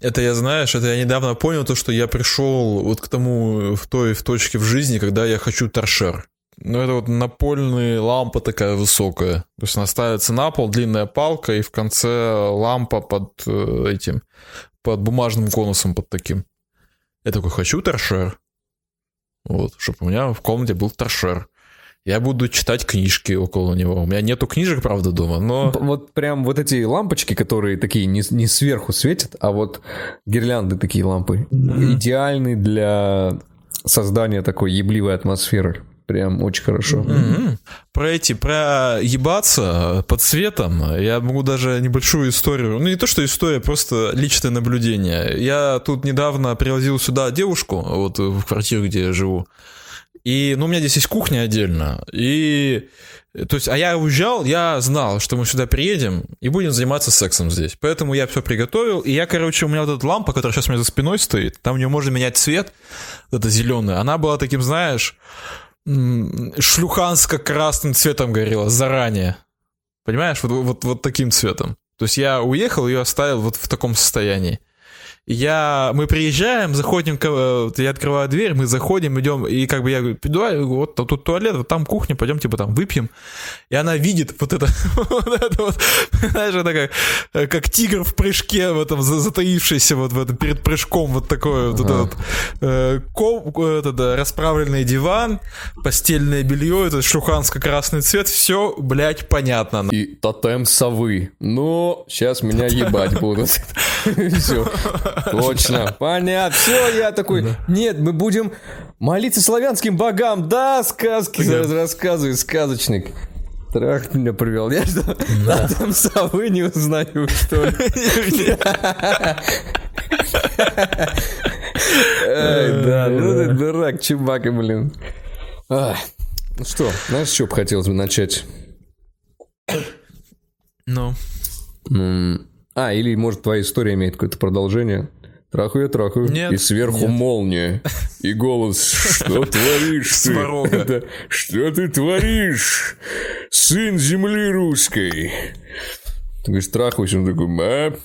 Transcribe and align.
Это 0.00 0.20
я, 0.20 0.34
знаешь, 0.34 0.74
это 0.74 0.86
я 0.88 1.02
недавно 1.02 1.34
понял, 1.34 1.64
то, 1.64 1.74
что 1.74 1.90
я 1.90 2.06
пришел 2.06 2.82
вот 2.82 3.00
к 3.00 3.08
тому, 3.08 3.74
в 3.74 3.86
той 3.86 4.12
в 4.12 4.22
точке 4.22 4.58
в 4.58 4.62
жизни, 4.62 4.98
когда 4.98 5.24
я 5.24 5.38
хочу 5.38 5.68
торшер. 5.68 6.28
Ну, 6.58 6.80
это 6.80 6.92
вот 6.94 7.08
напольная 7.08 8.00
лампа 8.00 8.40
такая 8.40 8.74
высокая. 8.76 9.40
То 9.58 9.62
есть 9.62 9.76
она 9.76 9.86
ставится 9.86 10.32
на 10.32 10.50
пол, 10.50 10.68
длинная 10.68 11.06
палка, 11.06 11.54
и 11.54 11.62
в 11.62 11.70
конце 11.70 12.32
лампа 12.32 13.00
под 13.00 13.42
э, 13.46 13.86
этим, 13.90 14.22
под 14.82 15.00
бумажным 15.00 15.50
конусом 15.50 15.94
под 15.94 16.08
таким. 16.08 16.44
Я 17.24 17.32
такой, 17.32 17.50
хочу 17.50 17.82
торшер. 17.82 18.38
Вот, 19.44 19.74
чтобы 19.76 19.98
у 20.00 20.08
меня 20.08 20.32
в 20.32 20.40
комнате 20.40 20.74
был 20.74 20.90
торшер. 20.90 21.48
Я 22.06 22.20
буду 22.20 22.48
читать 22.48 22.86
книжки 22.86 23.32
около 23.32 23.74
него. 23.74 24.00
У 24.00 24.06
меня 24.06 24.20
нету 24.20 24.46
книжек, 24.46 24.80
правда, 24.80 25.10
дома, 25.10 25.40
но... 25.40 25.72
Вот 25.72 26.12
прям 26.12 26.44
вот 26.44 26.56
эти 26.56 26.84
лампочки, 26.84 27.34
которые 27.34 27.76
такие 27.76 28.06
не, 28.06 28.22
не 28.30 28.46
сверху 28.46 28.92
светят, 28.92 29.34
а 29.40 29.50
вот 29.50 29.80
гирлянды 30.24 30.76
такие 30.76 31.04
лампы, 31.04 31.48
mm-hmm. 31.50 31.94
идеальны 31.94 32.54
для 32.54 33.40
создания 33.84 34.42
такой 34.42 34.70
ебливой 34.70 35.16
атмосферы. 35.16 35.82
Прям 36.06 36.44
очень 36.44 36.62
хорошо. 36.62 36.98
Mm-hmm. 36.98 37.58
Про 37.92 38.10
эти, 38.10 38.34
про 38.34 39.00
ебаться 39.02 40.04
под 40.06 40.22
светом, 40.22 40.96
я 40.96 41.18
могу 41.18 41.42
даже 41.42 41.80
небольшую 41.80 42.30
историю, 42.30 42.78
ну 42.78 42.86
не 42.86 42.94
то 42.94 43.08
что 43.08 43.24
история, 43.24 43.58
просто 43.58 44.12
личное 44.14 44.52
наблюдение. 44.52 45.34
Я 45.44 45.80
тут 45.84 46.04
недавно 46.04 46.54
привозил 46.54 47.00
сюда 47.00 47.32
девушку, 47.32 47.80
вот 47.84 48.20
в 48.20 48.44
квартиру, 48.44 48.84
где 48.84 49.06
я 49.06 49.12
живу. 49.12 49.48
И, 50.26 50.56
ну, 50.58 50.64
у 50.64 50.68
меня 50.68 50.80
здесь 50.80 50.96
есть 50.96 51.06
кухня 51.06 51.42
отдельно. 51.42 52.02
И, 52.12 52.88
то 53.48 53.54
есть, 53.54 53.68
а 53.68 53.78
я 53.78 53.96
уезжал, 53.96 54.44
я 54.44 54.80
знал, 54.80 55.20
что 55.20 55.36
мы 55.36 55.46
сюда 55.46 55.68
приедем 55.68 56.24
и 56.40 56.48
будем 56.48 56.72
заниматься 56.72 57.12
сексом 57.12 57.48
здесь. 57.48 57.76
Поэтому 57.80 58.12
я 58.12 58.26
все 58.26 58.42
приготовил. 58.42 59.02
И 59.02 59.12
я, 59.12 59.26
короче, 59.26 59.66
у 59.66 59.68
меня 59.68 59.84
вот 59.84 59.96
эта 59.96 60.04
лампа, 60.04 60.32
которая 60.32 60.52
сейчас 60.52 60.66
у 60.66 60.72
меня 60.72 60.80
за 60.80 60.84
спиной 60.84 61.20
стоит, 61.20 61.62
там 61.62 61.76
у 61.76 61.78
нее 61.78 61.86
можно 61.86 62.10
менять 62.10 62.36
цвет, 62.36 62.72
вот 63.30 63.38
эта 63.38 63.48
зеленая. 63.48 64.00
Она 64.00 64.18
была 64.18 64.36
таким, 64.36 64.62
знаешь, 64.62 65.16
шлюханско-красным 65.86 67.94
цветом 67.94 68.32
горела 68.32 68.68
заранее. 68.68 69.36
Понимаешь, 70.04 70.42
вот, 70.42 70.50
вот, 70.50 70.82
вот 70.82 71.02
таким 71.02 71.30
цветом. 71.30 71.76
То 71.98 72.06
есть 72.06 72.18
я 72.18 72.42
уехал, 72.42 72.88
ее 72.88 73.02
оставил 73.02 73.42
вот 73.42 73.54
в 73.54 73.68
таком 73.68 73.94
состоянии 73.94 74.58
я, 75.26 75.90
мы 75.92 76.06
приезжаем, 76.06 76.74
заходим, 76.74 77.18
э, 77.20 77.70
я 77.78 77.90
открываю 77.90 78.28
дверь, 78.28 78.54
мы 78.54 78.66
заходим, 78.66 79.18
идем, 79.18 79.44
и 79.44 79.66
как 79.66 79.82
бы 79.82 79.90
я 79.90 79.98
говорю, 79.98 80.18
давай, 80.22 80.60
вот 80.60 80.94
тут 80.94 81.24
туалет, 81.24 81.56
вот 81.56 81.66
там 81.66 81.84
кухня, 81.84 82.14
пойдем, 82.14 82.38
типа, 82.38 82.56
там, 82.56 82.74
выпьем. 82.74 83.10
И 83.68 83.74
она 83.74 83.96
видит 83.96 84.36
вот 84.38 84.52
это, 84.52 84.66
вот 85.10 85.26
это 85.26 85.62
вот, 85.62 85.82
знаешь, 86.30 86.54
это 86.54 86.72
как, 86.72 86.90
э, 87.34 87.46
как 87.48 87.68
тигр 87.68 88.04
в 88.04 88.14
прыжке, 88.14 88.70
в 88.70 88.80
этом, 88.80 89.02
затаившийся 89.02 89.96
вот 89.96 90.12
в 90.12 90.20
этом, 90.20 90.36
перед 90.36 90.62
прыжком, 90.62 91.10
вот 91.10 91.26
такой 91.26 91.72
вот, 91.72 91.80
ага. 91.80 91.84
это 91.84 92.02
вот, 92.02 92.16
э, 92.60 93.00
ком, 93.12 93.48
это, 93.66 93.92
да, 93.92 94.14
расправленный 94.14 94.84
диван, 94.84 95.40
постельное 95.82 96.44
белье, 96.44 96.86
это 96.86 97.02
шуханско-красный 97.02 98.02
цвет, 98.02 98.28
все, 98.28 98.76
блядь, 98.78 99.28
понятно. 99.28 99.88
И 99.90 100.06
тотем 100.06 100.66
совы. 100.66 101.32
Ну, 101.40 102.04
сейчас 102.08 102.42
меня 102.42 102.66
ебать 102.66 103.18
будут. 103.18 103.50
Все. 104.38 104.66
Точно, 105.30 105.96
понятно. 105.98 106.56
Все, 106.56 106.98
я 106.98 107.12
такой, 107.12 107.56
нет, 107.68 107.98
мы 107.98 108.12
будем 108.12 108.52
молиться 108.98 109.40
славянским 109.40 109.96
богам. 109.96 110.48
Да, 110.48 110.82
сказки 110.82 111.42
рассказывай, 111.42 112.36
сказочник. 112.36 113.12
Трах 113.72 114.14
меня 114.14 114.32
привел. 114.32 114.70
Я 114.70 114.86
что, 114.86 115.16
да. 115.46 115.68
там 115.68 115.92
совы 115.92 116.48
не 116.50 116.62
узнаю, 116.62 117.28
что 117.28 117.64
ли? 117.64 117.74
Ай, 122.28 122.84
да, 122.84 123.08
ну 123.10 123.32
ты 123.34 123.52
дурак, 123.52 124.00
чебака, 124.00 124.52
блин. 124.52 124.92
Ну 125.68 126.64
что, 126.64 126.90
знаешь, 127.08 127.28
что 127.28 127.46
бы 127.46 127.54
хотелось 127.54 127.86
бы 127.86 127.92
начать? 127.92 128.44
Ну. 130.86 131.14
А, 132.76 132.92
или, 132.92 133.14
может, 133.14 133.42
твоя 133.42 133.62
история 133.62 133.94
имеет 133.94 134.14
какое-то 134.14 134.36
продолжение? 134.36 135.08
Трахаю 135.50 135.84
я 135.84 135.88
трахаю. 135.88 136.30
Нет, 136.30 136.52
и 136.52 136.58
сверху 136.58 136.98
нет. 136.98 137.08
молния. 137.08 137.82
И 138.20 138.34
голос. 138.34 138.92
Что 138.92 139.44
творишь 139.46 140.20
ты? 140.22 141.04
Что 141.28 141.70
ты 141.70 141.88
творишь? 141.88 142.98
Сын 143.50 143.96
земли 143.98 144.50
русской. 144.50 145.32
Ты 146.44 146.52
говоришь, 146.52 146.68
трахаюсь. 146.68 147.14
Он 147.14 147.24
такой, 147.24 147.46
а? 147.62 147.96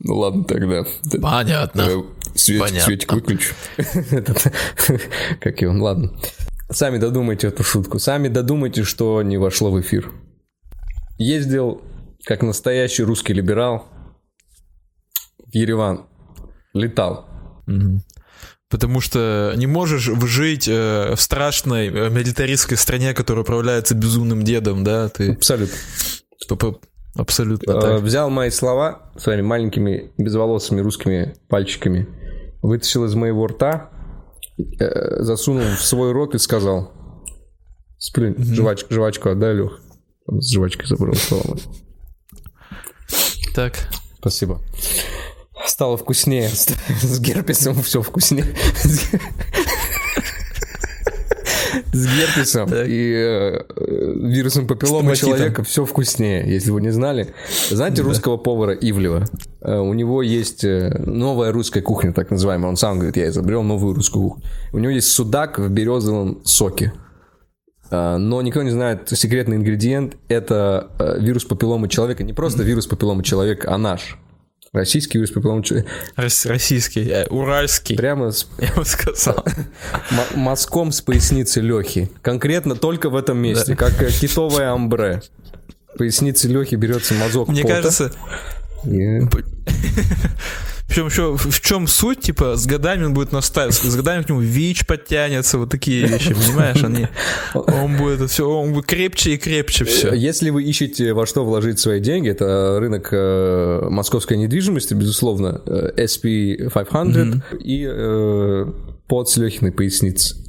Ну 0.00 0.16
ладно 0.16 0.42
тогда. 0.42 0.84
Понятно. 1.22 2.04
Свет, 2.34 2.62
Понятно. 2.62 2.80
Светик 2.80 3.12
выключу. 3.12 3.54
Как 5.40 5.62
его, 5.62 5.72
ладно. 5.80 6.18
Сами 6.70 6.98
додумайте 6.98 7.46
эту 7.46 7.62
шутку. 7.62 8.00
Сами 8.00 8.26
додумайте, 8.26 8.82
что 8.82 9.22
не 9.22 9.36
вошло 9.38 9.70
в 9.70 9.80
эфир. 9.80 10.10
Ездил 11.18 11.82
как 12.26 12.42
настоящий 12.42 13.04
русский 13.04 13.32
либерал, 13.32 13.86
в 15.38 15.54
Ереван 15.54 16.06
летал. 16.74 17.24
Потому 18.68 19.00
что 19.00 19.54
не 19.56 19.68
можешь 19.68 20.10
жить 20.24 20.66
э, 20.66 21.14
в 21.14 21.20
страшной 21.20 21.86
э, 21.86 22.10
милитаристской 22.10 22.76
стране, 22.76 23.14
которая 23.14 23.44
управляется 23.44 23.94
безумным 23.94 24.42
дедом, 24.42 24.82
да? 24.82 25.08
Ты... 25.08 25.34
Абсолютно. 25.34 25.76
Абсолютно 27.14 27.70
э, 27.70 27.80
так. 27.80 28.00
Взял 28.00 28.28
мои 28.28 28.50
слова 28.50 29.12
своими 29.16 29.42
маленькими 29.42 30.12
безволосыми 30.18 30.80
русскими 30.80 31.36
пальчиками, 31.48 32.08
вытащил 32.60 33.04
из 33.04 33.14
моего 33.14 33.46
рта, 33.46 33.90
э, 34.80 35.22
засунул 35.22 35.62
в 35.62 35.80
свой 35.80 36.10
рот 36.10 36.34
и 36.34 36.38
сказал, 36.38 36.90
сплюнь, 37.98 38.32
mm-hmm. 38.32 38.54
жвачку, 38.54 38.92
жвачку 38.92 39.28
отдай, 39.28 39.54
Лех. 39.54 39.80
С 40.26 40.52
жвачкой 40.52 40.88
забрал 40.88 41.14
слова. 41.14 41.56
Так. 43.56 43.88
Спасибо. 44.18 44.60
Стало 45.64 45.96
вкуснее. 45.96 46.50
С 46.50 47.18
герпесом 47.20 47.82
все 47.82 48.02
вкуснее. 48.02 48.44
С 51.90 52.06
герпесом 52.06 52.68
и 52.70 53.14
э, 53.14 53.62
вирусом 54.28 54.66
папиллома 54.66 55.16
человека 55.16 55.62
все 55.62 55.86
вкуснее, 55.86 56.44
если 56.46 56.70
вы 56.70 56.82
не 56.82 56.90
знали. 56.90 57.32
Знаете 57.70 58.02
русского 58.02 58.36
повара 58.36 58.74
Ивлева? 58.74 59.26
Э, 59.62 59.78
у 59.78 59.94
него 59.94 60.20
есть 60.20 60.62
э, 60.62 60.90
новая 61.06 61.50
русская 61.50 61.80
кухня, 61.80 62.12
так 62.12 62.30
называемая. 62.30 62.68
Он 62.68 62.76
сам 62.76 62.96
говорит, 62.96 63.16
я 63.16 63.28
изобрел 63.28 63.62
новую 63.62 63.94
русскую 63.94 64.28
кухню. 64.28 64.44
У 64.74 64.78
него 64.78 64.92
есть 64.92 65.08
судак 65.08 65.58
в 65.58 65.70
березовом 65.70 66.42
соке. 66.44 66.92
А, 67.90 68.18
но 68.18 68.42
никто 68.42 68.62
не 68.62 68.70
знает 68.70 69.08
секретный 69.08 69.56
ингредиент. 69.56 70.16
Это 70.28 70.90
э, 70.98 71.18
вирус 71.20 71.44
папилломы 71.44 71.88
человека. 71.88 72.24
Не 72.24 72.32
просто 72.32 72.62
вирус 72.62 72.86
папилломы 72.86 73.22
человека, 73.22 73.72
а 73.72 73.78
наш. 73.78 74.18
Российский 74.72 75.18
вирус 75.18 75.30
папилломы 75.30 75.62
человека. 75.62 75.90
Российский, 76.16 77.08
э, 77.08 77.26
уральский. 77.28 77.96
Прямо 77.96 78.30
с... 78.30 78.46
Я 78.58 78.72
бы 78.74 78.84
сказал. 78.84 79.44
Мазком 80.34 80.92
с 80.92 81.00
поясницы 81.00 81.60
Лехи. 81.60 82.10
Конкретно 82.22 82.74
только 82.74 83.08
в 83.08 83.16
этом 83.16 83.38
месте, 83.38 83.74
да. 83.74 83.76
как 83.76 84.02
э, 84.02 84.10
китовое 84.10 84.72
амбре. 84.72 85.22
Поясницы 85.96 86.48
Лехи 86.48 86.74
берется 86.74 87.14
мазок 87.14 87.48
Мне 87.48 87.62
пота. 87.62 87.74
кажется... 87.74 88.12
И... 88.84 89.20
Причем 90.88 91.06
еще 91.06 91.36
в 91.36 91.60
чем 91.60 91.86
суть, 91.88 92.20
типа, 92.20 92.56
с 92.56 92.66
годами 92.66 93.04
он 93.04 93.14
будет 93.14 93.32
настаивать, 93.32 93.74
с 93.74 93.96
годами 93.96 94.22
к 94.22 94.28
нему 94.28 94.40
ВИЧ 94.40 94.86
подтянется, 94.86 95.58
вот 95.58 95.70
такие 95.70 96.06
вещи, 96.06 96.32
понимаешь, 96.34 96.82
они, 96.82 97.08
он 97.54 97.96
будет 97.96 98.30
все, 98.30 98.48
он 98.48 98.72
будет 98.72 98.86
крепче 98.86 99.34
и 99.34 99.36
крепче 99.36 99.84
все. 99.84 100.14
Если 100.14 100.50
вы 100.50 100.62
ищете 100.62 101.12
во 101.12 101.26
что 101.26 101.44
вложить 101.44 101.80
свои 101.80 102.00
деньги, 102.00 102.30
это 102.30 102.78
рынок 102.80 103.08
э, 103.10 103.88
московской 103.90 104.36
недвижимости, 104.36 104.94
безусловно, 104.94 105.60
э, 105.66 105.90
SP500 105.96 106.92
mm-hmm. 106.92 107.62
и 107.62 107.86
э, 107.88 108.66
под 109.08 109.28
с 109.28 109.36
Лехиной 109.36 109.72
поясницы. 109.72 110.45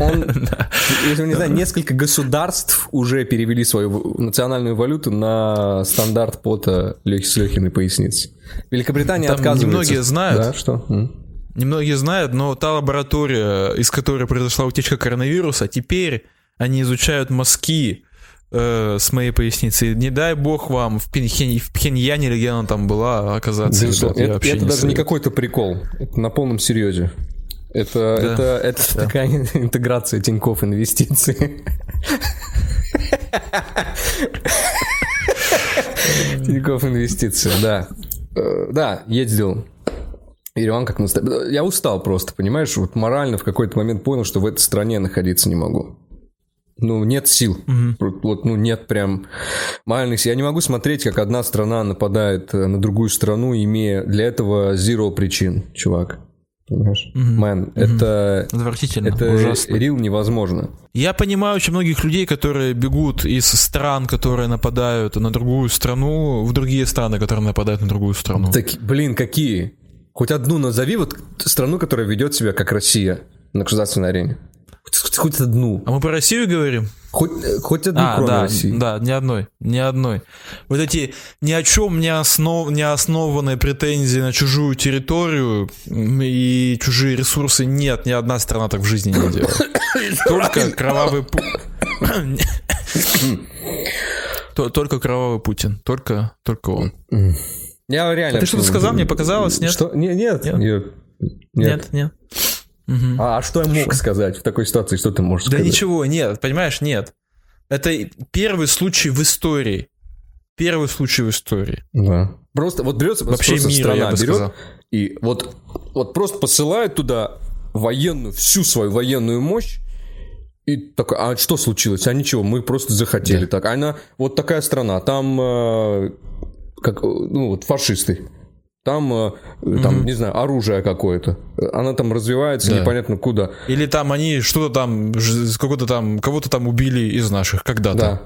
Он, 0.00 0.24
если 1.08 1.26
не 1.26 1.34
знаете, 1.34 1.54
несколько 1.54 1.94
государств 1.94 2.88
уже 2.92 3.24
перевели 3.24 3.64
свою 3.64 4.14
национальную 4.18 4.76
валюту 4.76 5.10
на 5.10 5.84
стандарт 5.84 6.42
пота 6.42 6.98
с 7.04 7.36
Лехиной 7.36 7.70
поясницы. 7.70 8.30
Великобритания 8.70 9.28
Там 9.28 9.36
отказывается. 9.36 9.66
Немногие 9.66 10.02
знают. 10.02 10.40
Да, 10.40 10.52
что? 10.52 10.84
Немногие 11.54 11.96
знают, 11.96 12.34
но 12.34 12.54
та 12.54 12.74
лаборатория, 12.74 13.72
из 13.72 13.90
которой 13.90 14.26
произошла 14.26 14.64
утечка 14.64 14.96
коронавируса, 14.96 15.66
теперь 15.66 16.24
они 16.56 16.82
изучают 16.82 17.30
мазки 17.30 18.04
э, 18.52 18.96
с 19.00 19.12
моей 19.12 19.32
поясницы. 19.32 19.94
Не 19.94 20.10
дай 20.10 20.34
бог 20.34 20.70
вам 20.70 21.00
в, 21.00 21.10
Пхень, 21.10 21.58
в 21.58 21.72
Пхеньяне 21.72 22.28
или 22.28 22.38
где 22.38 22.50
она 22.50 22.66
там 22.66 22.86
была 22.86 23.34
оказаться. 23.36 23.86
Ребят, 23.86 24.16
это, 24.16 24.46
это 24.46 24.58
не 24.58 24.68
даже 24.68 24.86
не 24.86 24.94
какой-то 24.94 25.30
прикол. 25.30 25.78
Это 25.98 26.20
на 26.20 26.30
полном 26.30 26.58
серьезе. 26.58 27.10
Это, 27.70 28.18
да. 28.20 28.32
это, 28.32 28.42
это 28.64 28.82
да. 28.94 29.04
такая 29.04 29.26
интеграция 29.54 30.20
Тинькофф 30.20 30.64
инвестиций. 30.64 31.64
Тинькофф 36.46 36.84
инвестиции, 36.84 37.50
да. 37.62 37.88
э, 38.34 38.72
да, 38.72 39.02
ездил 39.06 39.64
Ереван 40.54 40.86
как 40.86 40.98
настоящий. 40.98 41.52
Я 41.52 41.64
устал 41.64 42.02
просто, 42.02 42.32
понимаешь? 42.34 42.76
Вот 42.76 42.94
морально 42.94 43.38
в 43.38 43.44
какой-то 43.44 43.78
момент 43.78 44.02
понял, 44.02 44.24
что 44.24 44.40
в 44.40 44.46
этой 44.46 44.60
стране 44.60 44.98
находиться 44.98 45.48
не 45.48 45.54
могу. 45.54 45.98
Ну, 46.80 47.02
нет 47.04 47.26
сил. 47.26 47.58
Угу. 47.66 48.20
Вот, 48.22 48.44
ну, 48.44 48.54
нет 48.54 48.86
прям 48.86 49.26
моральных 49.84 50.20
сил. 50.20 50.30
Я 50.30 50.36
не 50.36 50.44
могу 50.44 50.60
смотреть, 50.60 51.04
как 51.04 51.18
одна 51.18 51.42
страна 51.42 51.82
нападает 51.82 52.54
э, 52.54 52.66
на 52.66 52.80
другую 52.80 53.08
страну, 53.08 53.52
имея 53.54 54.04
для 54.04 54.26
этого 54.26 54.74
zero 54.74 55.10
причин, 55.10 55.64
чувак. 55.74 56.20
Понимаешь? 56.68 57.10
Мэн, 57.14 57.62
угу. 57.62 57.72
это... 57.74 58.46
Отвратительно, 58.52 59.08
это 59.08 59.32
ужасно. 59.32 59.74
рил 59.74 59.96
невозможно. 59.96 60.70
Я 60.92 61.14
понимаю 61.14 61.56
очень 61.56 61.72
многих 61.72 62.04
людей, 62.04 62.26
которые 62.26 62.74
бегут 62.74 63.24
из 63.24 63.46
стран, 63.46 64.06
которые 64.06 64.48
нападают 64.48 65.16
на 65.16 65.30
другую 65.30 65.68
страну, 65.70 66.44
в 66.44 66.52
другие 66.52 66.84
страны, 66.86 67.18
которые 67.18 67.46
нападают 67.46 67.80
на 67.80 67.88
другую 67.88 68.14
страну. 68.14 68.52
Так, 68.52 68.66
блин, 68.80 69.14
какие? 69.14 69.74
Хоть 70.12 70.30
одну 70.30 70.58
назови 70.58 70.96
вот 70.96 71.16
страну, 71.38 71.78
которая 71.78 72.06
ведет 72.06 72.34
себя 72.34 72.52
как 72.52 72.72
Россия 72.72 73.20
на 73.52 73.64
государственной 73.64 74.10
арене. 74.10 74.38
Хоть, 75.16 75.40
одну. 75.40 75.82
А 75.86 75.90
мы 75.90 76.00
про 76.00 76.10
Россию 76.10 76.48
говорим? 76.48 76.88
Хоть, 77.10 77.30
хоть 77.62 77.86
одну, 77.86 78.00
а, 78.02 78.16
кроме 78.16 78.28
да, 78.28 78.42
России. 78.42 78.76
Да, 78.76 78.98
ни 78.98 79.10
одной, 79.10 79.48
ни 79.60 79.78
одной. 79.78 80.22
Вот 80.68 80.78
эти 80.78 81.14
ни 81.40 81.52
о 81.52 81.62
чем 81.62 82.00
не, 82.00 82.08
основ, 82.08 82.70
не 82.70 82.82
основанные 82.82 83.56
претензии 83.56 84.20
на 84.20 84.32
чужую 84.32 84.74
территорию 84.74 85.70
и 85.86 86.78
чужие 86.80 87.16
ресурсы 87.16 87.64
нет, 87.64 88.06
ни 88.06 88.12
одна 88.12 88.38
страна 88.38 88.68
так 88.68 88.80
в 88.80 88.84
жизни 88.84 89.10
не 89.10 89.32
делает. 89.32 89.56
Только 90.28 90.70
кровавый 90.70 91.24
Только 94.72 95.00
кровавый 95.00 95.40
Путин, 95.40 95.80
только, 95.84 96.32
только 96.42 96.70
он. 96.70 96.92
Я 97.88 98.14
реально... 98.14 98.38
А 98.38 98.40
ты 98.40 98.46
что-то 98.46 98.64
сказал, 98.64 98.92
мне 98.92 99.06
показалось, 99.06 99.60
нет? 99.60 99.72
Что? 99.72 99.92
Нет, 99.94 100.44
нет. 100.44 100.58
Нет, 100.58 100.84
нет. 101.54 101.92
нет. 101.92 102.12
Угу. 102.88 103.20
А, 103.20 103.38
а 103.38 103.42
что 103.42 103.62
я 103.62 103.68
мог 103.68 103.92
что? 103.92 103.94
сказать 103.94 104.38
в 104.38 104.42
такой 104.42 104.66
ситуации? 104.66 104.96
Что 104.96 105.10
ты 105.10 105.22
можешь 105.22 105.46
да 105.46 105.50
сказать? 105.52 105.66
Да 105.66 105.70
ничего, 105.70 106.04
нет, 106.06 106.40
понимаешь, 106.40 106.80
нет. 106.80 107.14
Это 107.68 107.92
первый 108.30 108.66
случай 108.66 109.10
в 109.10 109.20
истории. 109.22 109.88
Первый 110.56 110.88
случай 110.88 111.22
в 111.22 111.30
истории. 111.30 111.84
Да. 111.92 112.32
Просто 112.54 112.82
вот 112.82 112.96
берется 112.96 113.24
Вообще 113.24 113.52
просто 113.52 113.68
мира, 113.68 113.78
страна 113.78 113.96
я 113.96 114.10
бы 114.10 114.16
берет 114.16 114.34
сказал. 114.34 114.54
и 114.90 115.18
вот, 115.20 115.54
вот 115.94 116.14
просто 116.14 116.38
посылает 116.38 116.94
туда 116.94 117.38
военную, 117.74 118.32
всю 118.32 118.64
свою 118.64 118.90
военную 118.90 119.40
мощь, 119.40 119.78
и 120.66 120.76
такой, 120.76 121.16
а 121.18 121.36
что 121.36 121.56
случилось? 121.56 122.06
А 122.06 122.12
ничего, 122.12 122.42
мы 122.42 122.62
просто 122.62 122.92
захотели 122.92 123.44
да. 123.44 123.60
так. 123.60 123.66
Она, 123.66 123.96
вот 124.16 124.34
такая 124.34 124.60
страна, 124.60 125.00
там, 125.00 125.38
э, 125.40 126.10
как, 126.82 127.02
ну, 127.02 127.48
вот 127.48 127.64
фашисты. 127.64 128.28
Там, 128.88 129.12
э, 129.12 129.32
там, 129.82 130.00
mm-hmm. 130.00 130.04
не 130.04 130.12
знаю, 130.12 130.40
оружие 130.40 130.80
какое-то. 130.80 131.36
Она 131.74 131.92
там 131.92 132.10
развивается 132.10 132.70
да. 132.70 132.80
непонятно 132.80 133.18
куда. 133.18 133.50
Или 133.66 133.84
там 133.84 134.12
они 134.12 134.40
что-то 134.40 134.72
там, 134.72 135.12
какого-то 135.12 135.84
там, 135.84 136.20
кого-то 136.20 136.48
там 136.48 136.66
убили 136.66 137.14
из 137.14 137.30
наших 137.30 137.64
когда-то. 137.64 138.22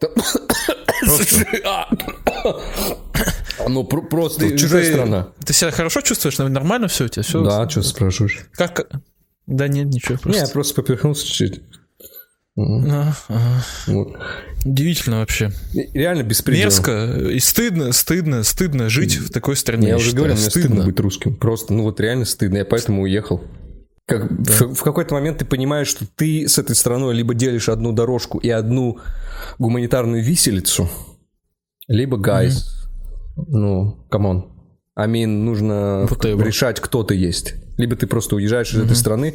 Да. 0.00 0.08
А, 1.66 1.88
ну, 3.68 3.84
просто 3.84 4.40
ты, 4.40 4.56
чужая 4.56 4.84
ты, 4.84 4.92
страна. 4.92 5.28
Ты 5.44 5.52
себя 5.52 5.70
хорошо 5.70 6.00
чувствуешь? 6.00 6.38
Нормально 6.38 6.88
все 6.88 7.04
у 7.04 7.08
тебя? 7.08 7.22
Все? 7.22 7.44
Да, 7.44 7.68
что 7.68 7.82
спрашиваешь? 7.82 8.46
Как? 8.52 8.88
Да 9.46 9.68
нет, 9.68 9.88
ничего. 9.88 10.16
Просто. 10.16 10.40
Не, 10.40 10.46
я 10.46 10.50
просто 10.50 10.80
поперхнулся 10.80 11.26
чуть-чуть. 11.26 11.60
А, 12.56 13.14
ага. 13.28 13.64
Вот. 13.88 14.16
Удивительно 14.64 15.18
вообще. 15.18 15.50
Реально 15.92 16.22
беспредел. 16.22 16.64
Мерзко 16.64 17.30
и 17.30 17.40
стыдно, 17.40 17.92
стыдно, 17.92 18.44
стыдно 18.44 18.88
жить 18.88 19.16
в 19.16 19.30
такой 19.30 19.56
стране. 19.56 19.88
Я, 19.88 19.88
я 19.90 19.96
уже 19.96 20.06
считаю. 20.06 20.24
говорю, 20.24 20.34
мне 20.34 20.50
стыдно. 20.50 20.68
стыдно 20.68 20.84
быть 20.86 21.00
русским. 21.00 21.34
Просто, 21.34 21.72
ну 21.72 21.82
вот 21.82 21.98
реально 22.00 22.24
стыдно. 22.24 22.58
Я 22.58 22.64
поэтому 22.64 23.02
уехал. 23.02 23.42
Как, 24.06 24.42
да. 24.42 24.52
в, 24.52 24.74
в 24.74 24.82
какой-то 24.82 25.14
момент 25.14 25.38
ты 25.38 25.44
понимаешь, 25.44 25.88
что 25.88 26.06
ты 26.06 26.46
с 26.46 26.58
этой 26.58 26.76
страной 26.76 27.14
либо 27.14 27.34
делишь 27.34 27.68
одну 27.68 27.92
дорожку 27.92 28.38
и 28.38 28.50
одну 28.50 28.98
гуманитарную 29.58 30.22
виселицу, 30.22 30.88
либо 31.88 32.18
guys. 32.18 32.86
Mm-hmm. 33.36 33.44
Ну, 33.48 34.06
come 34.10 34.34
on. 34.34 34.52
I 34.94 35.02
mean, 35.02 35.44
нужно 35.44 36.06
вот 36.08 36.24
решать, 36.24 36.80
кто 36.80 37.02
ты 37.02 37.16
есть. 37.16 37.54
Либо 37.78 37.96
ты 37.96 38.06
просто 38.06 38.36
уезжаешь 38.36 38.72
из 38.72 38.80
mm-hmm. 38.80 38.84
этой 38.84 38.96
страны. 38.96 39.34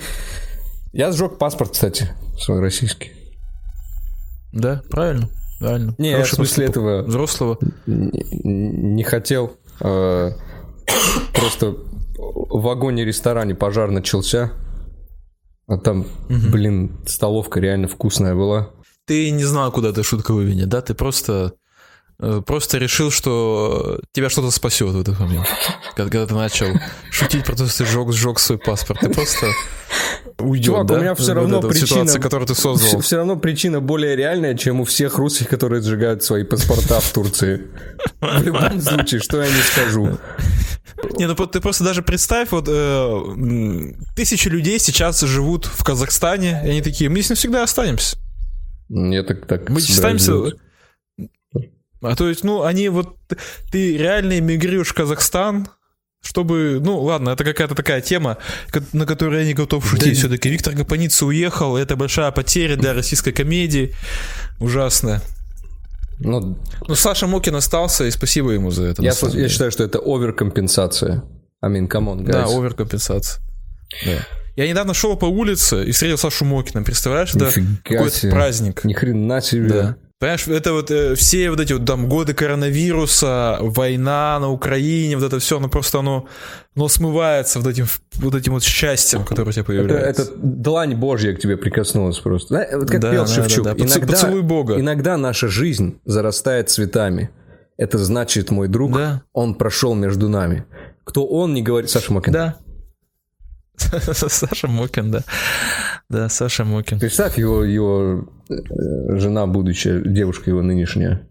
Я 0.91 1.11
сжег 1.11 1.37
паспорт, 1.37 1.71
кстати, 1.71 2.09
свой 2.39 2.59
российский. 2.59 3.11
Да, 4.51 4.81
правильно, 4.89 5.29
правильно. 5.59 5.95
Не, 5.97 6.13
Хороший 6.13 6.29
я 6.29 6.33
в 6.33 6.35
смысле 6.35 6.65
поступок. 6.65 6.69
этого... 6.69 7.01
Взрослого. 7.03 7.59
Не, 7.85 8.23
не 8.93 9.03
хотел. 9.03 9.57
Э, 9.81 10.31
просто 11.33 11.75
в 12.17 12.61
вагоне-ресторане 12.61 13.55
пожар 13.55 13.91
начался. 13.91 14.51
А 15.67 15.77
там, 15.77 16.01
угу. 16.01 16.49
блин, 16.51 16.99
столовка 17.05 17.59
реально 17.59 17.87
вкусная 17.87 18.33
была. 18.33 18.71
Ты 19.05 19.29
не 19.29 19.43
знал, 19.43 19.71
куда 19.71 19.93
ты 19.93 20.01
шутка 20.03 20.33
выведет, 20.33 20.69
да? 20.69 20.81
Ты 20.81 20.95
просто 20.95 21.53
просто 22.45 22.77
решил, 22.77 23.11
что 23.11 23.99
тебя 24.11 24.29
что-то 24.29 24.51
спасет 24.51 24.89
в 24.89 24.99
этот 24.99 25.19
момент. 25.19 25.47
Когда, 25.95 26.25
ты 26.25 26.33
начал 26.33 26.67
шутить 27.11 27.45
про 27.45 27.55
то, 27.55 27.65
что 27.67 27.77
ты 27.79 27.85
сжег, 27.85 28.11
сжег 28.11 28.39
свой 28.39 28.57
паспорт. 28.57 28.99
Ты 28.99 29.09
просто 29.09 29.47
уйдет, 30.37 30.65
Чувак, 30.67 30.87
да? 30.87 30.95
у 30.95 30.97
меня 30.99 31.15
все 31.15 31.33
равно 31.33 31.61
вот 31.61 31.69
причина... 31.69 31.87
Ситуация, 31.87 32.21
которую 32.21 32.47
ты 32.47 32.55
создал. 32.55 32.87
Все, 32.87 32.99
все 32.99 33.17
равно 33.17 33.37
причина 33.37 33.79
более 33.79 34.15
реальная, 34.15 34.55
чем 34.55 34.81
у 34.81 34.83
всех 34.83 35.17
русских, 35.17 35.47
которые 35.47 35.81
сжигают 35.81 36.23
свои 36.23 36.43
паспорта 36.43 36.99
в 36.99 37.09
Турции. 37.11 37.67
В 38.21 38.43
любом 38.43 38.81
случае, 38.81 39.21
что 39.21 39.41
я 39.41 39.47
не 39.47 39.61
скажу. 39.61 40.17
Не, 41.17 41.27
ну 41.27 41.35
ты 41.35 41.61
просто 41.61 41.85
даже 41.85 42.01
представь, 42.01 42.51
вот 42.51 42.65
э, 42.67 43.93
тысячи 44.15 44.49
людей 44.49 44.79
сейчас 44.79 45.21
живут 45.21 45.65
в 45.65 45.83
Казахстане, 45.85 46.61
и 46.65 46.69
они 46.69 46.81
такие, 46.81 47.09
мы 47.09 47.17
здесь 47.17 47.29
навсегда 47.29 47.63
останемся. 47.63 48.17
Я 48.89 49.23
так, 49.23 49.45
так 49.45 49.69
мы 49.69 49.77
останемся... 49.77 50.51
А 52.01 52.15
то 52.15 52.29
есть, 52.29 52.43
ну, 52.43 52.63
они 52.63 52.89
вот... 52.89 53.17
Ты 53.71 53.97
реально 53.97 54.39
эмигрируешь 54.39 54.89
в 54.89 54.93
Казахстан, 54.93 55.67
чтобы, 56.21 56.79
ну 56.81 57.01
ладно, 57.01 57.31
это 57.31 57.43
какая-то 57.43 57.75
такая 57.75 58.01
тема, 58.01 58.37
на 58.93 59.05
которую 59.05 59.39
я 59.41 59.45
не 59.45 59.53
готов 59.53 59.87
шутить. 59.87 60.13
Да. 60.13 60.19
Все-таки 60.19 60.49
Виктор 60.49 60.73
Гапаница 60.73 61.25
уехал, 61.25 61.77
это 61.77 61.95
большая 61.95 62.31
потеря 62.31 62.75
для 62.75 62.93
российской 62.93 63.31
комедии, 63.31 63.93
ужасная. 64.59 65.21
Ну, 66.19 66.59
ну 66.87 66.95
Саша 66.95 67.27
Мокин 67.27 67.55
остался, 67.55 68.05
и 68.05 68.11
спасибо 68.11 68.51
ему 68.51 68.71
за 68.71 68.85
это. 68.85 69.01
Я, 69.01 69.13
я 69.33 69.49
считаю, 69.49 69.71
что 69.71 69.83
это 69.83 69.99
оверкомпенсация. 69.99 71.23
I 71.61 71.71
mean, 71.71 71.87
come 71.87 72.07
on, 72.07 72.19
guys. 72.19 72.31
Да, 72.31 72.45
оверкомпенсация. 72.45 73.41
Да. 74.05 74.25
Я 74.55 74.67
недавно 74.67 74.93
шел 74.93 75.15
по 75.15 75.25
улице 75.25 75.85
и 75.85 75.91
встретил 75.91 76.17
Сашу 76.17 76.43
Мокина. 76.43 76.83
Представляешь, 76.83 77.33
это 77.33 77.49
какой-то 77.83 78.29
праздник. 78.29 78.83
Ни 78.83 78.93
хрена 78.93 79.41
себе. 79.41 79.69
Да. 79.69 79.97
Понимаешь, 80.19 80.47
это 80.49 80.73
вот 80.73 80.91
э, 80.91 81.15
все 81.15 81.49
вот 81.49 81.61
эти 81.61 81.71
вот 81.71 81.85
там 81.85 82.09
годы 82.09 82.33
коронавируса, 82.33 83.57
война 83.61 84.37
на 84.41 84.49
Украине, 84.49 85.15
вот 85.15 85.25
это 85.25 85.39
все, 85.39 85.57
оно 85.57 85.69
просто 85.69 85.99
оно, 85.99 86.27
оно 86.75 86.89
смывается 86.89 87.59
вот 87.59 87.69
этим 87.69 87.85
вот 88.15 88.35
этим 88.35 88.51
вот 88.51 88.63
счастьем, 88.63 89.23
которое 89.23 89.49
у 89.49 89.51
тебя 89.53 89.63
появляется. 89.63 90.23
Это, 90.23 90.31
это 90.33 90.33
длань 90.35 90.95
Божья 90.95 91.33
к 91.33 91.39
тебе 91.39 91.55
прикоснулась 91.55 92.17
просто. 92.17 92.53
Да, 92.53 92.77
вот 92.77 92.89
как 92.89 92.99
да, 92.99 93.11
пел 93.11 93.25
да, 93.25 93.31
Шевчук. 93.33 93.63
Да, 93.63 93.73
да. 93.73 93.85
Иногда, 93.85 94.07
Поцелуй 94.07 94.41
Бога. 94.41 94.77
Иногда 94.77 95.15
наша 95.15 95.47
жизнь 95.47 96.01
зарастает 96.03 96.69
цветами. 96.69 97.29
Это 97.77 97.97
значит, 97.97 98.51
мой 98.51 98.67
друг, 98.67 98.91
да. 98.91 99.23
он 99.31 99.55
прошел 99.55 99.95
между 99.95 100.27
нами. 100.27 100.65
Кто 101.05 101.25
он, 101.25 101.53
не 101.53 101.61
говорит 101.61 101.89
Саша 101.89 102.11
Макин. 102.11 102.33
Да. 102.33 102.57
Саша 103.77 104.67
Мокин, 104.67 105.11
да. 105.11 105.23
Да, 106.09 106.27
Саша 106.27 106.65
Мокин. 106.65 106.99
Представь, 106.99 107.37
его, 107.37 107.63
его 107.63 108.27
э, 108.49 108.53
жена, 109.19 109.45
будущая 109.45 110.01
девушка 110.01 110.49
его 110.49 110.63
нынешняя, 110.63 111.27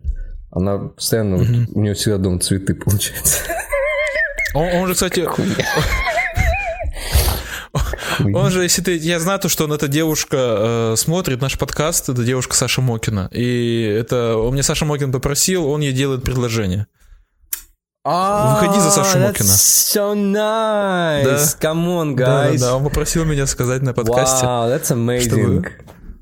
она 0.52 0.78
постоянно, 0.78 1.38
вот, 1.38 1.48
у 1.74 1.80
нее 1.80 1.94
всегда 1.94 2.18
дома 2.18 2.38
цветы, 2.38 2.74
получается. 2.74 3.38
Он, 4.54 4.68
он 4.68 4.86
же, 4.86 4.94
кстати... 4.94 5.26
Он 8.34 8.50
же, 8.50 8.62
если 8.62 8.82
ты... 8.82 8.96
Я 8.96 9.20
знаю 9.20 9.38
то, 9.38 9.48
что 9.48 9.64
он, 9.64 9.72
эта 9.72 9.86
девушка 9.86 10.36
э, 10.92 10.94
смотрит 10.96 11.40
наш 11.40 11.56
подкаст, 11.58 12.08
это 12.08 12.24
девушка 12.24 12.56
Саша 12.56 12.80
Мокина. 12.80 13.28
И 13.30 13.82
это... 13.82 14.36
Он 14.36 14.54
мне 14.54 14.62
Саша 14.62 14.84
Мокин 14.84 15.12
попросил, 15.12 15.66
он 15.66 15.82
ей 15.82 15.92
делает 15.92 16.24
предложение. 16.24 16.86
Выходи 18.08 18.80
за 18.80 18.90
Сашу 18.90 19.18
Мокина. 19.18 19.48
So 19.48 20.14
nice. 20.14 21.56
Да. 21.60 21.68
Come 21.68 21.86
on, 21.86 22.14
guys. 22.14 22.58
Да, 22.58 22.66
да, 22.66 22.76
он 22.76 22.84
попросил 22.84 23.24
меня 23.24 23.46
сказать 23.46 23.82
на 23.82 23.92
подкасте. 23.92 24.46
Wow, 24.46 24.68
that's 24.74 24.90
amazing. 24.90 25.28
Чтобы... 25.28 25.72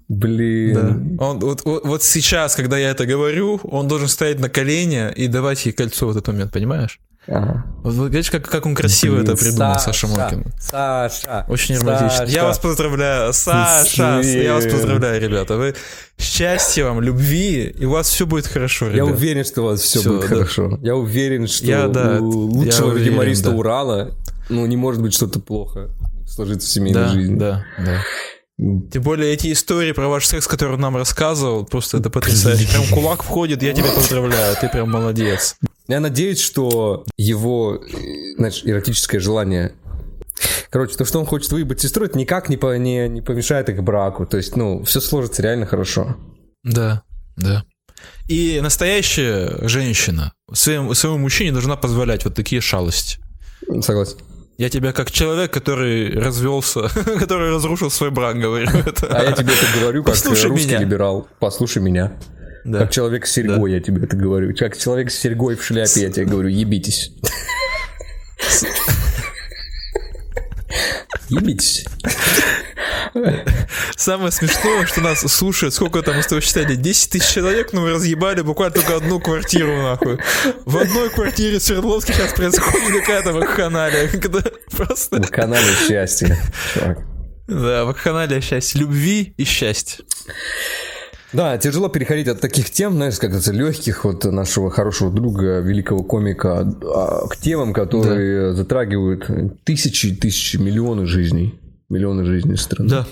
Блин. 0.09 1.16
Да. 1.16 1.25
Он, 1.25 1.38
вот, 1.40 1.64
вот, 1.64 1.85
вот 1.85 2.02
сейчас, 2.02 2.55
когда 2.55 2.78
я 2.78 2.90
это 2.90 3.07
говорю, 3.07 3.61
он 3.64 3.88
должен 3.88 4.09
стоять 4.09 4.38
на 4.38 4.49
колени 4.49 5.12
и 5.14 5.26
давать 5.28 5.66
ей 5.66 5.73
кольцо 5.73 6.07
в 6.07 6.11
этот 6.11 6.28
момент, 6.28 6.52
понимаешь? 6.52 7.00
Ага. 7.28 7.64
Вот, 7.83 7.95
вот 7.95 8.12
видишь, 8.12 8.30
как, 8.30 8.49
как 8.49 8.66
он 8.66 8.75
красиво 8.75 9.16
Блин, 9.16 9.25
это 9.25 9.37
придумал, 9.37 9.75
Саша, 9.75 9.87
Саша 9.87 10.06
Мокин. 10.06 10.45
Саша. 10.61 11.45
Очень 11.49 11.78
романтично. 11.78 12.25
Я 12.25 12.45
вас 12.45 12.59
поздравляю. 12.59 13.33
Саша, 13.33 14.21
я 14.21 14.54
вас 14.54 14.66
поздравляю, 14.66 15.21
ребята. 15.21 15.56
Вы 15.56 15.75
счастья 16.18 16.85
вам, 16.85 17.00
любви, 17.00 17.64
и 17.64 17.85
у 17.85 17.90
вас 17.90 18.09
все 18.09 18.26
будет 18.26 18.47
хорошо, 18.47 18.87
ребята. 18.87 19.04
Я 19.04 19.12
уверен, 19.12 19.45
что 19.45 19.62
у 19.62 19.64
вас 19.66 19.80
все, 19.80 20.00
все 20.00 20.09
будет 20.09 20.21
да. 20.23 20.26
хорошо. 20.28 20.78
Я 20.83 20.95
уверен, 20.95 21.47
что 21.49 21.66
я, 21.66 21.88
да, 21.88 22.18
у 22.21 22.28
лучшего 22.28 22.90
уверен, 22.90 23.14
юмориста 23.14 23.50
да. 23.50 23.56
Урала 23.56 24.14
ну, 24.49 24.66
не 24.66 24.76
может 24.76 25.02
быть 25.02 25.14
что-то 25.14 25.40
плохо 25.40 25.90
сложиться 26.26 26.68
в 26.68 26.71
семейной 26.71 27.02
да, 27.02 27.09
жизни. 27.09 27.38
Да, 27.38 27.64
да. 27.78 28.02
Тем 28.59 29.02
более 29.02 29.33
эти 29.33 29.52
истории 29.52 29.92
про 29.92 30.09
ваш 30.09 30.26
секс, 30.26 30.47
которые 30.47 30.76
он 30.76 30.80
нам 30.80 30.97
рассказывал, 30.97 31.66
просто 31.66 31.99
это 31.99 32.09
потрясающе. 32.09 32.68
Прям 32.68 32.87
кулак 32.88 33.23
входит, 33.23 33.62
я 33.62 33.75
тебя 33.75 33.92
поздравляю, 33.95 34.56
ты 34.61 34.68
прям 34.68 34.90
молодец. 34.90 35.56
Я 35.88 36.00
надеюсь, 36.00 36.40
что 36.40 37.05
его, 37.16 37.81
знаешь, 38.37 38.62
эротическое 38.64 39.21
желание 39.21 39.73
Короче, 40.71 40.97
то, 40.97 41.05
что 41.05 41.19
он 41.19 41.26
хочет 41.26 41.50
выебать 41.52 41.81
сестру, 41.81 42.05
это 42.05 42.19
никак 42.19 42.49
не, 42.49 42.57
по, 42.57 42.76
не, 42.76 43.09
не 43.09 43.23
помешает 43.23 43.69
их 43.71 43.83
браку. 43.83 44.26
То 44.26 44.37
есть, 44.37 44.57
ну, 44.57 44.83
все 44.85 45.00
сложится 45.00 45.43
реально 45.43 45.64
хорошо. 45.64 46.16
Да, 46.62 47.02
да. 47.37 47.64
И 48.28 48.61
настоящая 48.62 49.66
женщина 49.66 50.33
своему, 50.52 50.95
своему 50.95 51.19
мужчине 51.19 51.52
должна 51.52 51.76
позволять 51.76 52.25
вот 52.25 52.35
такие 52.35 52.61
шалости. 52.61 53.19
Согласен. 53.81 54.19
Я 54.59 54.71
тебя 54.71 54.93
как 54.93 55.11
человек, 55.11 55.52
который 55.52 56.11
развелся, 56.19 56.88
который 57.19 57.50
разрушил 57.50 57.90
свой 57.90 58.11
брак, 58.11 58.38
говорю 58.38 58.69
это. 58.71 59.07
А 59.09 59.23
я 59.23 59.33
тебе 59.33 59.52
это 59.52 59.81
говорю 59.81 60.02
как 60.02 60.14
Послушай 60.14 60.50
русский 60.50 60.69
меня. 60.69 60.78
либерал. 60.81 61.28
Послушай 61.38 61.83
меня. 61.83 62.19
Да. 62.66 62.80
Как 62.80 62.90
человек 62.90 63.26
с 63.26 63.32
серьгой 63.32 63.70
да. 63.70 63.76
я 63.76 63.80
тебе 63.80 64.02
это 64.02 64.16
говорю. 64.16 64.52
Как 64.56 64.76
человек 64.76 65.12
с 65.12 65.14
серьгой 65.14 65.54
в 65.54 65.64
шляпе 65.64 66.00
я 66.00 66.11
тебе 66.11 66.26
говорю, 66.26 66.49
ебитесь. 66.49 67.12
Ебитесь. 71.28 71.85
Самое 73.96 74.32
смешное, 74.32 74.85
что 74.87 75.00
нас 75.00 75.20
слушает, 75.20 75.75
сколько 75.75 76.02
там 76.02 76.20
с 76.20 76.26
тобой 76.26 76.42
считали, 76.42 76.75
10 76.75 77.11
тысяч 77.11 77.32
человек, 77.32 77.73
но 77.73 77.82
мы 77.82 77.90
разъебали 77.92 78.42
буквально 78.42 78.75
только 78.75 78.96
одну 78.96 79.20
квартиру, 79.20 79.82
нахуй. 79.82 80.18
В 80.64 80.76
одной 80.76 81.08
квартире 81.11 81.61
Свердловске 81.61 82.14
сейчас 82.14 82.32
происходит 82.32 83.00
какая-то 83.00 83.32
вакханалия. 83.32 84.08
Когда 84.08 84.42
просто... 84.76 85.18
Вакханалия 85.18 85.75
счастья. 85.87 86.37
Да, 87.46 87.85
вакханалия 87.85 88.40
счастья, 88.40 88.80
любви 88.80 89.35
и 89.37 89.44
счастья. 89.44 90.04
Да, 91.37 91.59
тяжело 91.59 91.88
переходить 91.88 92.28
от 92.28 92.40
таких 92.40 92.71
тем, 92.71 92.95
знаешь, 92.95 93.19
как 93.19 93.35
это 93.35 93.52
легких 93.52 94.05
вот 94.05 94.25
нашего 94.25 94.71
хорошего 94.71 95.12
друга, 95.12 95.61
великого 95.61 96.02
комика, 96.02 96.61
а, 96.61 97.26
к 97.28 97.37
темам, 97.37 97.75
которые 97.75 98.50
да. 98.50 98.52
затрагивают 98.55 99.31
тысячи, 99.64 100.14
тысячи, 100.16 100.57
миллионы 100.57 101.07
жизней, 101.07 101.61
миллионы 101.90 102.25
жизней 102.25 102.57
страны. 102.57 102.88
Да, 102.88 103.07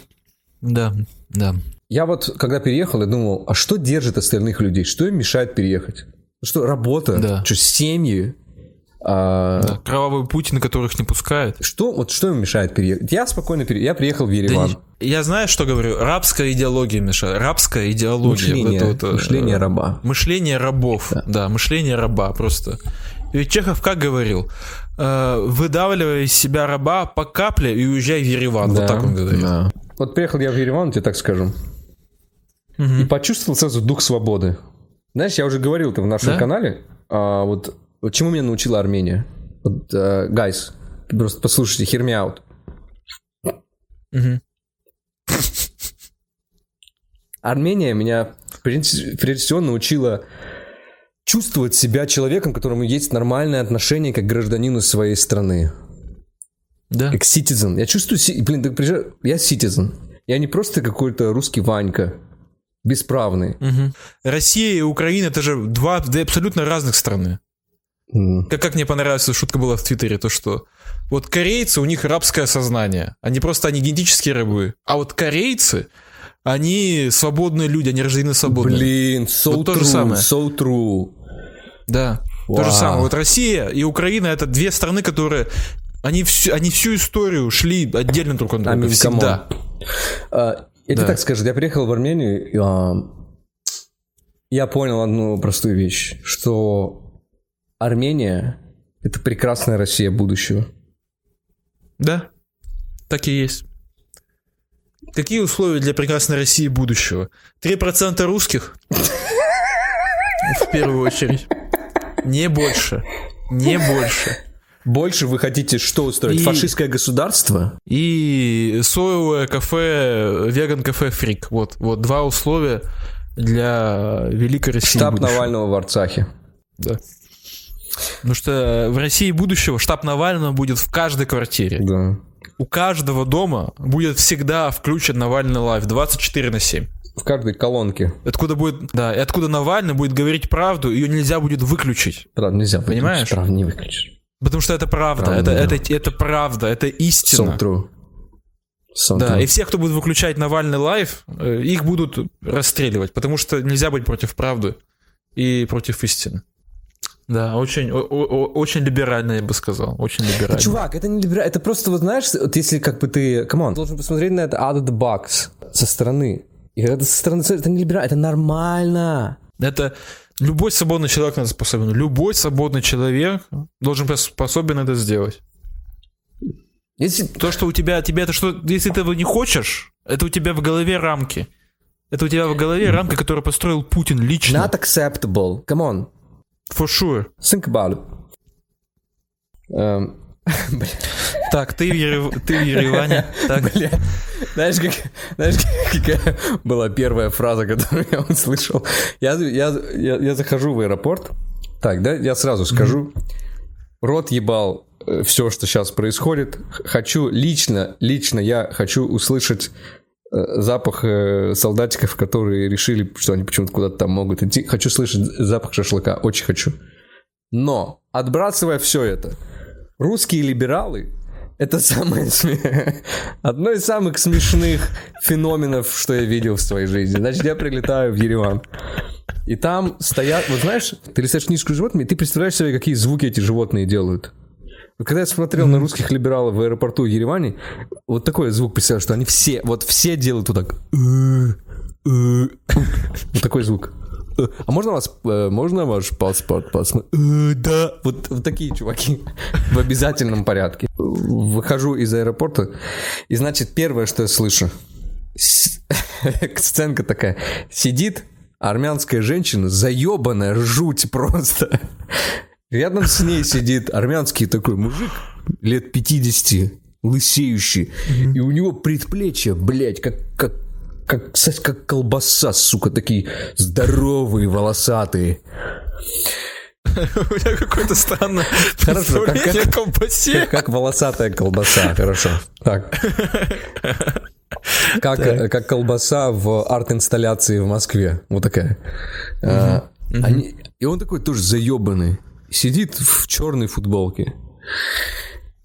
да, 0.63 0.95
да. 1.29 1.55
Я 1.91 2.07
вот, 2.07 2.35
когда 2.39 2.61
переехал, 2.61 3.01
я 3.03 3.07
думал, 3.07 3.45
а 3.47 3.53
что 3.53 3.77
держит 3.77 4.17
остальных 4.17 4.61
людей? 4.63 4.85
Что 4.85 5.07
им 5.07 5.19
мешает 5.19 5.55
переехать? 5.55 6.07
Что, 6.43 6.65
работа? 6.65 7.19
Да. 7.19 7.45
Что, 7.45 7.55
семьи? 7.57 8.35
А... 9.07 9.61
Да, 9.61 9.81
кровавый 9.85 10.27
путь, 10.27 10.53
на 10.53 10.61
которых 10.61 10.99
не 10.99 11.05
пускают. 11.05 11.57
Что, 11.61 11.93
вот 11.93 12.11
что 12.11 12.29
им 12.29 12.41
мешает 12.41 12.75
переехать? 12.75 13.13
Я 13.13 13.27
спокойно 13.27 13.67
переехал. 13.67 13.85
Я 13.85 13.95
приехал 13.95 14.27
в 14.27 14.31
Ереван. 14.31 14.71
Да, 14.71 14.79
я 15.01 15.23
знаю, 15.23 15.47
что 15.47 15.67
говорю. 15.67 15.99
Рабская 15.99 16.53
идеология 16.53 17.01
мешает. 17.01 17.39
Рабская 17.39 17.91
идеология. 17.91 18.31
Мышление, 18.55 18.85
вот 18.85 19.03
вот, 19.03 19.13
мышление 19.13 19.57
раба. 19.59 20.01
Мышление 20.03 20.57
рабов. 20.57 21.09
Да. 21.11 21.23
да, 21.27 21.49
мышление 21.51 21.97
раба 21.97 22.33
просто. 22.33 22.79
Ведь 23.35 23.51
Чехов 23.51 23.83
как 23.83 23.99
говорил? 23.99 24.49
Э, 24.97 25.39
выдавливая 25.45 26.23
из 26.23 26.33
себя 26.33 26.67
раба 26.67 27.05
по 27.05 27.25
капле 27.25 27.75
и 27.79 27.85
уезжай 27.85 28.23
в 28.23 28.27
Ереван. 28.27 28.73
Да, 28.73 28.81
вот 28.81 28.89
так 28.89 29.03
он 29.03 29.15
говорил. 29.15 29.41
Да. 29.41 29.71
Вот 29.99 30.15
приехал 30.15 30.39
я 30.41 30.51
в 30.51 30.57
Ереван, 30.57 30.93
тебе 30.93 31.03
так 31.03 31.17
скажу. 31.17 31.53
Угу. 32.79 33.03
И 33.03 33.05
почувствовал 33.05 33.57
сразу 33.57 33.83
дух 33.83 34.01
свободы. 34.01 34.57
Знаешь, 35.15 35.35
я 35.35 35.45
уже 35.45 35.59
говорил 35.59 35.93
это 35.93 36.01
в 36.01 36.07
нашем 36.07 36.33
да? 36.35 36.39
канале. 36.39 36.81
А, 37.09 37.45
вот 37.45 37.77
вот 38.05 38.13
чему 38.13 38.29
меня 38.29 38.43
научила 38.43 38.79
Армения? 38.79 39.25
Вот, 39.63 39.91
uh, 39.95 40.29
guys, 40.29 40.73
просто 41.09 41.41
послушайте, 41.41 41.85
hear 41.85 42.05
me 42.05 42.13
out. 42.13 42.43
Армения 47.41 47.95
меня 47.95 48.35
прежде 48.63 49.17
всего 49.37 49.63
научила 49.63 50.27
чувствовать 51.25 51.75
себя 51.75 52.05
человеком, 52.05 52.53
которому 52.53 52.83
есть 52.83 53.11
нормальное 53.11 53.63
отношение 53.63 54.13
как 54.13 54.27
гражданину 54.27 54.83
своей 54.83 55.17
страны. 55.17 55.73
Да. 56.91 57.11
Как 57.11 57.23
citizen. 57.23 57.79
Я 57.79 57.87
чувствую, 57.87 58.21
блин, 58.45 58.63
так 58.63 58.77
приезжаю, 58.77 59.17
я 59.23 59.37
citizen. 59.37 59.95
Я 60.27 60.37
не 60.37 60.47
просто 60.47 60.83
какой-то 60.83 61.33
русский 61.33 61.63
Ванька, 61.63 62.13
бесправный. 62.85 63.53
Угу. 63.53 63.95
Россия 64.25 64.75
и 64.75 64.83
Украина 64.83 65.29
это 65.29 65.41
же 65.41 65.57
два 65.65 65.97
абсолютно 65.97 66.67
разных 66.67 66.97
страны. 66.97 67.39
Mm. 68.15 68.45
Как, 68.49 68.63
как 68.63 68.75
мне 68.75 68.87
понравилась 68.87 69.29
шутка 69.33 69.59
была 69.59 69.77
в 69.77 69.83
Твиттере, 69.83 70.19
то 70.19 70.29
что 70.29 70.67
вот 71.11 71.27
корейцы, 71.27 71.81
у 71.81 71.85
них 71.85 72.05
рабское 72.05 72.47
сознание. 72.47 73.17
Они 73.21 73.41
просто, 73.41 73.69
они 73.69 73.81
генетические 73.81 74.35
рабы. 74.35 74.75
А 74.85 74.97
вот 74.97 75.13
корейцы, 75.13 75.89
они 76.45 77.09
свободные 77.11 77.69
люди, 77.69 77.89
они 77.89 78.03
рождены 78.03 78.35
свободными. 78.35 78.79
Блин, 78.79 79.25
so 79.25 79.57
вот 79.57 79.69
true, 79.69 79.75
то 79.75 79.79
же 79.81 79.85
самое. 79.85 80.21
so 80.21 80.57
true. 80.57 81.13
Да, 81.87 82.23
wow. 82.49 82.57
то 82.57 82.65
же 82.65 82.73
самое. 82.73 83.03
Вот 83.03 83.15
Россия 83.15 83.69
и 83.69 83.83
Украина 83.83 84.29
это 84.29 84.47
две 84.47 84.71
страны, 84.71 85.03
которые 85.03 85.49
они 86.03 86.23
всю, 86.23 86.55
они 86.55 86.71
всю 86.71 86.95
историю 86.95 87.51
шли 87.51 87.91
отдельно 87.93 88.35
друг 88.37 88.55
от 88.55 88.63
друга. 88.63 88.79
I 88.79 88.83
mean, 88.83 88.89
всегда. 88.91 89.49
Uh, 90.31 90.65
я 90.87 90.95
да. 90.95 90.95
тебе 90.95 91.07
так 91.07 91.19
скажу, 91.19 91.45
я 91.45 91.55
приехал 91.55 91.87
в 91.87 91.93
Армению, 91.93 92.55
uh, 92.55 93.11
я 94.51 94.67
понял 94.67 95.03
одну 95.03 95.39
простую 95.41 95.77
вещь, 95.77 96.21
что 96.23 97.04
Армения— 97.85 98.59
это 99.03 99.21
прекрасная 99.21 99.77
Россия 99.77 100.11
будущего. 100.11 100.67
Да, 101.99 102.31
так 103.09 103.29
и 103.29 103.33
есть. 103.33 103.65
Какие 105.13 105.41
условия 105.41 105.81
для 105.81 105.93
прекрасной 105.93 106.37
России 106.37 106.69
будущего? 106.69 107.29
3% 107.63 108.23
русских? 108.25 108.77
В 108.91 110.71
первую 110.73 111.01
очередь. 111.01 111.47
Не 112.25 112.49
больше. 112.49 113.05
Не 113.51 113.79
больше. 113.79 114.39
Больше 114.87 115.27
вы 115.27 115.39
хотите 115.39 115.77
что 115.79 116.05
устроить? 116.05 116.41
И... 116.41 116.43
Фашистское 116.43 116.89
государство? 116.89 117.79
И 117.87 118.81
соевое 118.83 119.47
кафе, 119.47 120.47
веган-кафе 120.49 121.11
Фрик. 121.11 121.51
Вот, 121.51 121.77
вот 121.79 122.01
два 122.01 122.23
условия 122.23 122.81
для 123.37 124.27
Великой 124.31 124.75
России. 124.75 124.99
Штаб 124.99 125.15
будущего. 125.15 125.35
Навального 125.35 125.67
в 125.67 125.75
Арцахе. 125.75 126.27
Да. 126.79 126.99
Потому 128.17 128.35
что 128.35 128.89
в 128.91 128.99
России 128.99 129.31
будущего 129.31 129.79
штаб 129.79 130.05
Навального 130.05 130.53
будет 130.53 130.79
в 130.79 130.91
каждой 130.91 131.27
квартире. 131.27 131.79
Да. 131.81 132.19
У 132.59 132.67
каждого 132.67 133.27
дома 133.27 133.73
будет 133.79 134.19
всегда 134.19 134.71
включен 134.71 135.19
Навальный 135.19 135.61
лайв 135.61 135.87
24 135.87 136.51
на 136.51 136.61
7. 136.61 136.87
В 137.17 137.23
каждой 137.23 137.55
колонке. 137.55 138.13
Откуда 138.25 138.57
будет, 138.57 138.91
да, 138.93 139.13
и 139.15 139.19
откуда 139.19 139.49
Навальный 139.49 139.95
будет 139.95 140.13
говорить 140.13 140.51
правду, 140.51 140.91
ее 140.91 141.09
нельзя 141.09 141.41
будет 141.41 141.63
выключить. 141.63 142.27
Правда, 142.35 142.59
нельзя 142.59 142.81
Понимаешь? 142.81 143.31
Правда 143.31 143.53
не 143.53 143.65
выключишь. 143.65 144.21
Потому 144.41 144.61
что 144.61 144.75
это 144.75 144.87
правда, 144.87 145.27
правда 145.27 145.53
это, 145.53 145.69
да. 145.69 145.77
это, 145.77 145.95
это 145.95 146.11
правда, 146.11 146.67
это 146.67 146.87
истина. 146.87 147.51
So 147.51 147.59
true. 147.59 147.89
So 148.95 149.19
да, 149.19 149.39
true. 149.39 149.43
и 149.43 149.47
все, 149.47 149.65
кто 149.65 149.79
будет 149.79 149.93
выключать 149.93 150.39
Навальный 150.39 150.79
лайв, 150.79 151.25
э, 151.27 151.63
их 151.63 151.85
будут 151.85 152.19
расстреливать, 152.43 153.13
потому 153.13 153.37
что 153.37 153.61
нельзя 153.63 153.91
быть 153.91 154.05
против 154.05 154.35
правды 154.35 154.77
и 155.35 155.67
против 155.69 156.03
истины. 156.05 156.43
Да, 157.27 157.57
очень, 157.57 157.91
о, 157.91 158.01
о, 158.01 158.47
очень 158.53 158.83
либерально, 158.83 159.33
я 159.33 159.43
бы 159.43 159.55
сказал. 159.55 159.95
Очень 159.99 160.25
либерально. 160.25 160.61
Чувак, 160.61 160.95
это 160.95 161.09
не 161.09 161.23
либерально. 161.23 161.49
Это 161.49 161.61
просто, 161.61 161.91
вот 161.91 162.01
знаешь, 162.01 162.27
вот 162.35 162.55
если 162.57 162.79
как 162.79 163.01
бы 163.01 163.09
ты... 163.09 163.47
Come 163.47 163.63
on, 163.63 163.75
должен 163.75 163.97
посмотреть 163.97 164.33
на 164.33 164.41
это 164.41 164.59
out 164.59 164.77
of 164.77 164.85
the 164.85 164.97
box 164.97 165.51
со 165.73 165.87
стороны. 165.87 166.45
И 166.75 166.83
это 166.83 167.05
со 167.05 167.19
стороны... 167.19 167.43
Это 167.43 167.71
не 167.71 167.79
либерально, 167.79 168.07
это 168.07 168.17
нормально. 168.17 169.39
Это 169.59 169.95
любой 170.39 170.71
свободный 170.71 171.09
человек 171.09 171.37
на 171.37 171.43
это 171.43 171.51
способен. 171.51 171.93
Любой 171.93 172.35
свободный 172.35 172.83
человек 172.83 173.43
должен 173.81 174.15
способен 174.17 174.79
это 174.79 174.95
сделать. 174.95 175.41
Если... 176.99 177.27
То, 177.27 177.53
что 177.53 177.67
у 177.67 177.73
тебя, 177.73 178.03
тебе 178.03 178.23
это 178.25 178.33
что, 178.33 178.55
если 178.65 178.91
ты 178.91 179.01
этого 179.01 179.15
не 179.15 179.25
хочешь, 179.25 179.93
это 180.05 180.27
у 180.27 180.29
тебя 180.29 180.53
в 180.53 180.61
голове 180.61 180.99
рамки. 180.99 181.49
Это 182.11 182.27
у 182.27 182.29
тебя 182.29 182.47
в 182.47 182.55
голове 182.55 182.91
рамка, 182.91 183.17
которую 183.17 183.43
построил 183.43 183.83
Путин 183.83 184.21
лично. 184.21 184.59
Not 184.59 184.79
acceptable. 184.79 185.65
Come 185.65 185.81
on. 185.81 186.07
For 186.75 186.89
sure. 186.89 187.27
Think 187.41 187.67
about 187.67 187.93
it. 187.93 187.99
Um, 189.75 190.21
так, 191.51 191.73
ты 191.73 191.91
в, 191.91 191.95
Ерев... 191.95 192.35
ты 192.47 192.59
в 192.59 192.63
Ереване. 192.63 193.25
Так. 193.49 193.73
Бля. 193.73 193.91
Знаешь, 194.55 194.77
как, 194.77 194.93
знаешь, 195.37 195.55
какая 195.91 196.37
была 196.65 196.91
первая 196.91 197.31
фраза, 197.31 197.67
которую 197.67 198.07
я 198.11 198.21
услышал? 198.21 198.87
Я, 199.21 199.35
я, 199.35 199.75
я, 199.95 200.17
я 200.17 200.35
захожу 200.35 200.75
в 200.75 200.81
аэропорт. 200.81 201.31
Так, 201.81 202.03
да, 202.03 202.13
я 202.15 202.35
сразу 202.35 202.67
скажу. 202.67 203.13
Mm-hmm. 203.15 203.23
рот 204.03 204.31
ебал 204.33 204.87
э, 205.07 205.23
все, 205.23 205.49
что 205.49 205.67
сейчас 205.67 205.91
происходит. 205.93 206.59
Хочу 206.85 207.29
лично, 207.29 207.97
лично 208.01 208.41
я 208.41 208.69
хочу 208.71 209.07
услышать 209.07 209.71
запах 210.35 211.05
э, 211.05 211.55
солдатиков, 211.55 212.17
которые 212.17 212.69
решили, 212.69 213.13
что 213.17 213.35
они 213.35 213.45
почему-то 213.45 213.73
куда-то 213.73 213.99
там 213.99 214.11
могут 214.11 214.43
идти. 214.43 214.65
Хочу 214.65 214.91
слышать 214.91 215.25
запах 215.39 215.75
шашлыка, 215.75 216.19
очень 216.23 216.45
хочу. 216.45 216.73
Но, 217.53 218.03
отбрасывая 218.11 218.79
все 218.79 219.05
это, 219.05 219.33
русские 219.99 220.43
либералы 220.43 221.13
это 221.57 221.79
самое 221.79 222.29
одно 223.43 223.71
из 223.71 223.85
самых 223.85 224.19
смешных 224.19 224.89
феноменов, 225.23 225.95
что 225.97 226.15
я 226.15 226.23
видел 226.23 226.57
в 226.57 226.61
своей 226.61 226.87
жизни. 226.87 227.17
Значит, 227.17 227.45
я 227.45 227.55
прилетаю 227.55 228.13
в 228.13 228.17
Ереван. 228.17 228.63
И 229.47 229.55
там 229.55 229.97
стоят, 230.01 230.49
вот 230.49 230.61
знаешь, 230.61 230.95
ты 231.15 231.23
листаешь 231.23 231.47
книжку 231.47 231.73
с 231.73 231.77
животными, 231.77 232.05
и 232.05 232.07
ты 232.07 232.17
представляешь 232.17 232.57
себе, 232.57 232.73
какие 232.73 232.95
звуки 232.95 233.27
эти 233.27 233.41
животные 233.41 233.87
делают. 233.87 234.33
Когда 234.99 235.21
я 235.21 235.27
смотрел 235.27 235.67
на 235.67 235.81
русских 235.81 236.13
либералов 236.13 236.55
в 236.55 236.61
аэропорту 236.61 237.05
Ереване, 237.05 237.57
вот 238.07 238.25
такой 238.25 238.51
звук 238.51 238.75
представляю, 238.75 239.01
что 239.01 239.15
они 239.15 239.25
все, 239.25 239.61
вот 239.65 239.83
все 239.83 240.17
делают 240.17 240.49
вот 240.49 240.55
так. 240.55 240.77
Вот 242.05 243.43
такой 243.43 243.65
звук. 243.65 243.93
А 244.67 244.73
можно 244.73 244.93
вас, 244.93 245.11
э, 245.25 245.49
можно 245.51 245.85
ваш 245.85 246.11
паспорт 246.11 246.71
посмотреть? 246.71 247.61
Да. 247.61 247.95
Вот, 248.05 248.29
вот 248.29 248.45
такие 248.45 248.75
чуваки 248.75 249.23
в 249.73 249.79
обязательном 249.79 250.45
порядке. 250.45 250.87
Выхожу 250.97 251.95
из 251.95 252.13
аэропорта, 252.15 252.71
и 253.29 253.37
значит, 253.37 253.75
первое, 253.75 254.07
что 254.07 254.23
я 254.23 254.29
слышу, 254.29 254.71
сценка 256.57 257.03
такая, 257.05 257.37
сидит 257.71 258.25
армянская 258.59 259.23
женщина, 259.23 259.69
заебанная, 259.69 260.55
жуть 260.55 261.11
просто. 261.11 261.81
Рядом 262.75 263.07
с 263.07 263.21
ней 263.21 263.45
сидит 263.45 263.89
армянский 263.95 264.47
такой 264.47 264.75
мужик, 264.75 265.13
лет 265.61 265.93
50, 265.93 266.73
лысеющий, 267.05 267.93
и 268.35 268.41
у 268.41 268.51
него 268.51 268.73
предплечье, 268.73 269.55
блядь, 269.55 270.01
как, 270.01 270.15
как 270.37 270.55
как, 271.07 271.35
как 271.63 271.87
колбаса, 271.87 272.53
сука, 272.53 272.91
такие 272.91 273.29
здоровые, 273.57 274.49
волосатые. 274.49 275.39
У 276.85 276.91
меня 277.35 277.57
какое-то 277.57 277.95
странное 277.95 278.47
Хорошо, 278.81 279.25
как, 279.25 279.41
как, 279.41 279.73
колбасе. 279.73 280.41
Как, 280.41 280.51
как 280.51 280.69
волосатая 280.69 281.31
колбаса, 281.31 281.95
хорошо. 281.95 282.31
Так. 282.59 283.01
Как, 285.01 285.19
так. 285.19 285.53
как 285.53 285.67
колбаса 285.69 286.33
в 286.33 286.65
арт-инсталляции 286.69 287.59
в 287.59 287.67
Москве. 287.67 288.23
Вот 288.29 288.43
такая. 288.43 288.79
Угу. 289.43 289.51
А, 289.51 289.91
угу. 290.11 290.25
Они, 290.25 290.57
и 290.81 290.85
он 290.87 290.99
такой 290.99 291.21
тоже 291.21 291.43
заебанный. 291.43 292.19
Сидит 292.55 292.95
в 292.95 293.27
черной 293.27 293.67
футболке. 293.67 294.33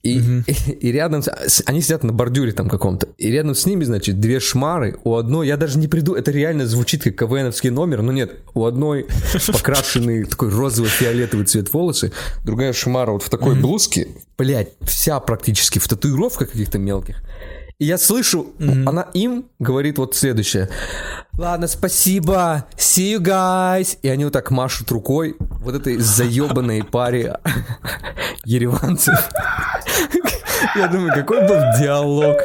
И, 0.02 0.20
угу. 0.20 0.44
и, 0.48 0.72
и 0.88 0.92
рядом, 0.92 1.22
они 1.66 1.82
сидят 1.82 2.04
на 2.04 2.12
бордюре 2.14 2.52
там 2.52 2.68
каком-то, 2.68 3.10
и 3.18 3.30
рядом 3.30 3.54
с 3.54 3.66
ними, 3.68 3.84
значит, 3.84 4.20
две 4.20 4.40
шмары, 4.40 4.98
у 5.04 5.16
одной, 5.16 5.48
я 5.48 5.58
даже 5.58 5.78
не 5.78 5.88
приду, 5.88 6.16
это 6.16 6.32
реально 6.32 6.66
звучит 6.66 7.04
как 7.04 7.16
КВНовский 7.16 7.70
номер, 7.70 8.02
но 8.02 8.12
нет, 8.12 8.40
у 8.56 8.66
одной 8.66 9.06
покрашенный 9.48 10.24
такой 10.24 10.50
розово-фиолетовый 10.50 11.46
цвет 11.46 11.72
волосы, 11.74 12.12
другая 12.44 12.74
шмара 12.74 13.12
вот 13.12 13.24
в 13.24 13.30
такой 13.30 13.54
блузке, 13.56 14.08
блядь, 14.38 14.70
вся 14.82 15.20
практически 15.20 15.78
в 15.78 15.88
татуировках 15.88 16.52
каких-то 16.52 16.80
мелких, 16.80 17.22
и 17.80 17.86
я 17.86 17.98
слышу, 17.98 18.54
mm-hmm. 18.60 18.84
она 18.88 19.04
им 19.14 19.46
говорит 19.58 19.98
вот 19.98 20.14
следующее. 20.14 20.70
Ладно, 21.38 21.68
спасибо, 21.68 22.66
see 22.76 23.16
you 23.16 23.20
guys. 23.20 23.98
И 24.02 24.10
они 24.10 24.26
вот 24.26 24.34
так 24.34 24.52
машут 24.52 24.92
рукой 24.92 25.38
вот 25.40 25.76
этой 25.76 25.96
заебанной 25.96 26.84
паре 26.84 27.40
ереванцев. 28.44 29.30
Я 30.76 30.88
думаю, 30.88 31.14
какой 31.14 31.48
был 31.48 31.62
диалог, 31.80 32.38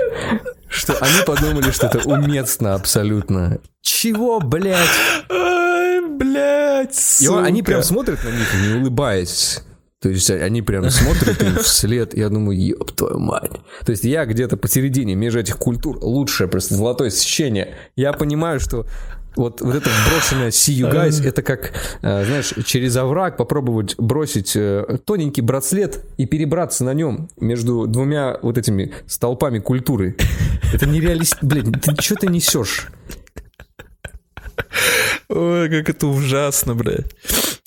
что 0.68 0.96
они 1.00 1.24
подумали, 1.26 1.72
что 1.72 1.88
это 1.88 2.08
уместно 2.08 2.74
абсолютно. 2.74 3.58
Чего, 3.80 4.38
блядь? 4.38 4.86
Ай, 5.28 6.00
блядь, 6.00 7.20
И 7.20 7.26
они 7.26 7.64
прям 7.64 7.82
смотрят 7.82 8.22
на 8.22 8.28
них, 8.28 8.54
не 8.54 8.74
улыбаясь. 8.80 9.64
То 10.04 10.10
есть 10.10 10.30
они 10.30 10.60
прям 10.60 10.90
смотрят 10.90 11.42
им 11.42 11.56
вслед, 11.56 12.12
я 12.14 12.28
думаю, 12.28 12.62
ёб 12.62 12.92
твою 12.92 13.18
мать. 13.18 13.52
То 13.86 13.92
есть 13.92 14.04
я 14.04 14.26
где-то 14.26 14.58
посередине 14.58 15.14
между 15.14 15.40
этих 15.40 15.56
культур, 15.56 15.96
лучшее 16.02 16.46
просто 16.46 16.74
золотое 16.74 17.08
сечение. 17.08 17.74
Я 17.96 18.12
понимаю, 18.12 18.60
что 18.60 18.84
вот, 19.34 19.62
вот 19.62 19.74
это 19.74 19.88
брошенное 20.06 20.50
see 20.50 20.74
you 20.74 20.92
guys, 20.92 21.26
это 21.26 21.40
как, 21.40 21.72
э, 22.02 22.24
знаешь, 22.26 22.52
через 22.66 22.94
овраг 22.98 23.38
попробовать 23.38 23.94
бросить 23.96 24.54
э, 24.56 24.98
тоненький 25.06 25.40
браслет 25.40 26.04
и 26.18 26.26
перебраться 26.26 26.84
на 26.84 26.92
нем 26.92 27.30
между 27.40 27.86
двумя 27.86 28.38
вот 28.42 28.58
этими 28.58 28.92
столпами 29.06 29.58
культуры. 29.58 30.18
Это 30.74 30.84
нереалистично. 30.84 31.48
Блин, 31.48 31.72
ты 31.72 31.94
что 32.02 32.16
ты 32.16 32.26
несешь? 32.26 32.88
Ой, 35.30 35.70
как 35.70 35.88
это 35.88 36.06
ужасно, 36.08 36.74
блядь. 36.74 37.06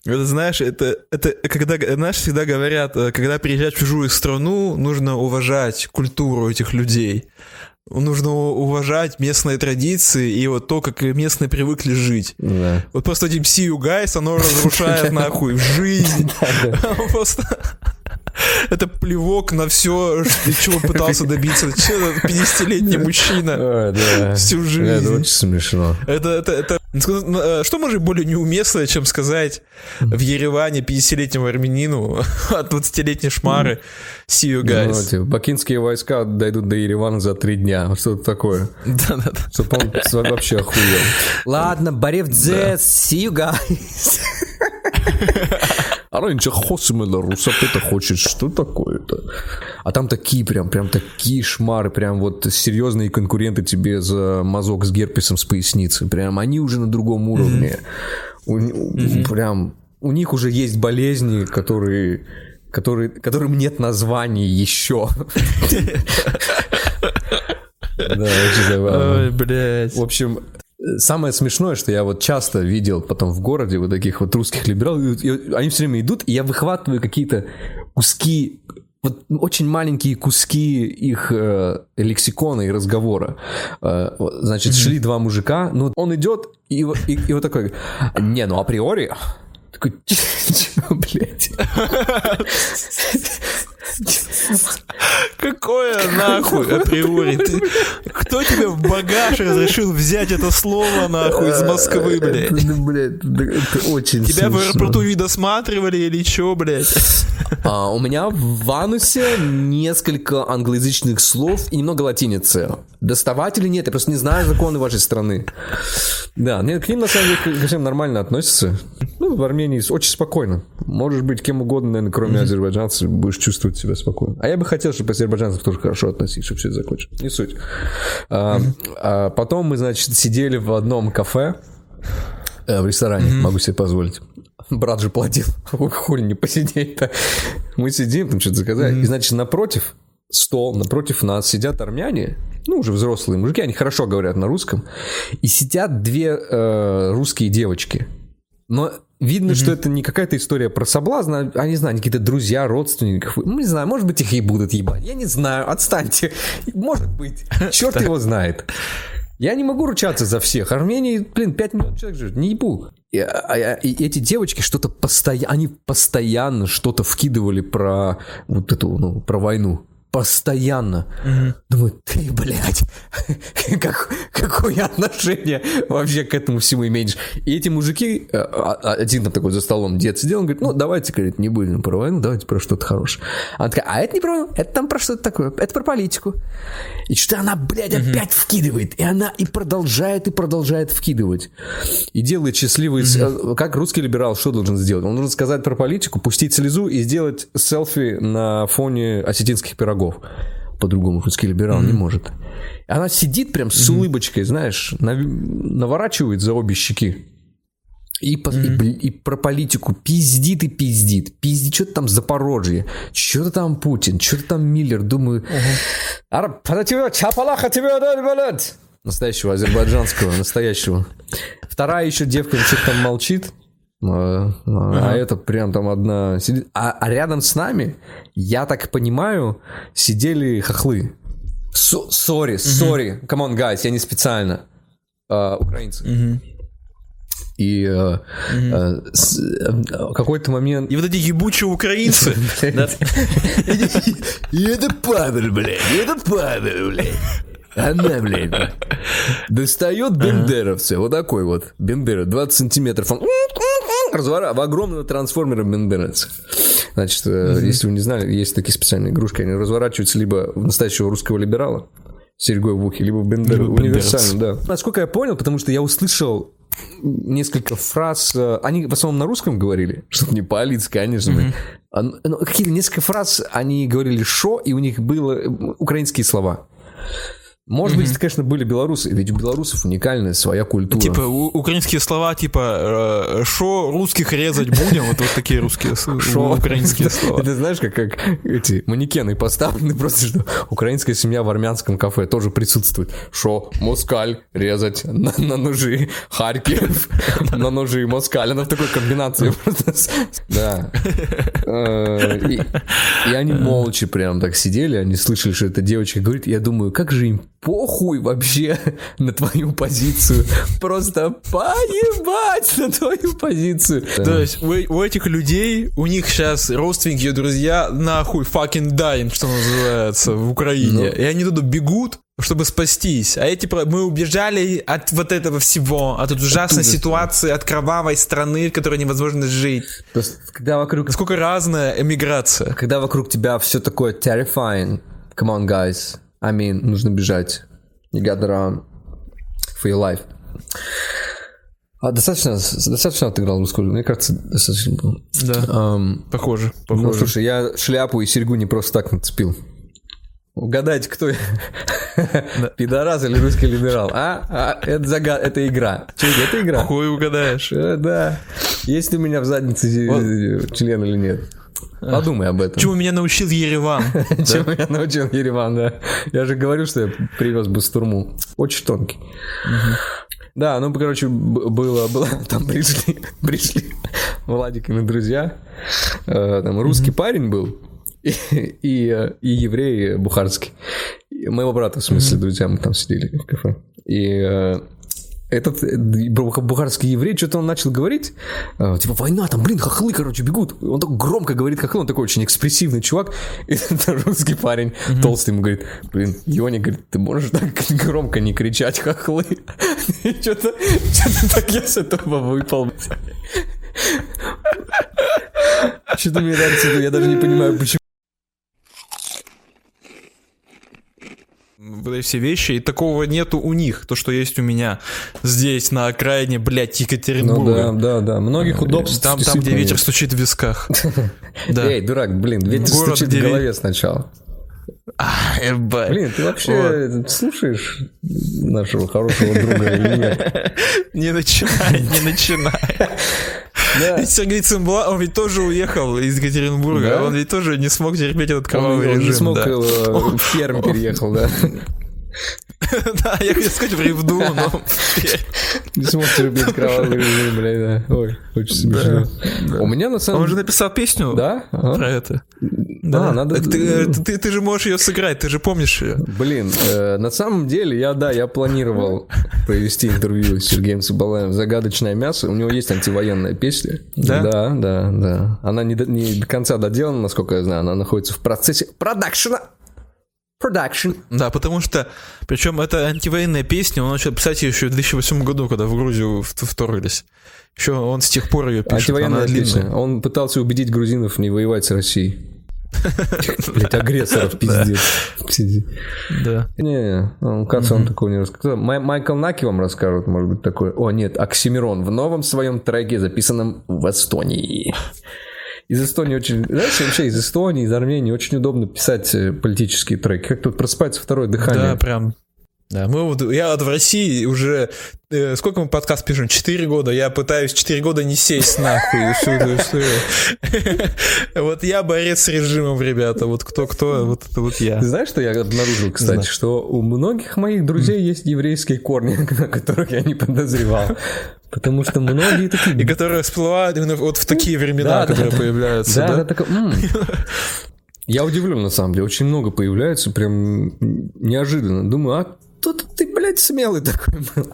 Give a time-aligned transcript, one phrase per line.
[0.08, 5.18] Это, знаешь, это, это когда, знаешь, всегда говорят, э, когда приезжать в чужую страну, нужно
[5.18, 7.26] уважать культуру этих людей.
[7.90, 12.36] Нужно уважать местные традиции и вот то, как местные привыкли жить.
[12.38, 12.86] Да.
[12.94, 16.30] Вот просто этим you guys, оно разрушает нахуй жизнь.
[17.12, 17.44] Просто...
[18.70, 20.24] Это плевок на все,
[20.62, 23.94] чего пытался добиться 50-летний мужчина
[24.36, 25.06] всю жизнь.
[25.06, 25.96] Это очень смешно.
[26.08, 29.62] Это, это, это ну, э, что может более неуместное, чем сказать
[30.00, 33.82] в Ереване 50-летнему армянину от 20-летней шмары
[34.28, 34.94] see you guys.
[34.94, 37.94] Ну, типа, бакинские войска дойдут до Еревана за три дня.
[37.96, 38.70] Что-то такое.
[38.86, 39.50] Да-да-да.
[39.52, 39.78] Чтобы
[40.14, 41.00] он вообще охуел.
[41.46, 44.20] Ладно, Борев Дзес, see you guys.
[46.20, 49.24] Раньше Хосмела Русапета хочет, что такое-то?
[49.84, 54.92] А там такие прям, прям такие шмары, прям вот серьезные конкуренты тебе за мазок с
[54.92, 56.08] герпесом с поясницы.
[56.08, 57.80] Прям они уже на другом уровне.
[58.46, 58.60] У.
[59.24, 62.26] Прям у них уже есть болезни, которые,
[62.72, 65.10] которые, которым нет названий еще.
[67.98, 69.24] Да, очень забавно.
[69.24, 69.96] Ой, блядь.
[69.96, 70.40] В общем,
[70.98, 75.22] Самое смешное, что я вот часто видел потом в городе вот таких вот русских либералов,
[75.54, 77.46] они все время идут, и я выхватываю какие-то
[77.94, 78.62] куски
[79.04, 83.38] вот очень маленькие куски их э, лексикона и разговора.
[83.82, 84.10] Э,
[84.42, 84.84] значит, mm-hmm.
[84.84, 87.74] шли два мужика, ну он идет и, и, и вот такой,
[88.20, 89.12] не, ну априори
[89.72, 89.94] такой,
[90.90, 91.52] блядь?
[95.38, 97.38] Какое нахуй априори?
[98.12, 102.64] Кто тебе в багаж разрешил взять это слово нахуй из Москвы, блядь?
[102.64, 106.94] Ну, блядь, это очень Тебя в аэропорту не досматривали или чё, блядь?
[107.64, 112.78] А, у меня в анусе несколько англоязычных слов и немного латиницы.
[113.00, 115.46] Доставать или нет, я просто не знаю законы вашей страны.
[116.36, 118.78] Да, нет, к ним на самом деле ко всем нормально относятся.
[119.28, 120.64] Ну, в Армении очень спокойно.
[120.86, 122.44] Можешь быть кем угодно, наверное, кроме mm-hmm.
[122.44, 124.38] азербайджанцев, будешь чувствовать себя спокойно.
[124.40, 127.22] А я бы хотел, чтобы азербайджанцев тоже хорошо относились, чтобы все это закончилось.
[127.22, 127.56] Не суть.
[128.30, 128.62] А,
[128.96, 131.56] а потом мы, значит, сидели в одном кафе,
[132.68, 133.42] э, в ресторане, mm-hmm.
[133.42, 134.22] могу себе позволить.
[134.70, 137.12] брат же платил, хули не посидеть-то.
[137.76, 138.96] Мы сидим, там что-то заказали.
[138.96, 139.02] Mm-hmm.
[139.02, 139.96] И, значит, напротив,
[140.32, 144.86] стол, напротив нас сидят армяне, ну, уже взрослые мужики, они хорошо говорят на русском,
[145.42, 148.08] и сидят две э, русские девочки.
[148.70, 149.56] Но видно, mm-hmm.
[149.56, 153.28] что это не какая-то история про соблазн, а, а не знаю, какие-то друзья, родственники.
[153.36, 155.04] Ну, не знаю, может быть, их и будут ебать.
[155.04, 156.32] Я не знаю, отстаньте.
[156.74, 157.46] Может быть.
[157.72, 158.66] Черт его знает.
[159.40, 160.72] Я не могу ручаться за всех.
[160.72, 162.88] Армении, блин, 5 миллионов человек живет, не ебу.
[163.12, 168.98] И, а, а, и эти девочки что-то постоянно, они постоянно что-то вкидывали про вот эту,
[168.98, 171.06] ну, про войну постоянно.
[171.24, 171.54] Угу.
[171.70, 172.84] Думаю, ты, блядь,
[173.82, 177.18] как, какое отношение вообще к этому всему имеешь?
[177.46, 180.62] И эти мужики, э, а, а, один там такой за столом дед сидел, он говорит,
[180.62, 183.24] ну, давайте, говорит, не будем про войну, давайте про что-то хорошее.
[183.58, 186.36] Она такая, а это не про войну, это там про что-то такое, это про политику.
[187.10, 188.10] И что-то она, блядь, угу.
[188.10, 191.50] опять вкидывает, и она и продолжает, и продолжает вкидывать.
[192.14, 193.04] И делает счастливый...
[193.04, 193.56] Угу.
[193.56, 195.06] Как русский либерал что должен сделать?
[195.06, 200.22] Он должен сказать про политику, пустить слезу и сделать селфи на фоне осетинских пирогов врагов.
[200.80, 201.88] По-другому русский либерал mm-hmm.
[201.88, 202.32] не может.
[202.88, 203.96] Она сидит прям с mm-hmm.
[203.96, 205.18] улыбочкой, знаешь, нав...
[205.18, 207.26] наворачивает за обе щеки.
[208.22, 208.86] И, mm-hmm.
[208.86, 211.40] и, и про политику пиздит и пиздит.
[211.40, 215.02] Пиздит, что-то там Запорожье, что-то там Путин, что-то там Миллер.
[215.02, 215.46] Думаю,
[219.04, 221.06] настоящего азербайджанского, настоящего.
[221.70, 223.52] Вторая еще девка что-то там молчит.
[224.04, 226.68] А, а, а это прям там одна сидит.
[226.74, 227.96] А, а рядом с нами,
[228.36, 229.62] я так понимаю,
[229.94, 231.16] сидели хохлы.
[231.74, 234.66] Сори, сори, come on, guys, я не специально.
[235.30, 236.40] Украинцы.
[237.58, 238.20] И uh,
[239.14, 240.92] с, uh, какой-то момент...
[240.92, 242.36] И вот эти ебучие украинцы.
[244.52, 247.16] И это Павел, блядь, это Павел, блядь.
[247.76, 248.52] Она, блядь,
[249.50, 253.22] достает бендеровца, вот такой вот, бендера, 20 сантиметров, он
[254.14, 254.54] развора...
[254.54, 256.30] в огромного трансформера бендеровца.
[256.94, 257.66] Значит, mm-hmm.
[257.66, 261.90] если вы не знали, есть такие специальные игрушки, они разворачиваются либо в настоящего русского либерала,
[262.38, 264.58] серьгой в ухе, либо бендер, универсально, да.
[264.68, 266.54] Насколько я понял, потому что я услышал
[267.02, 271.54] несколько фраз, э, они в основном на русском говорили, чтобы не палить, конечно.
[271.94, 272.20] Mm-hmm.
[272.24, 275.48] Но какие-то несколько фраз они говорили «шо», и у них были
[275.80, 276.68] украинские слова.
[277.68, 278.02] Может mm-hmm.
[278.02, 281.02] быть, конечно, были белорусы, ведь у белорусов уникальная своя культура.
[281.02, 287.10] Типа у- украинские слова, типа «шо русских резать будем?» Вот, вот такие русские шо украинские
[287.10, 287.42] слова.
[287.42, 292.52] Это знаешь, как, как эти манекены поставлены просто, что украинская семья в армянском кафе тоже
[292.52, 293.12] присутствует.
[293.32, 297.10] Шо, москаль резать на, на ножи, Харьков
[297.52, 298.52] на ножи, москаль.
[298.52, 300.12] Она в такой комбинации просто.
[300.48, 300.90] Да.
[301.66, 302.50] Э,
[303.30, 306.48] и они молча прям так сидели, они слышали, что эта девочка говорит.
[306.48, 308.80] Я думаю, как же им похуй вообще
[309.18, 310.46] на твою позицию.
[310.80, 314.06] Просто поебать на твою позицию.
[314.18, 319.48] То есть у, у этих людей, у них сейчас родственники, друзья, нахуй fucking dying, что
[319.48, 321.12] называется, в Украине.
[321.16, 321.22] Ну.
[321.22, 323.38] И они туда бегут, чтобы спастись.
[323.38, 328.16] А эти мы убежали от вот этого всего, от этой ужасной Оттуда ситуации, от кровавой
[328.16, 329.86] страны, в которой невозможно жить.
[330.14, 331.08] То есть, когда вокруг...
[331.08, 332.74] Насколько разная эмиграция.
[332.74, 335.02] Когда вокруг тебя все такое terrifying,
[335.36, 337.64] come on, guys, I mean, нужно бежать.
[338.14, 338.84] You gotta run
[339.82, 340.22] for your life.
[342.00, 345.16] А достаточно, достаточно отыграл русскую Мне кажется, достаточно было.
[345.44, 347.08] Да, um, похоже, похоже.
[347.08, 349.56] Ну, слушай, я шляпу и серьгу не просто так нацепил.
[350.54, 351.36] Угадайте, кто я?
[352.78, 354.10] Пидорас или русский либерал?
[354.12, 354.46] А?
[354.50, 355.42] а это, загад...
[355.44, 356.08] это игра.
[356.16, 356.84] Че, это игра?
[356.84, 357.72] Хуй угадаешь.
[357.72, 358.40] Э, да.
[358.86, 359.88] Есть у меня в заднице
[360.74, 361.42] член или нет?
[362.02, 362.80] Подумай об этом.
[362.80, 364.04] Чему меня научил Ереван.
[364.46, 365.94] Чему меня научил Ереван, да.
[366.32, 368.38] Я же говорю, что я привез бастурму.
[368.56, 369.18] Очень тонкий.
[370.56, 373.94] Да, ну, короче, было, было, там пришли, пришли
[374.48, 375.58] Владикины друзья,
[376.26, 377.78] э, там русский парень был,
[378.24, 378.34] и,
[378.82, 380.72] и, и еврей бухарский.
[381.30, 383.76] Моего брата, в смысле, друзья, мы там сидели в кафе.
[384.06, 384.80] И э,
[385.50, 388.34] этот э, бухарский еврей, что-то он начал говорить,
[388.80, 390.82] э, типа, война, там, блин, хохлы, короче, бегут.
[390.84, 393.34] Он так громко говорит хохлы, он такой очень экспрессивный чувак.
[393.68, 395.22] И этот русский парень, mm-hmm.
[395.22, 399.44] толстый, ему говорит, блин, Йони, говорит, ты можешь так громко не кричать хохлы?
[400.42, 400.74] Что-то
[401.54, 402.92] так я с этого выпал.
[406.18, 408.07] Что-то мне нравится, я даже не понимаю, почему.
[411.88, 415.00] Вот эти все вещи, и такого нету у них, то, что есть у меня
[415.44, 417.92] здесь, на окраине, блядь, Екатеринбурга.
[417.92, 419.22] Ну да, да, да, многих удобств.
[419.22, 420.90] Там, там где ветер стучит в висках.
[421.68, 424.32] Эй, дурак, блин, ветер стучит в голове сначала.
[425.18, 427.32] Блин, ты вообще вот.
[427.32, 430.78] слушаешь нашего хорошего друга или нет?
[431.14, 432.74] Не начинай, не начинай.
[434.18, 438.50] Ведь Сергей Цимбала, он ведь тоже уехал из Екатеринбурга, он ведь тоже не смог терпеть
[438.50, 439.20] этот кровавый режим.
[439.20, 441.50] Он не смог, э, в Пермь переехал, да.
[443.24, 444.82] Да, я хотел сказать в Ревду, но...
[445.96, 448.16] Не смог терпеть кровавый режим, блядь, да.
[448.16, 449.26] Ой, очень смешно.
[449.80, 452.44] У меня на самом Он же написал песню про это.
[452.62, 453.62] Да, надо...
[453.62, 456.18] Ты же можешь ее сыграть, ты же помнишь ее.
[456.38, 459.30] Блин, э, на самом деле, я, да, я планировал
[459.66, 462.50] провести интервью с Сергеем Цыбалаем «Загадочное мясо».
[462.50, 464.00] У него есть антивоенная песня.
[464.16, 464.42] Да?
[464.42, 465.60] Да, да, да.
[465.62, 467.82] Она не до конца доделана, насколько я знаю.
[467.82, 469.62] Она находится в процессе продакшена.
[470.64, 471.16] Production.
[471.30, 472.08] Да, потому что,
[472.48, 476.42] причем это антивоенная песня, он начал писать ее еще в 2008 году, когда в Грузию
[476.44, 477.26] вторглись.
[477.78, 479.10] Еще он с тех пор ее пишет.
[479.10, 479.92] Антивоенная песня.
[479.92, 482.40] Он пытался убедить грузинов не воевать с Россией.
[483.76, 485.00] Блять, агрессоров, пиздец.
[486.44, 486.70] Да.
[486.78, 488.78] Не, он, кажется, он такой не рассказал.
[488.78, 490.92] Майкл Наки вам расскажет, может быть, такой.
[490.92, 494.96] О, нет, Оксимирон в новом своем треке, записанном в Эстонии.
[495.88, 496.66] Из Эстонии очень...
[496.66, 500.48] Знаешь, вообще из Эстонии, из Армении очень удобно писать э, политические треки.
[500.50, 501.94] Как тут просыпается второе дыхание.
[501.94, 502.36] Да, прям
[502.90, 504.90] да, мы вот, я вот в России уже,
[505.30, 506.48] э, сколько мы подкаст пишем?
[506.48, 507.12] Четыре года.
[507.12, 510.08] Я пытаюсь четыре года не сесть нахуй всю эту историю.
[511.56, 513.46] Вот я борец с режимом, ребята.
[513.46, 515.02] Вот кто-кто, вот это вот я.
[515.02, 520.12] Знаешь, что я обнаружил, кстати, что у многих моих друзей есть еврейские корни, на которых
[520.12, 521.10] я не подозревал.
[521.70, 522.98] Потому что многие такие...
[522.98, 526.22] И которые всплывают именно вот в такие времена, которые появляются.
[526.22, 526.68] Да, да, да так...
[528.28, 529.26] Я удивлен, на самом деле.
[529.26, 532.10] Очень много появляется, прям неожиданно.
[532.10, 534.74] Думаю, а тут ты, блядь, смелый такой был.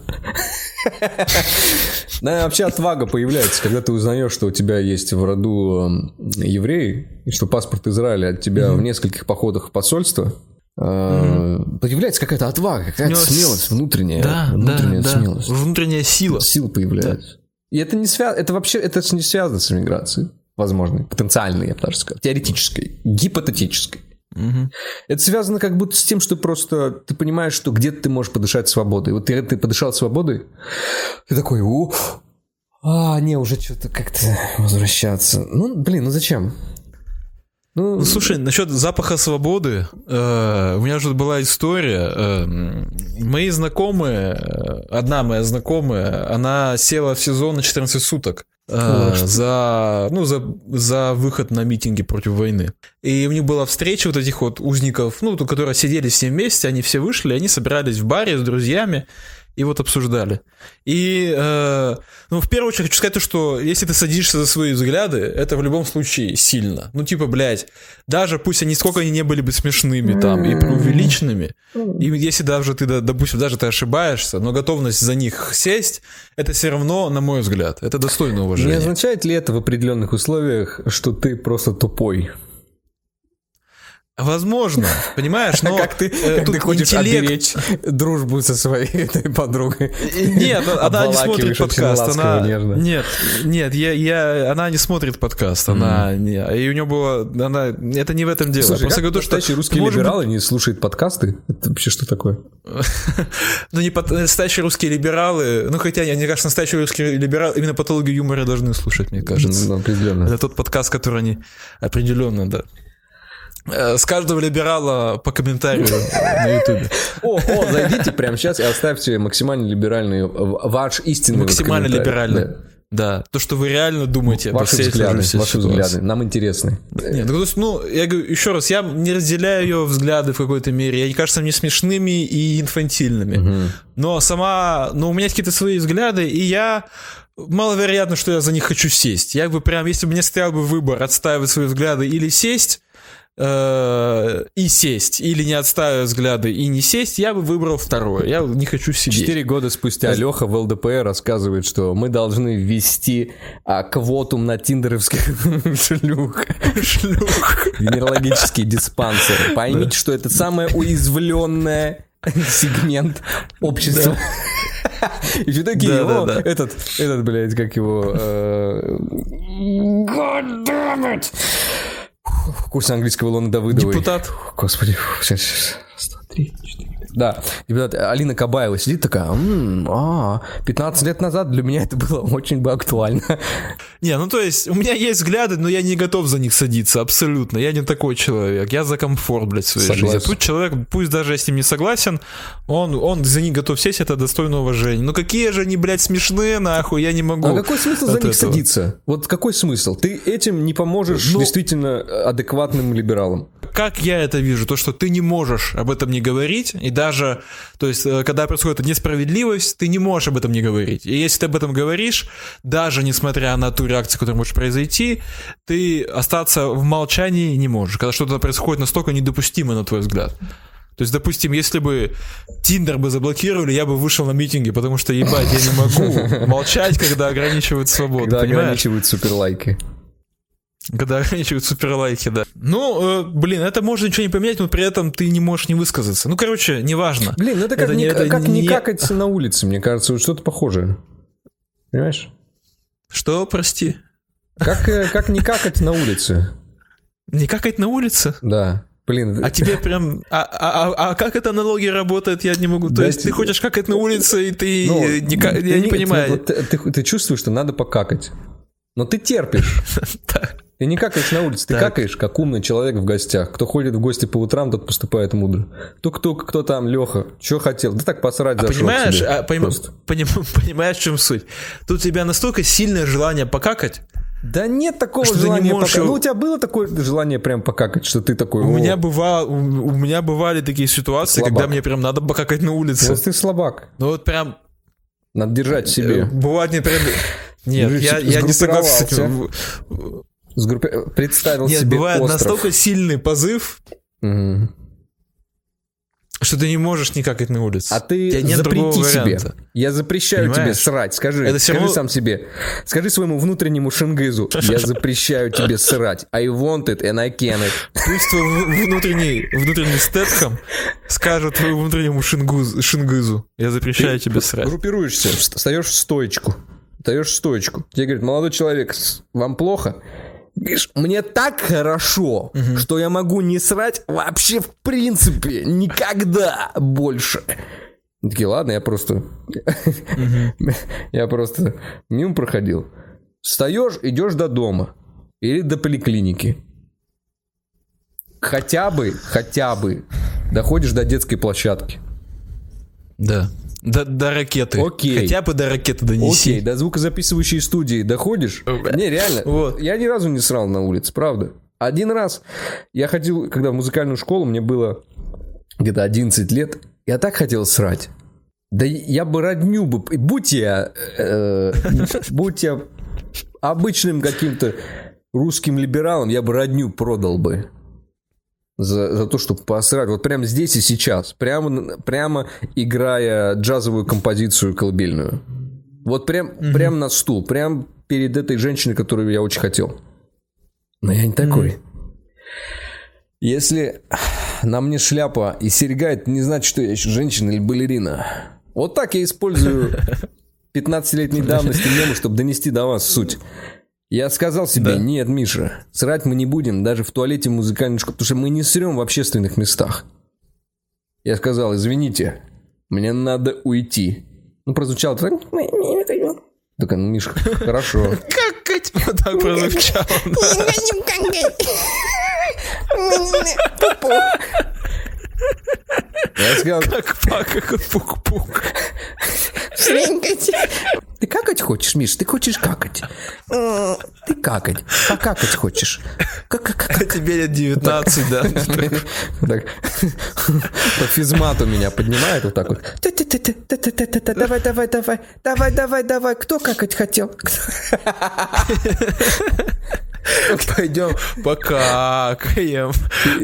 [2.21, 7.21] Да, вообще отвага появляется, когда ты узнаешь, что у тебя есть в роду эм, евреи,
[7.25, 10.33] и что паспорт Израиля от тебя в нескольких походах в посольство.
[10.77, 14.23] Э, появляется какая-то отвага, какая-то смелость внутренняя.
[14.23, 15.49] Да, внутренняя смелость.
[15.49, 16.41] Внутренняя сила.
[16.41, 17.37] Сила появляется.
[17.71, 21.81] И это не связано, это вообще, это не связано с иммиграцией возможной, потенциальной, я бы
[21.81, 24.01] даже сказал, теоретической, гипотетической.
[24.35, 24.71] Угу.
[25.07, 28.67] Это связано как будто с тем, что просто ты понимаешь, что где-то ты можешь подышать
[28.67, 29.13] свободой.
[29.13, 30.47] Вот ты, ты подышал свободой,
[31.27, 31.93] ты такой, у,
[32.81, 35.45] а, не, уже что-то как-то возвращаться.
[35.45, 36.53] Ну, блин, ну зачем?
[37.75, 42.11] Ну, ну слушай, насчет запаха свободы, э, у меня же была история.
[42.13, 42.45] Э,
[43.19, 48.45] мои знакомые, э, одна моя знакомая, она села в сезон на 14 суток.
[48.69, 52.71] Э, за, ну, за, за выход на митинги против войны.
[53.01, 56.81] И у них была встреча вот этих вот узников, ну, которые сидели все вместе, они
[56.81, 59.05] все вышли, они собирались в баре с друзьями,
[59.55, 60.41] и вот обсуждали.
[60.85, 61.95] И, э,
[62.29, 65.57] ну, в первую очередь хочу сказать то, что если ты садишься за свои взгляды, это
[65.57, 66.89] в любом случае сильно.
[66.93, 67.67] Ну, типа, блядь,
[68.07, 72.73] даже пусть они сколько они не были бы смешными там и преувеличенными, и если даже
[72.73, 76.01] ты, допустим, даже ты ошибаешься, но готовность за них сесть,
[76.35, 78.71] это все равно, на мой взгляд, это достойно уважения.
[78.71, 82.31] Не означает ли это в определенных условиях, что ты просто тупой?
[84.15, 87.17] Возможно, понимаешь, но как ты, э, как ты хочешь интеллект...
[87.17, 89.91] оберечь дружбу со своей этой подругой.
[90.15, 92.73] Нет, она не смотрит подкаст, она нежно.
[92.75, 93.05] нет,
[93.43, 96.59] нет, я, я, она не смотрит подкаст, она, mm.
[96.59, 98.67] и у нее было, она, это не в этом дело.
[98.67, 99.97] Слушай, Просто как говорю, что русские может...
[99.97, 102.37] либералы не слушают подкасты, это вообще что такое?
[103.71, 108.45] ну не настоящие русские либералы, ну хотя мне кажется, настоящие русские либералы именно патологию юмора
[108.45, 109.67] должны слушать, мне кажется.
[109.69, 110.25] Ну, определенно.
[110.25, 111.39] Это тот подкаст, который они
[111.81, 112.61] определенно, да.
[113.65, 116.89] Э, с каждого либерала по комментарию на ютубе.
[117.21, 122.45] О, о, зайдите прямо сейчас и оставьте максимально либеральный, ваш истинный Максимально либеральный.
[122.45, 122.57] Да.
[122.91, 125.57] Да, то, что вы реально думаете ваши обо всей взгляды, Ваши ситуации.
[125.57, 126.77] взгляды, нам интересны.
[126.91, 130.37] Нет, ну, то есть, ну, я говорю еще раз, я не разделяю ее взгляды в
[130.37, 131.03] какой-то мере.
[131.03, 133.37] Они кажутся мне смешными и инфантильными.
[133.37, 133.71] Угу.
[133.95, 136.85] Но сама, ну, у меня есть какие-то свои взгляды, и я
[137.35, 139.33] маловероятно, что я за них хочу сесть.
[139.33, 142.81] Я бы прям, если бы мне стоял бы выбор отстаивать свои взгляды или сесть,
[143.35, 148.27] Э, и сесть, или не отставив взгляды и не сесть, я бы выбрал второе.
[148.27, 149.21] Я не хочу сидеть.
[149.21, 150.19] Четыре года спустя Это...
[150.19, 153.31] Леха в ЛДПР рассказывает, что мы должны ввести
[153.65, 155.25] а, квотум на тиндеровских
[155.81, 156.45] шлюх.
[156.79, 157.67] Шлюх.
[157.79, 159.55] Венерологические диспансеры.
[159.55, 163.23] Поймите, что это самое уязвленное сегмент
[163.61, 164.15] общества.
[165.45, 166.41] И все такие, да, да, да.
[166.41, 168.13] этот, этот, блядь, как его...
[168.15, 168.97] Э...
[170.05, 171.31] God damn it!
[172.69, 173.93] Курс английского Лоны Давыдовой.
[173.93, 174.29] Депутат.
[174.57, 175.77] Господи, сейчас, сейчас.
[175.95, 181.51] Раз, два, три, четыре, Да, депутат Алина Кабаева сидит такая, м-м, а, 15 лет назад
[181.51, 183.21] для меня это было очень бы актуально.
[184.01, 187.01] Не, ну то есть, у меня есть взгляды, но я не готов за них садиться,
[187.01, 187.57] абсолютно.
[187.57, 190.19] Я не такой человек, я за комфорт, блядь, своей Согласен.
[190.19, 190.27] жизни.
[190.27, 192.19] Тут человек, пусть даже я с ним не согласен,
[192.67, 195.03] он, он за них готов сесть, это достойно уважения.
[195.03, 197.47] Ну какие же они, блядь, смешные, нахуй, я не могу.
[197.47, 198.33] А какой смысл за них этого.
[198.33, 198.99] садиться?
[199.05, 199.95] Вот какой смысл?
[199.95, 203.49] Ты этим не поможешь ну, действительно адекватным либералам.
[203.73, 204.65] Как я это вижу?
[204.65, 207.41] То, что ты не можешь об этом не говорить, и даже,
[207.77, 211.05] то есть, э, когда происходит несправедливость, ты не можешь об этом не говорить.
[211.05, 212.27] И если ты об этом говоришь,
[212.63, 215.21] даже несмотря на ту реакцию, которая может произойти,
[215.65, 220.33] ты остаться в молчании не можешь, когда что-то происходит настолько недопустимо, на твой взгляд.
[220.95, 222.11] То есть, допустим, если бы
[222.61, 226.97] Тиндер бы заблокировали, я бы вышел на митинги, потому что, ебать, я не могу молчать,
[226.97, 228.25] когда ограничивают свободу.
[228.25, 228.63] Когда понимаешь?
[228.63, 229.77] ограничивают суперлайки.
[230.91, 232.43] Когда ограничивают суперлайки, да.
[232.55, 235.75] Ну, э, блин, это можно ничего не поменять, но при этом ты не можешь не
[235.75, 236.29] высказаться.
[236.29, 237.33] Ну, короче, неважно.
[237.37, 238.61] Блин, ну это как, это, не, это как не...
[238.61, 240.97] не какать на улице, мне кажется, вот что-то похожее.
[241.91, 242.29] Понимаешь?
[243.09, 243.97] Что, прости?
[244.57, 246.51] Как, э, как не какать на улице?
[247.27, 248.35] Не какать на улице?
[248.41, 248.85] Да.
[249.05, 249.43] Блин.
[249.43, 250.23] А тебе прям...
[250.29, 252.87] А, а, а, а как эта аналогия работает, я не могу.
[252.87, 254.85] То да есть ты хочешь какать на улице, и ты...
[254.87, 255.35] Ну, не,
[255.69, 256.39] я не, не понимаю.
[256.39, 258.31] Ты, ты, ты чувствуешь, что надо покакать.
[258.95, 259.81] Но ты терпишь.
[260.79, 263.51] Ты не какаешь на улице, ты какаешь, как умный человек в гостях.
[263.51, 265.67] Кто ходит в гости по утрам, тот поступает мудро.
[266.01, 267.93] Кто, кто, там, Леха, что хотел?
[267.93, 269.69] Да так посрать а понимаешь, а, поним,
[270.05, 271.45] поним, понимаешь, в чем суть?
[271.87, 274.01] Тут у тебя настолько сильное желание покакать,
[274.43, 275.95] да нет такого что желания покакать.
[275.95, 276.05] Его...
[276.05, 278.63] Ну, у тебя было такое желание прям покакать, что ты такой...
[278.63, 281.53] У, меня, бывало, у, у меня бывали такие ситуации, слабак.
[281.53, 283.09] когда мне прям надо покакать на улице.
[283.09, 283.87] Вот ты слабак.
[283.99, 284.57] Ну вот прям...
[285.33, 286.23] Надо держать себе.
[286.23, 287.01] Э, бывает не прям...
[287.65, 289.49] Нет, я, я не согласен с этим.
[290.55, 290.89] Сгруппи...
[291.15, 292.41] Представил Нет, себе бывает остров.
[292.41, 293.81] настолько сильный позыв,
[294.21, 294.69] угу.
[296.41, 297.91] что ты не можешь никак это на улице.
[297.91, 299.39] А ты нет запрети себе.
[299.73, 300.75] Я запрещаю Понимаешь?
[300.77, 301.13] тебе срать.
[301.13, 301.93] Скажи, это скажи равно...
[301.93, 302.47] сам себе.
[302.85, 304.49] Скажи своему внутреннему шингизу.
[304.61, 306.25] Я запрещаю тебе срать.
[306.31, 307.71] I want it and I can it.
[307.93, 310.59] Пусть твой внутренний, внутренний степхам
[311.07, 313.47] скажет твоему внутреннему шингизу.
[313.57, 314.67] Я запрещаю ты тебе срать.
[314.67, 316.55] Группируешься, встаешь в стоечку
[317.03, 317.85] даешь стоечку.
[317.93, 318.95] Тебе говорят, молодой человек,
[319.33, 320.01] вам плохо?
[320.63, 322.77] Говоришь, мне так хорошо, угу.
[322.77, 327.43] что я могу не срать вообще в принципе никогда больше.
[328.21, 329.23] Они такие, ладно, я просто...
[331.11, 331.75] я просто
[332.09, 332.87] мимо проходил.
[333.41, 334.95] Встаешь, идешь до дома.
[335.41, 336.63] Или до поликлиники.
[338.39, 340.05] Хотя бы, хотя бы
[340.53, 341.99] доходишь до детской площадки.
[343.17, 343.49] Да.
[343.81, 344.81] До, до ракеты.
[344.81, 345.19] Окей.
[345.19, 346.51] Хотя бы до ракеты донеси.
[346.51, 348.63] Окей, до звукозаписывающей студии доходишь?
[348.65, 349.41] Не, реально.
[349.45, 349.81] Вот.
[349.81, 351.51] Я ни разу не срал на улице, правда.
[351.79, 352.41] Один раз
[352.93, 355.03] я ходил, когда в музыкальную школу, мне было
[355.79, 358.09] где-то 11 лет, я так хотел срать.
[358.71, 359.99] Да я бы родню бы...
[359.99, 360.91] Будь я...
[361.17, 361.73] Э,
[362.29, 362.81] будь я
[363.61, 364.75] обычным каким-то
[365.33, 367.69] русским либералом, я бы родню продал бы
[368.77, 370.09] за, за то, чтобы посрать.
[370.09, 371.33] Вот прямо здесь и сейчас.
[371.33, 375.41] Прямо, прямо играя джазовую композицию колыбельную.
[376.05, 376.73] Вот прям, mm-hmm.
[376.73, 377.45] прям на стул.
[377.45, 379.99] Прям перед этой женщиной, которую я очень хотел.
[381.01, 381.69] Но я не такой.
[381.69, 381.79] Mm-hmm.
[383.41, 384.01] Если
[384.63, 388.25] на мне шляпа и серьга, это не значит, что я еще женщина или балерина.
[388.73, 389.91] Вот так я использую
[390.73, 393.37] 15-летней давности мемы, чтобы донести до вас суть.
[394.13, 394.97] Я сказал себе, да.
[394.99, 398.61] нет, Миша, срать мы не будем даже в туалете музыкальной школы, потому что мы не
[398.61, 400.05] срем в общественных местах.
[401.23, 402.43] Я сказал, извините,
[402.89, 404.23] мне надо уйти.
[404.67, 405.33] Ну, прозвучало так.
[406.77, 408.11] Такая, ну, Миша, хорошо.
[408.29, 410.05] Какать вот так прозвучало.
[416.37, 416.81] Я сказал...
[416.81, 418.63] Как пак, как пук-пук.
[421.19, 422.15] Ты какать хочешь, Миш?
[422.15, 423.01] Ты хочешь какать?
[423.47, 424.83] Ты какать.
[425.07, 426.01] Покакать хочешь?
[426.47, 427.13] Как, как, как?
[427.13, 428.43] Тебе лет 19, да?
[429.47, 429.63] Так.
[430.99, 432.81] По физмату меня поднимает вот так вот.
[434.35, 435.19] Давай, давай, давай.
[435.43, 436.35] Давай, давай, давай.
[436.35, 437.31] Кто какать хотел?
[440.75, 441.11] Пойдем
[441.43, 442.91] покакаем.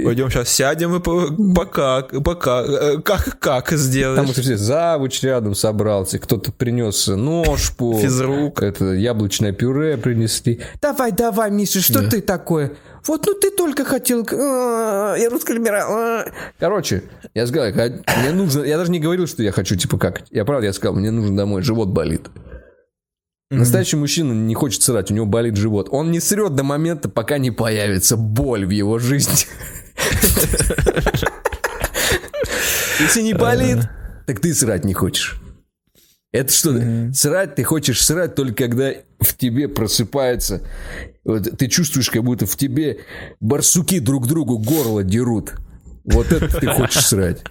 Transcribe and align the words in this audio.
Пойдем 0.03 0.29
сейчас 0.29 0.49
сядем 0.49 0.95
и 0.95 1.53
пока, 1.53 2.03
пока, 2.03 2.63
э, 2.63 2.97
как, 3.01 3.39
как 3.39 3.71
сделаешь. 3.71 4.17
Там 4.17 4.33
все 4.33 4.57
завуч 4.57 5.21
рядом 5.23 5.55
собрался, 5.55 6.19
кто-то 6.19 6.51
принес 6.51 7.07
ножку. 7.07 7.97
Физрук. 8.01 8.61
Это 8.63 8.93
яблочное 8.93 9.51
пюре 9.51 9.97
принесли. 9.97 10.61
Давай, 10.81 11.11
давай, 11.11 11.51
Миша, 11.51 11.81
что 11.81 12.01
да. 12.01 12.09
ты 12.09 12.21
такое? 12.21 12.73
Вот, 13.07 13.25
ну 13.25 13.33
ты 13.33 13.51
только 13.51 13.85
хотел... 13.85 14.27
А, 14.31 15.15
я 15.15 15.29
русский 15.29 15.53
либерал. 15.53 15.91
А. 15.91 16.25
Короче, 16.59 17.03
я 17.33 17.47
сказал, 17.47 17.71
мне 17.71 18.31
нужно... 18.31 18.63
Я 18.63 18.77
даже 18.77 18.91
не 18.91 18.99
говорил, 18.99 19.27
что 19.27 19.41
я 19.41 19.51
хочу, 19.51 19.75
типа, 19.75 19.97
как. 19.97 20.23
Я 20.31 20.45
правда, 20.45 20.67
я 20.67 20.73
сказал, 20.73 20.95
мне 20.95 21.11
нужно 21.11 21.35
домой, 21.35 21.61
живот 21.61 21.89
болит. 21.89 22.27
Настоящий 23.51 23.95
мужчина 23.95 24.31
не 24.31 24.53
хочет 24.53 24.83
срать, 24.83 25.09
у 25.09 25.15
него 25.15 25.25
болит 25.25 25.55
живот. 25.55 25.87
Он 25.89 26.11
не 26.11 26.19
срет 26.19 26.53
до 26.53 26.63
момента, 26.63 27.09
пока 27.09 27.39
не 27.39 27.49
появится 27.49 28.15
боль 28.15 28.63
в 28.65 28.69
его 28.69 28.99
жизни. 28.99 29.47
Если 32.99 33.21
не 33.21 33.33
болит, 33.33 33.89
так 34.27 34.39
ты 34.39 34.53
срать 34.53 34.85
не 34.85 34.93
хочешь. 34.93 35.41
Это 36.31 36.53
что? 36.53 36.69
Mm-hmm. 36.69 37.13
Срать 37.13 37.55
ты 37.55 37.63
хочешь 37.63 38.05
срать 38.05 38.35
только 38.35 38.65
когда 38.65 38.93
в 39.19 39.35
тебе 39.35 39.67
просыпается. 39.67 40.61
Вот, 41.23 41.57
ты 41.57 41.67
чувствуешь, 41.67 42.11
как 42.11 42.23
будто 42.23 42.45
в 42.45 42.55
тебе 42.55 42.99
барсуки 43.39 43.97
друг 43.97 44.27
другу 44.27 44.59
горло 44.59 45.03
дерут. 45.03 45.53
Вот 46.03 46.31
это 46.31 46.59
ты 46.59 46.67
хочешь 46.67 47.07
срать. 47.07 47.41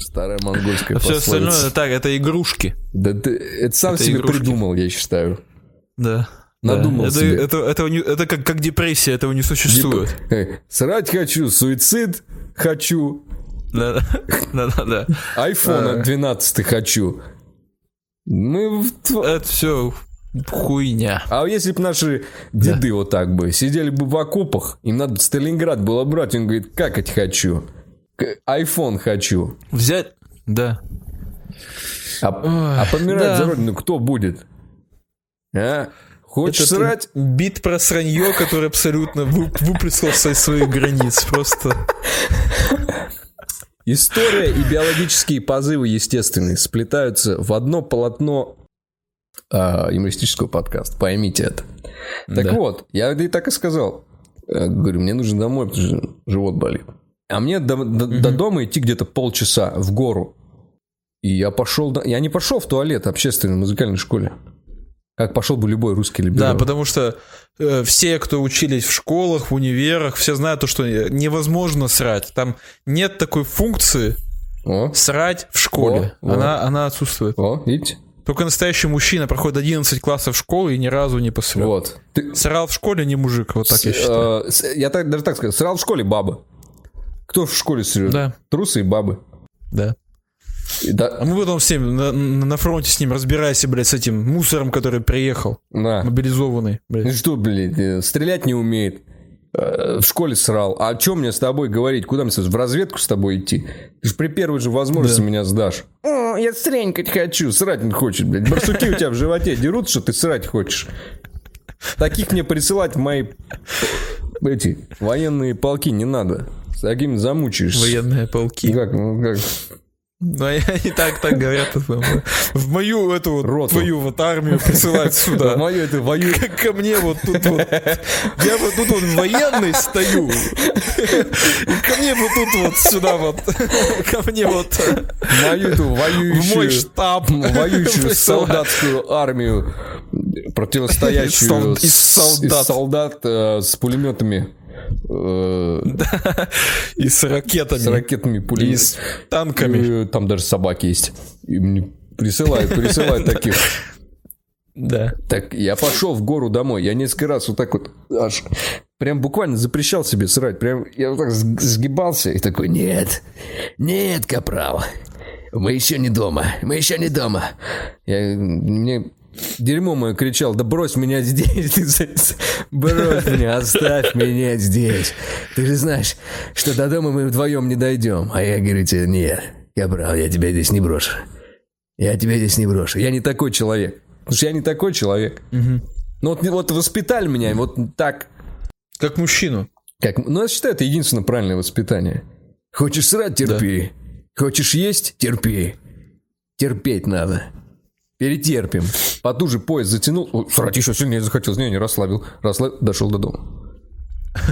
Старая 0.00 0.38
монгольская 0.42 0.96
а 0.96 1.00
Все 1.00 1.16
остальное, 1.16 1.70
так, 1.70 1.90
это 1.90 2.16
игрушки. 2.16 2.74
Да 2.92 3.12
ты 3.12 3.36
это 3.36 3.76
сам 3.76 3.94
это 3.94 4.04
себе 4.04 4.16
игрушки. 4.16 4.38
придумал, 4.38 4.74
я 4.74 4.88
считаю. 4.88 5.40
Да. 5.96 6.28
Надумал 6.62 7.04
да. 7.06 7.10
себе. 7.10 7.36
Это, 7.36 7.58
это, 7.58 7.86
это, 7.86 8.10
это 8.12 8.26
как, 8.26 8.44
как 8.44 8.60
депрессия, 8.60 9.12
этого 9.12 9.32
не 9.32 9.42
существует. 9.42 10.10
Типа, 10.10 10.34
э, 10.34 10.58
срать 10.68 11.10
хочу, 11.10 11.50
суицид 11.50 12.22
хочу. 12.54 13.24
Да, 13.72 14.00
да, 14.52 14.68
да, 14.76 14.84
да. 14.84 15.06
Айфона 15.36 16.02
12 16.02 16.64
хочу. 16.64 17.22
Мы... 18.26 18.84
Это 19.08 19.44
все 19.44 19.94
хуйня. 20.48 21.22
А 21.28 21.44
если 21.46 21.72
бы 21.72 21.82
наши 21.82 22.24
деды 22.52 22.88
да. 22.88 22.94
вот 22.94 23.10
так 23.10 23.34
бы 23.34 23.52
сидели 23.52 23.90
бы 23.90 24.06
в 24.06 24.16
окопах, 24.16 24.78
им 24.82 24.96
надо 24.96 25.20
Сталинград 25.20 25.82
было 25.82 26.04
брать, 26.04 26.34
он 26.34 26.44
говорит, 26.44 26.72
какать 26.74 27.10
хочу, 27.10 27.64
айфон 28.46 28.98
хочу. 28.98 29.58
Взять, 29.70 30.14
да. 30.46 30.80
А, 32.22 32.82
а 32.82 32.86
помирать 32.90 33.22
да. 33.22 33.36
за 33.36 33.44
родину 33.46 33.74
кто 33.74 33.98
будет? 33.98 34.46
А? 35.54 35.88
Хочешь 36.22 36.66
Это 36.66 36.76
срать? 36.76 37.08
Бит 37.14 37.60
про 37.60 37.78
сранье, 37.78 38.32
который 38.32 38.68
абсолютно 38.68 39.24
выплеснул 39.24 40.12
со 40.12 40.34
своих 40.34 40.68
границ. 40.68 41.24
Просто... 41.24 41.74
История 43.86 44.50
и 44.50 44.62
биологические 44.62 45.40
позывы 45.40 45.88
естественные 45.88 46.56
сплетаются 46.56 47.42
в 47.42 47.52
одно 47.52 47.82
полотно 47.82 48.56
э, 49.52 49.88
юмористического 49.90 50.46
подкаста. 50.46 50.96
Поймите 50.98 51.44
это. 51.44 51.64
Так 52.28 52.44
да. 52.44 52.52
вот, 52.52 52.86
я 52.92 53.10
и 53.12 53.28
так 53.28 53.48
и 53.48 53.50
сказал. 53.50 54.04
Я 54.46 54.68
говорю, 54.68 55.00
мне 55.00 55.14
нужно 55.14 55.40
домой, 55.40 55.68
потому 55.68 55.86
что 55.86 56.10
живот 56.26 56.54
болит. 56.56 56.84
А 57.30 57.40
мне 57.40 57.60
до, 57.60 57.76
до, 57.76 58.04
угу. 58.04 58.20
до 58.20 58.30
дома 58.30 58.64
идти 58.64 58.80
где-то 58.80 59.04
полчаса 59.04 59.72
в 59.76 59.92
гору. 59.92 60.36
И 61.22 61.28
я 61.36 61.50
пошел... 61.50 61.94
Я 62.04 62.20
не 62.20 62.28
пошел 62.28 62.60
в 62.60 62.66
туалет 62.66 63.06
общественной 63.06 63.56
музыкальной 63.56 63.96
школе. 63.96 64.32
Как 65.16 65.34
пошел 65.34 65.56
бы 65.56 65.68
любой 65.68 65.94
русский 65.94 66.22
либерал. 66.22 66.54
Да, 66.54 66.58
потому 66.58 66.84
что 66.84 67.18
э, 67.58 67.82
все, 67.84 68.18
кто 68.18 68.40
учились 68.40 68.84
в 68.84 68.90
школах, 68.90 69.50
в 69.50 69.54
универах, 69.54 70.16
все 70.16 70.34
знают 70.34 70.60
то, 70.60 70.66
что 70.66 70.88
невозможно 71.10 71.88
срать. 71.88 72.32
Там 72.34 72.56
нет 72.86 73.18
такой 73.18 73.44
функции 73.44 74.16
О. 74.64 74.92
срать 74.94 75.46
в 75.50 75.58
школе. 75.58 76.14
О. 76.22 76.32
Она, 76.32 76.60
О. 76.62 76.66
она 76.66 76.86
отсутствует. 76.86 77.38
О, 77.38 77.62
видите? 77.66 77.98
Только 78.24 78.44
настоящий 78.44 78.86
мужчина 78.86 79.26
проходит 79.26 79.58
11 79.58 80.00
классов 80.00 80.36
школы 80.36 80.74
и 80.74 80.78
ни 80.78 80.86
разу 80.86 81.18
не 81.18 81.30
посрал. 81.30 81.68
Вот. 81.68 82.00
Ты... 82.12 82.34
Срал 82.34 82.66
в 82.66 82.72
школе 82.72 83.04
не 83.04 83.16
мужик, 83.16 83.54
вот 83.54 83.68
так 83.68 83.78
с, 83.78 83.84
я 83.84 83.92
считаю. 83.92 84.44
Э, 84.44 84.50
я 84.76 84.88
так, 84.88 85.10
даже 85.10 85.24
так 85.24 85.36
скажу. 85.36 85.52
Срал 85.52 85.76
в 85.76 85.80
школе 85.80 86.04
баба. 86.04 86.42
Кто 87.30 87.46
в 87.46 87.56
школе 87.56 87.84
срет? 87.84 88.10
Да. 88.10 88.34
Трусы 88.48 88.80
и 88.80 88.82
бабы. 88.82 89.20
Да. 89.70 89.94
Да. 90.90 91.18
А 91.20 91.24
мы 91.24 91.38
потом 91.38 91.60
ним 91.70 91.94
на, 91.94 92.10
на 92.10 92.56
фронте 92.56 92.90
с 92.90 92.98
ним 92.98 93.12
разбирайся, 93.12 93.68
блядь, 93.68 93.86
с 93.86 93.94
этим 93.94 94.20
мусором, 94.20 94.72
который 94.72 95.00
приехал. 95.00 95.58
Да. 95.70 96.02
Мобилизованный, 96.02 96.80
блядь. 96.88 97.04
Ну 97.04 97.12
что, 97.12 97.36
блядь, 97.36 97.78
э, 97.78 98.02
стрелять 98.02 98.46
не 98.46 98.54
умеет. 98.54 99.02
Э, 99.52 99.98
в 100.00 100.02
школе 100.02 100.34
срал. 100.34 100.74
А 100.80 100.88
о 100.88 100.96
чем 100.96 101.20
мне 101.20 101.30
с 101.30 101.38
тобой 101.38 101.68
говорить? 101.68 102.04
Куда 102.04 102.24
мне 102.24 102.32
в 102.32 102.56
разведку 102.56 102.98
с 102.98 103.06
тобой 103.06 103.38
идти? 103.38 103.64
Ты 104.02 104.08
же 104.08 104.14
при 104.16 104.26
первой 104.26 104.58
же 104.58 104.70
возможности 104.70 105.20
да. 105.20 105.26
меня 105.26 105.44
сдашь. 105.44 105.84
О, 106.02 106.36
я 106.36 106.52
стренькать 106.52 107.10
хочу. 107.10 107.52
Срать 107.52 107.84
не 107.84 107.92
хочет, 107.92 108.26
блядь. 108.26 108.50
Барсуки 108.50 108.86
у 108.86 108.94
тебя 108.94 109.10
в 109.10 109.14
животе 109.14 109.54
дерут, 109.54 109.88
что 109.88 110.00
ты 110.00 110.12
срать 110.12 110.48
хочешь. 110.48 110.88
Таких 111.96 112.32
мне 112.32 112.42
присылать 112.42 112.96
в 112.96 112.98
мои 112.98 113.26
эти 114.42 114.78
военные 114.98 115.54
полки 115.54 115.90
не 115.90 116.04
надо. 116.04 116.48
С 116.80 116.82
такими 116.82 117.16
замучаешься. 117.16 117.78
Военные 117.78 118.26
полки. 118.26 118.72
Как, 118.72 118.90
ну 118.94 119.22
как? 119.22 119.36
Ну, 120.18 120.46
они 120.46 120.90
так, 120.96 121.20
так 121.20 121.36
говорят. 121.36 121.74
В 121.74 122.68
мою 122.72 123.12
эту 123.12 123.32
вот, 123.32 123.44
Роту. 123.44 123.74
твою 123.74 124.00
вот 124.00 124.18
армию 124.18 124.58
присылать 124.58 125.12
сюда. 125.12 125.56
В 125.56 125.58
мою 125.58 125.84
эту 125.84 126.02
вою. 126.02 126.32
Как 126.32 126.56
ко 126.56 126.72
мне 126.72 126.96
вот 126.98 127.18
тут 127.20 127.44
вот. 127.44 127.68
Я 127.70 128.56
вот 128.56 128.74
тут 128.76 128.88
вот 128.88 129.02
военный 129.14 129.74
стою. 129.74 130.30
И 130.30 131.86
ко 131.86 131.96
мне 131.98 132.14
вот 132.14 132.30
тут 132.34 132.48
вот 132.62 132.76
сюда 132.78 133.16
вот. 133.18 133.36
Ко 134.10 134.30
мне 134.30 134.46
вот. 134.46 134.80
Мою 135.42 135.68
эту 135.68 135.86
воюющую. 135.86 136.42
В 136.42 136.54
мой 136.56 136.70
штаб. 136.70 137.28
Воюющую 137.28 138.14
солдатскую 138.14 139.12
армию. 139.12 139.74
Противостоящую 140.54 141.74
из 141.74 141.94
солдат. 141.94 142.62
Из 142.62 142.66
солдат 142.66 143.18
э, 143.24 143.60
с 143.60 143.76
пулеметами. 143.76 144.54
Э, 145.08 145.82
и 146.96 147.08
с 147.08 147.24
ракетами. 147.24 147.78
С 147.78 147.86
ракетами, 147.86 148.38
пулями. 148.38 148.70
И 148.70 148.76
с 148.76 148.96
танками. 149.28 150.06
Там 150.06 150.28
даже 150.28 150.42
собаки 150.42 150.86
есть. 150.86 151.12
И 151.46 151.58
мне 151.58 151.90
присылают, 152.16 152.74
присылают 152.74 153.26
таких. 153.26 153.54
Да. 154.74 155.14
Так 155.28 155.52
я 155.52 155.76
пошел 155.76 156.14
в 156.14 156.22
гору 156.22 156.48
домой. 156.48 156.82
Я 156.84 156.94
несколько 156.94 157.26
раз 157.26 157.48
вот 157.48 157.56
так 157.56 157.72
вот 157.74 157.90
аж 158.10 158.44
прям 158.98 159.20
буквально 159.20 159.56
запрещал 159.56 160.04
себе 160.04 160.28
срать. 160.28 160.58
Прям 160.58 160.86
я 160.96 161.10
вот 161.10 161.18
так 161.18 161.30
сгибался 161.32 162.30
и 162.30 162.38
такой, 162.38 162.68
нет, 162.68 163.22
нет, 163.78 164.26
капрал. 164.26 164.84
Мы 165.52 165.72
еще 165.72 165.98
не 165.98 166.10
дома, 166.10 166.46
мы 166.62 166.76
еще 166.76 166.96
не 166.98 167.08
дома. 167.08 167.42
Я, 168.06 168.36
мне 168.36 169.10
Дерьмо 169.58 169.94
мое 169.94 170.14
кричал, 170.14 170.54
да 170.54 170.64
брось 170.64 170.96
меня 170.96 171.20
здесь, 171.22 171.76
брось 172.70 173.26
меня, 173.26 173.58
оставь 173.58 174.14
меня 174.14 174.56
здесь. 174.56 175.14
Ты 175.54 175.66
же 175.66 175.76
знаешь, 175.76 176.16
что 176.54 176.76
до 176.76 176.88
дома 176.88 177.10
мы 177.10 177.26
вдвоем 177.26 177.68
не 177.68 177.76
дойдем. 177.76 178.30
А 178.34 178.42
я 178.42 178.58
говорю 178.58 178.84
тебе, 178.84 179.06
нет, 179.06 179.42
я 179.76 179.88
прав, 179.88 180.16
я 180.16 180.28
тебя 180.28 180.50
здесь 180.50 180.72
не 180.72 180.80
брошу. 180.80 181.12
Я 181.96 182.16
тебя 182.16 182.36
здесь 182.36 182.58
не 182.58 182.66
брошу. 182.66 182.98
Я 182.98 183.10
не 183.10 183.20
такой 183.20 183.50
человек. 183.50 184.02
Потому 184.20 184.36
что 184.36 184.46
я 184.46 184.52
не 184.52 184.62
такой 184.62 184.92
человек. 184.92 185.42
Угу. 185.52 185.80
Ну 186.22 186.28
вот, 186.30 186.42
вот 186.42 186.70
воспитали 186.70 187.28
меня 187.28 187.54
вот 187.54 187.76
так. 187.96 188.28
Как 188.98 189.16
мужчину. 189.16 189.68
Как, 190.00 190.18
ну, 190.18 190.42
я 190.42 190.48
считаю, 190.48 190.74
это 190.74 190.84
единственное 190.84 191.24
правильное 191.24 191.56
воспитание. 191.56 192.22
Хочешь 192.72 193.08
срать, 193.08 193.36
терпи. 193.36 193.92
Да. 194.36 194.44
Хочешь 194.44 194.74
есть, 194.74 195.16
терпи. 195.18 195.76
Терпеть 196.56 197.06
надо. 197.06 197.44
Перетерпим. 198.20 198.84
Потуже 199.22 199.58
поезд 199.58 199.90
затянул. 199.90 200.46
Срать 200.50 200.76
еще 200.76 200.92
сильнее 200.92 201.22
захотелось. 201.22 201.58
Не, 201.58 201.70
не 201.70 201.78
расслабил. 201.78 202.22
Расслабил. 202.42 202.76
Дошел 202.82 203.10
до 203.10 203.16
дома. 203.16 203.40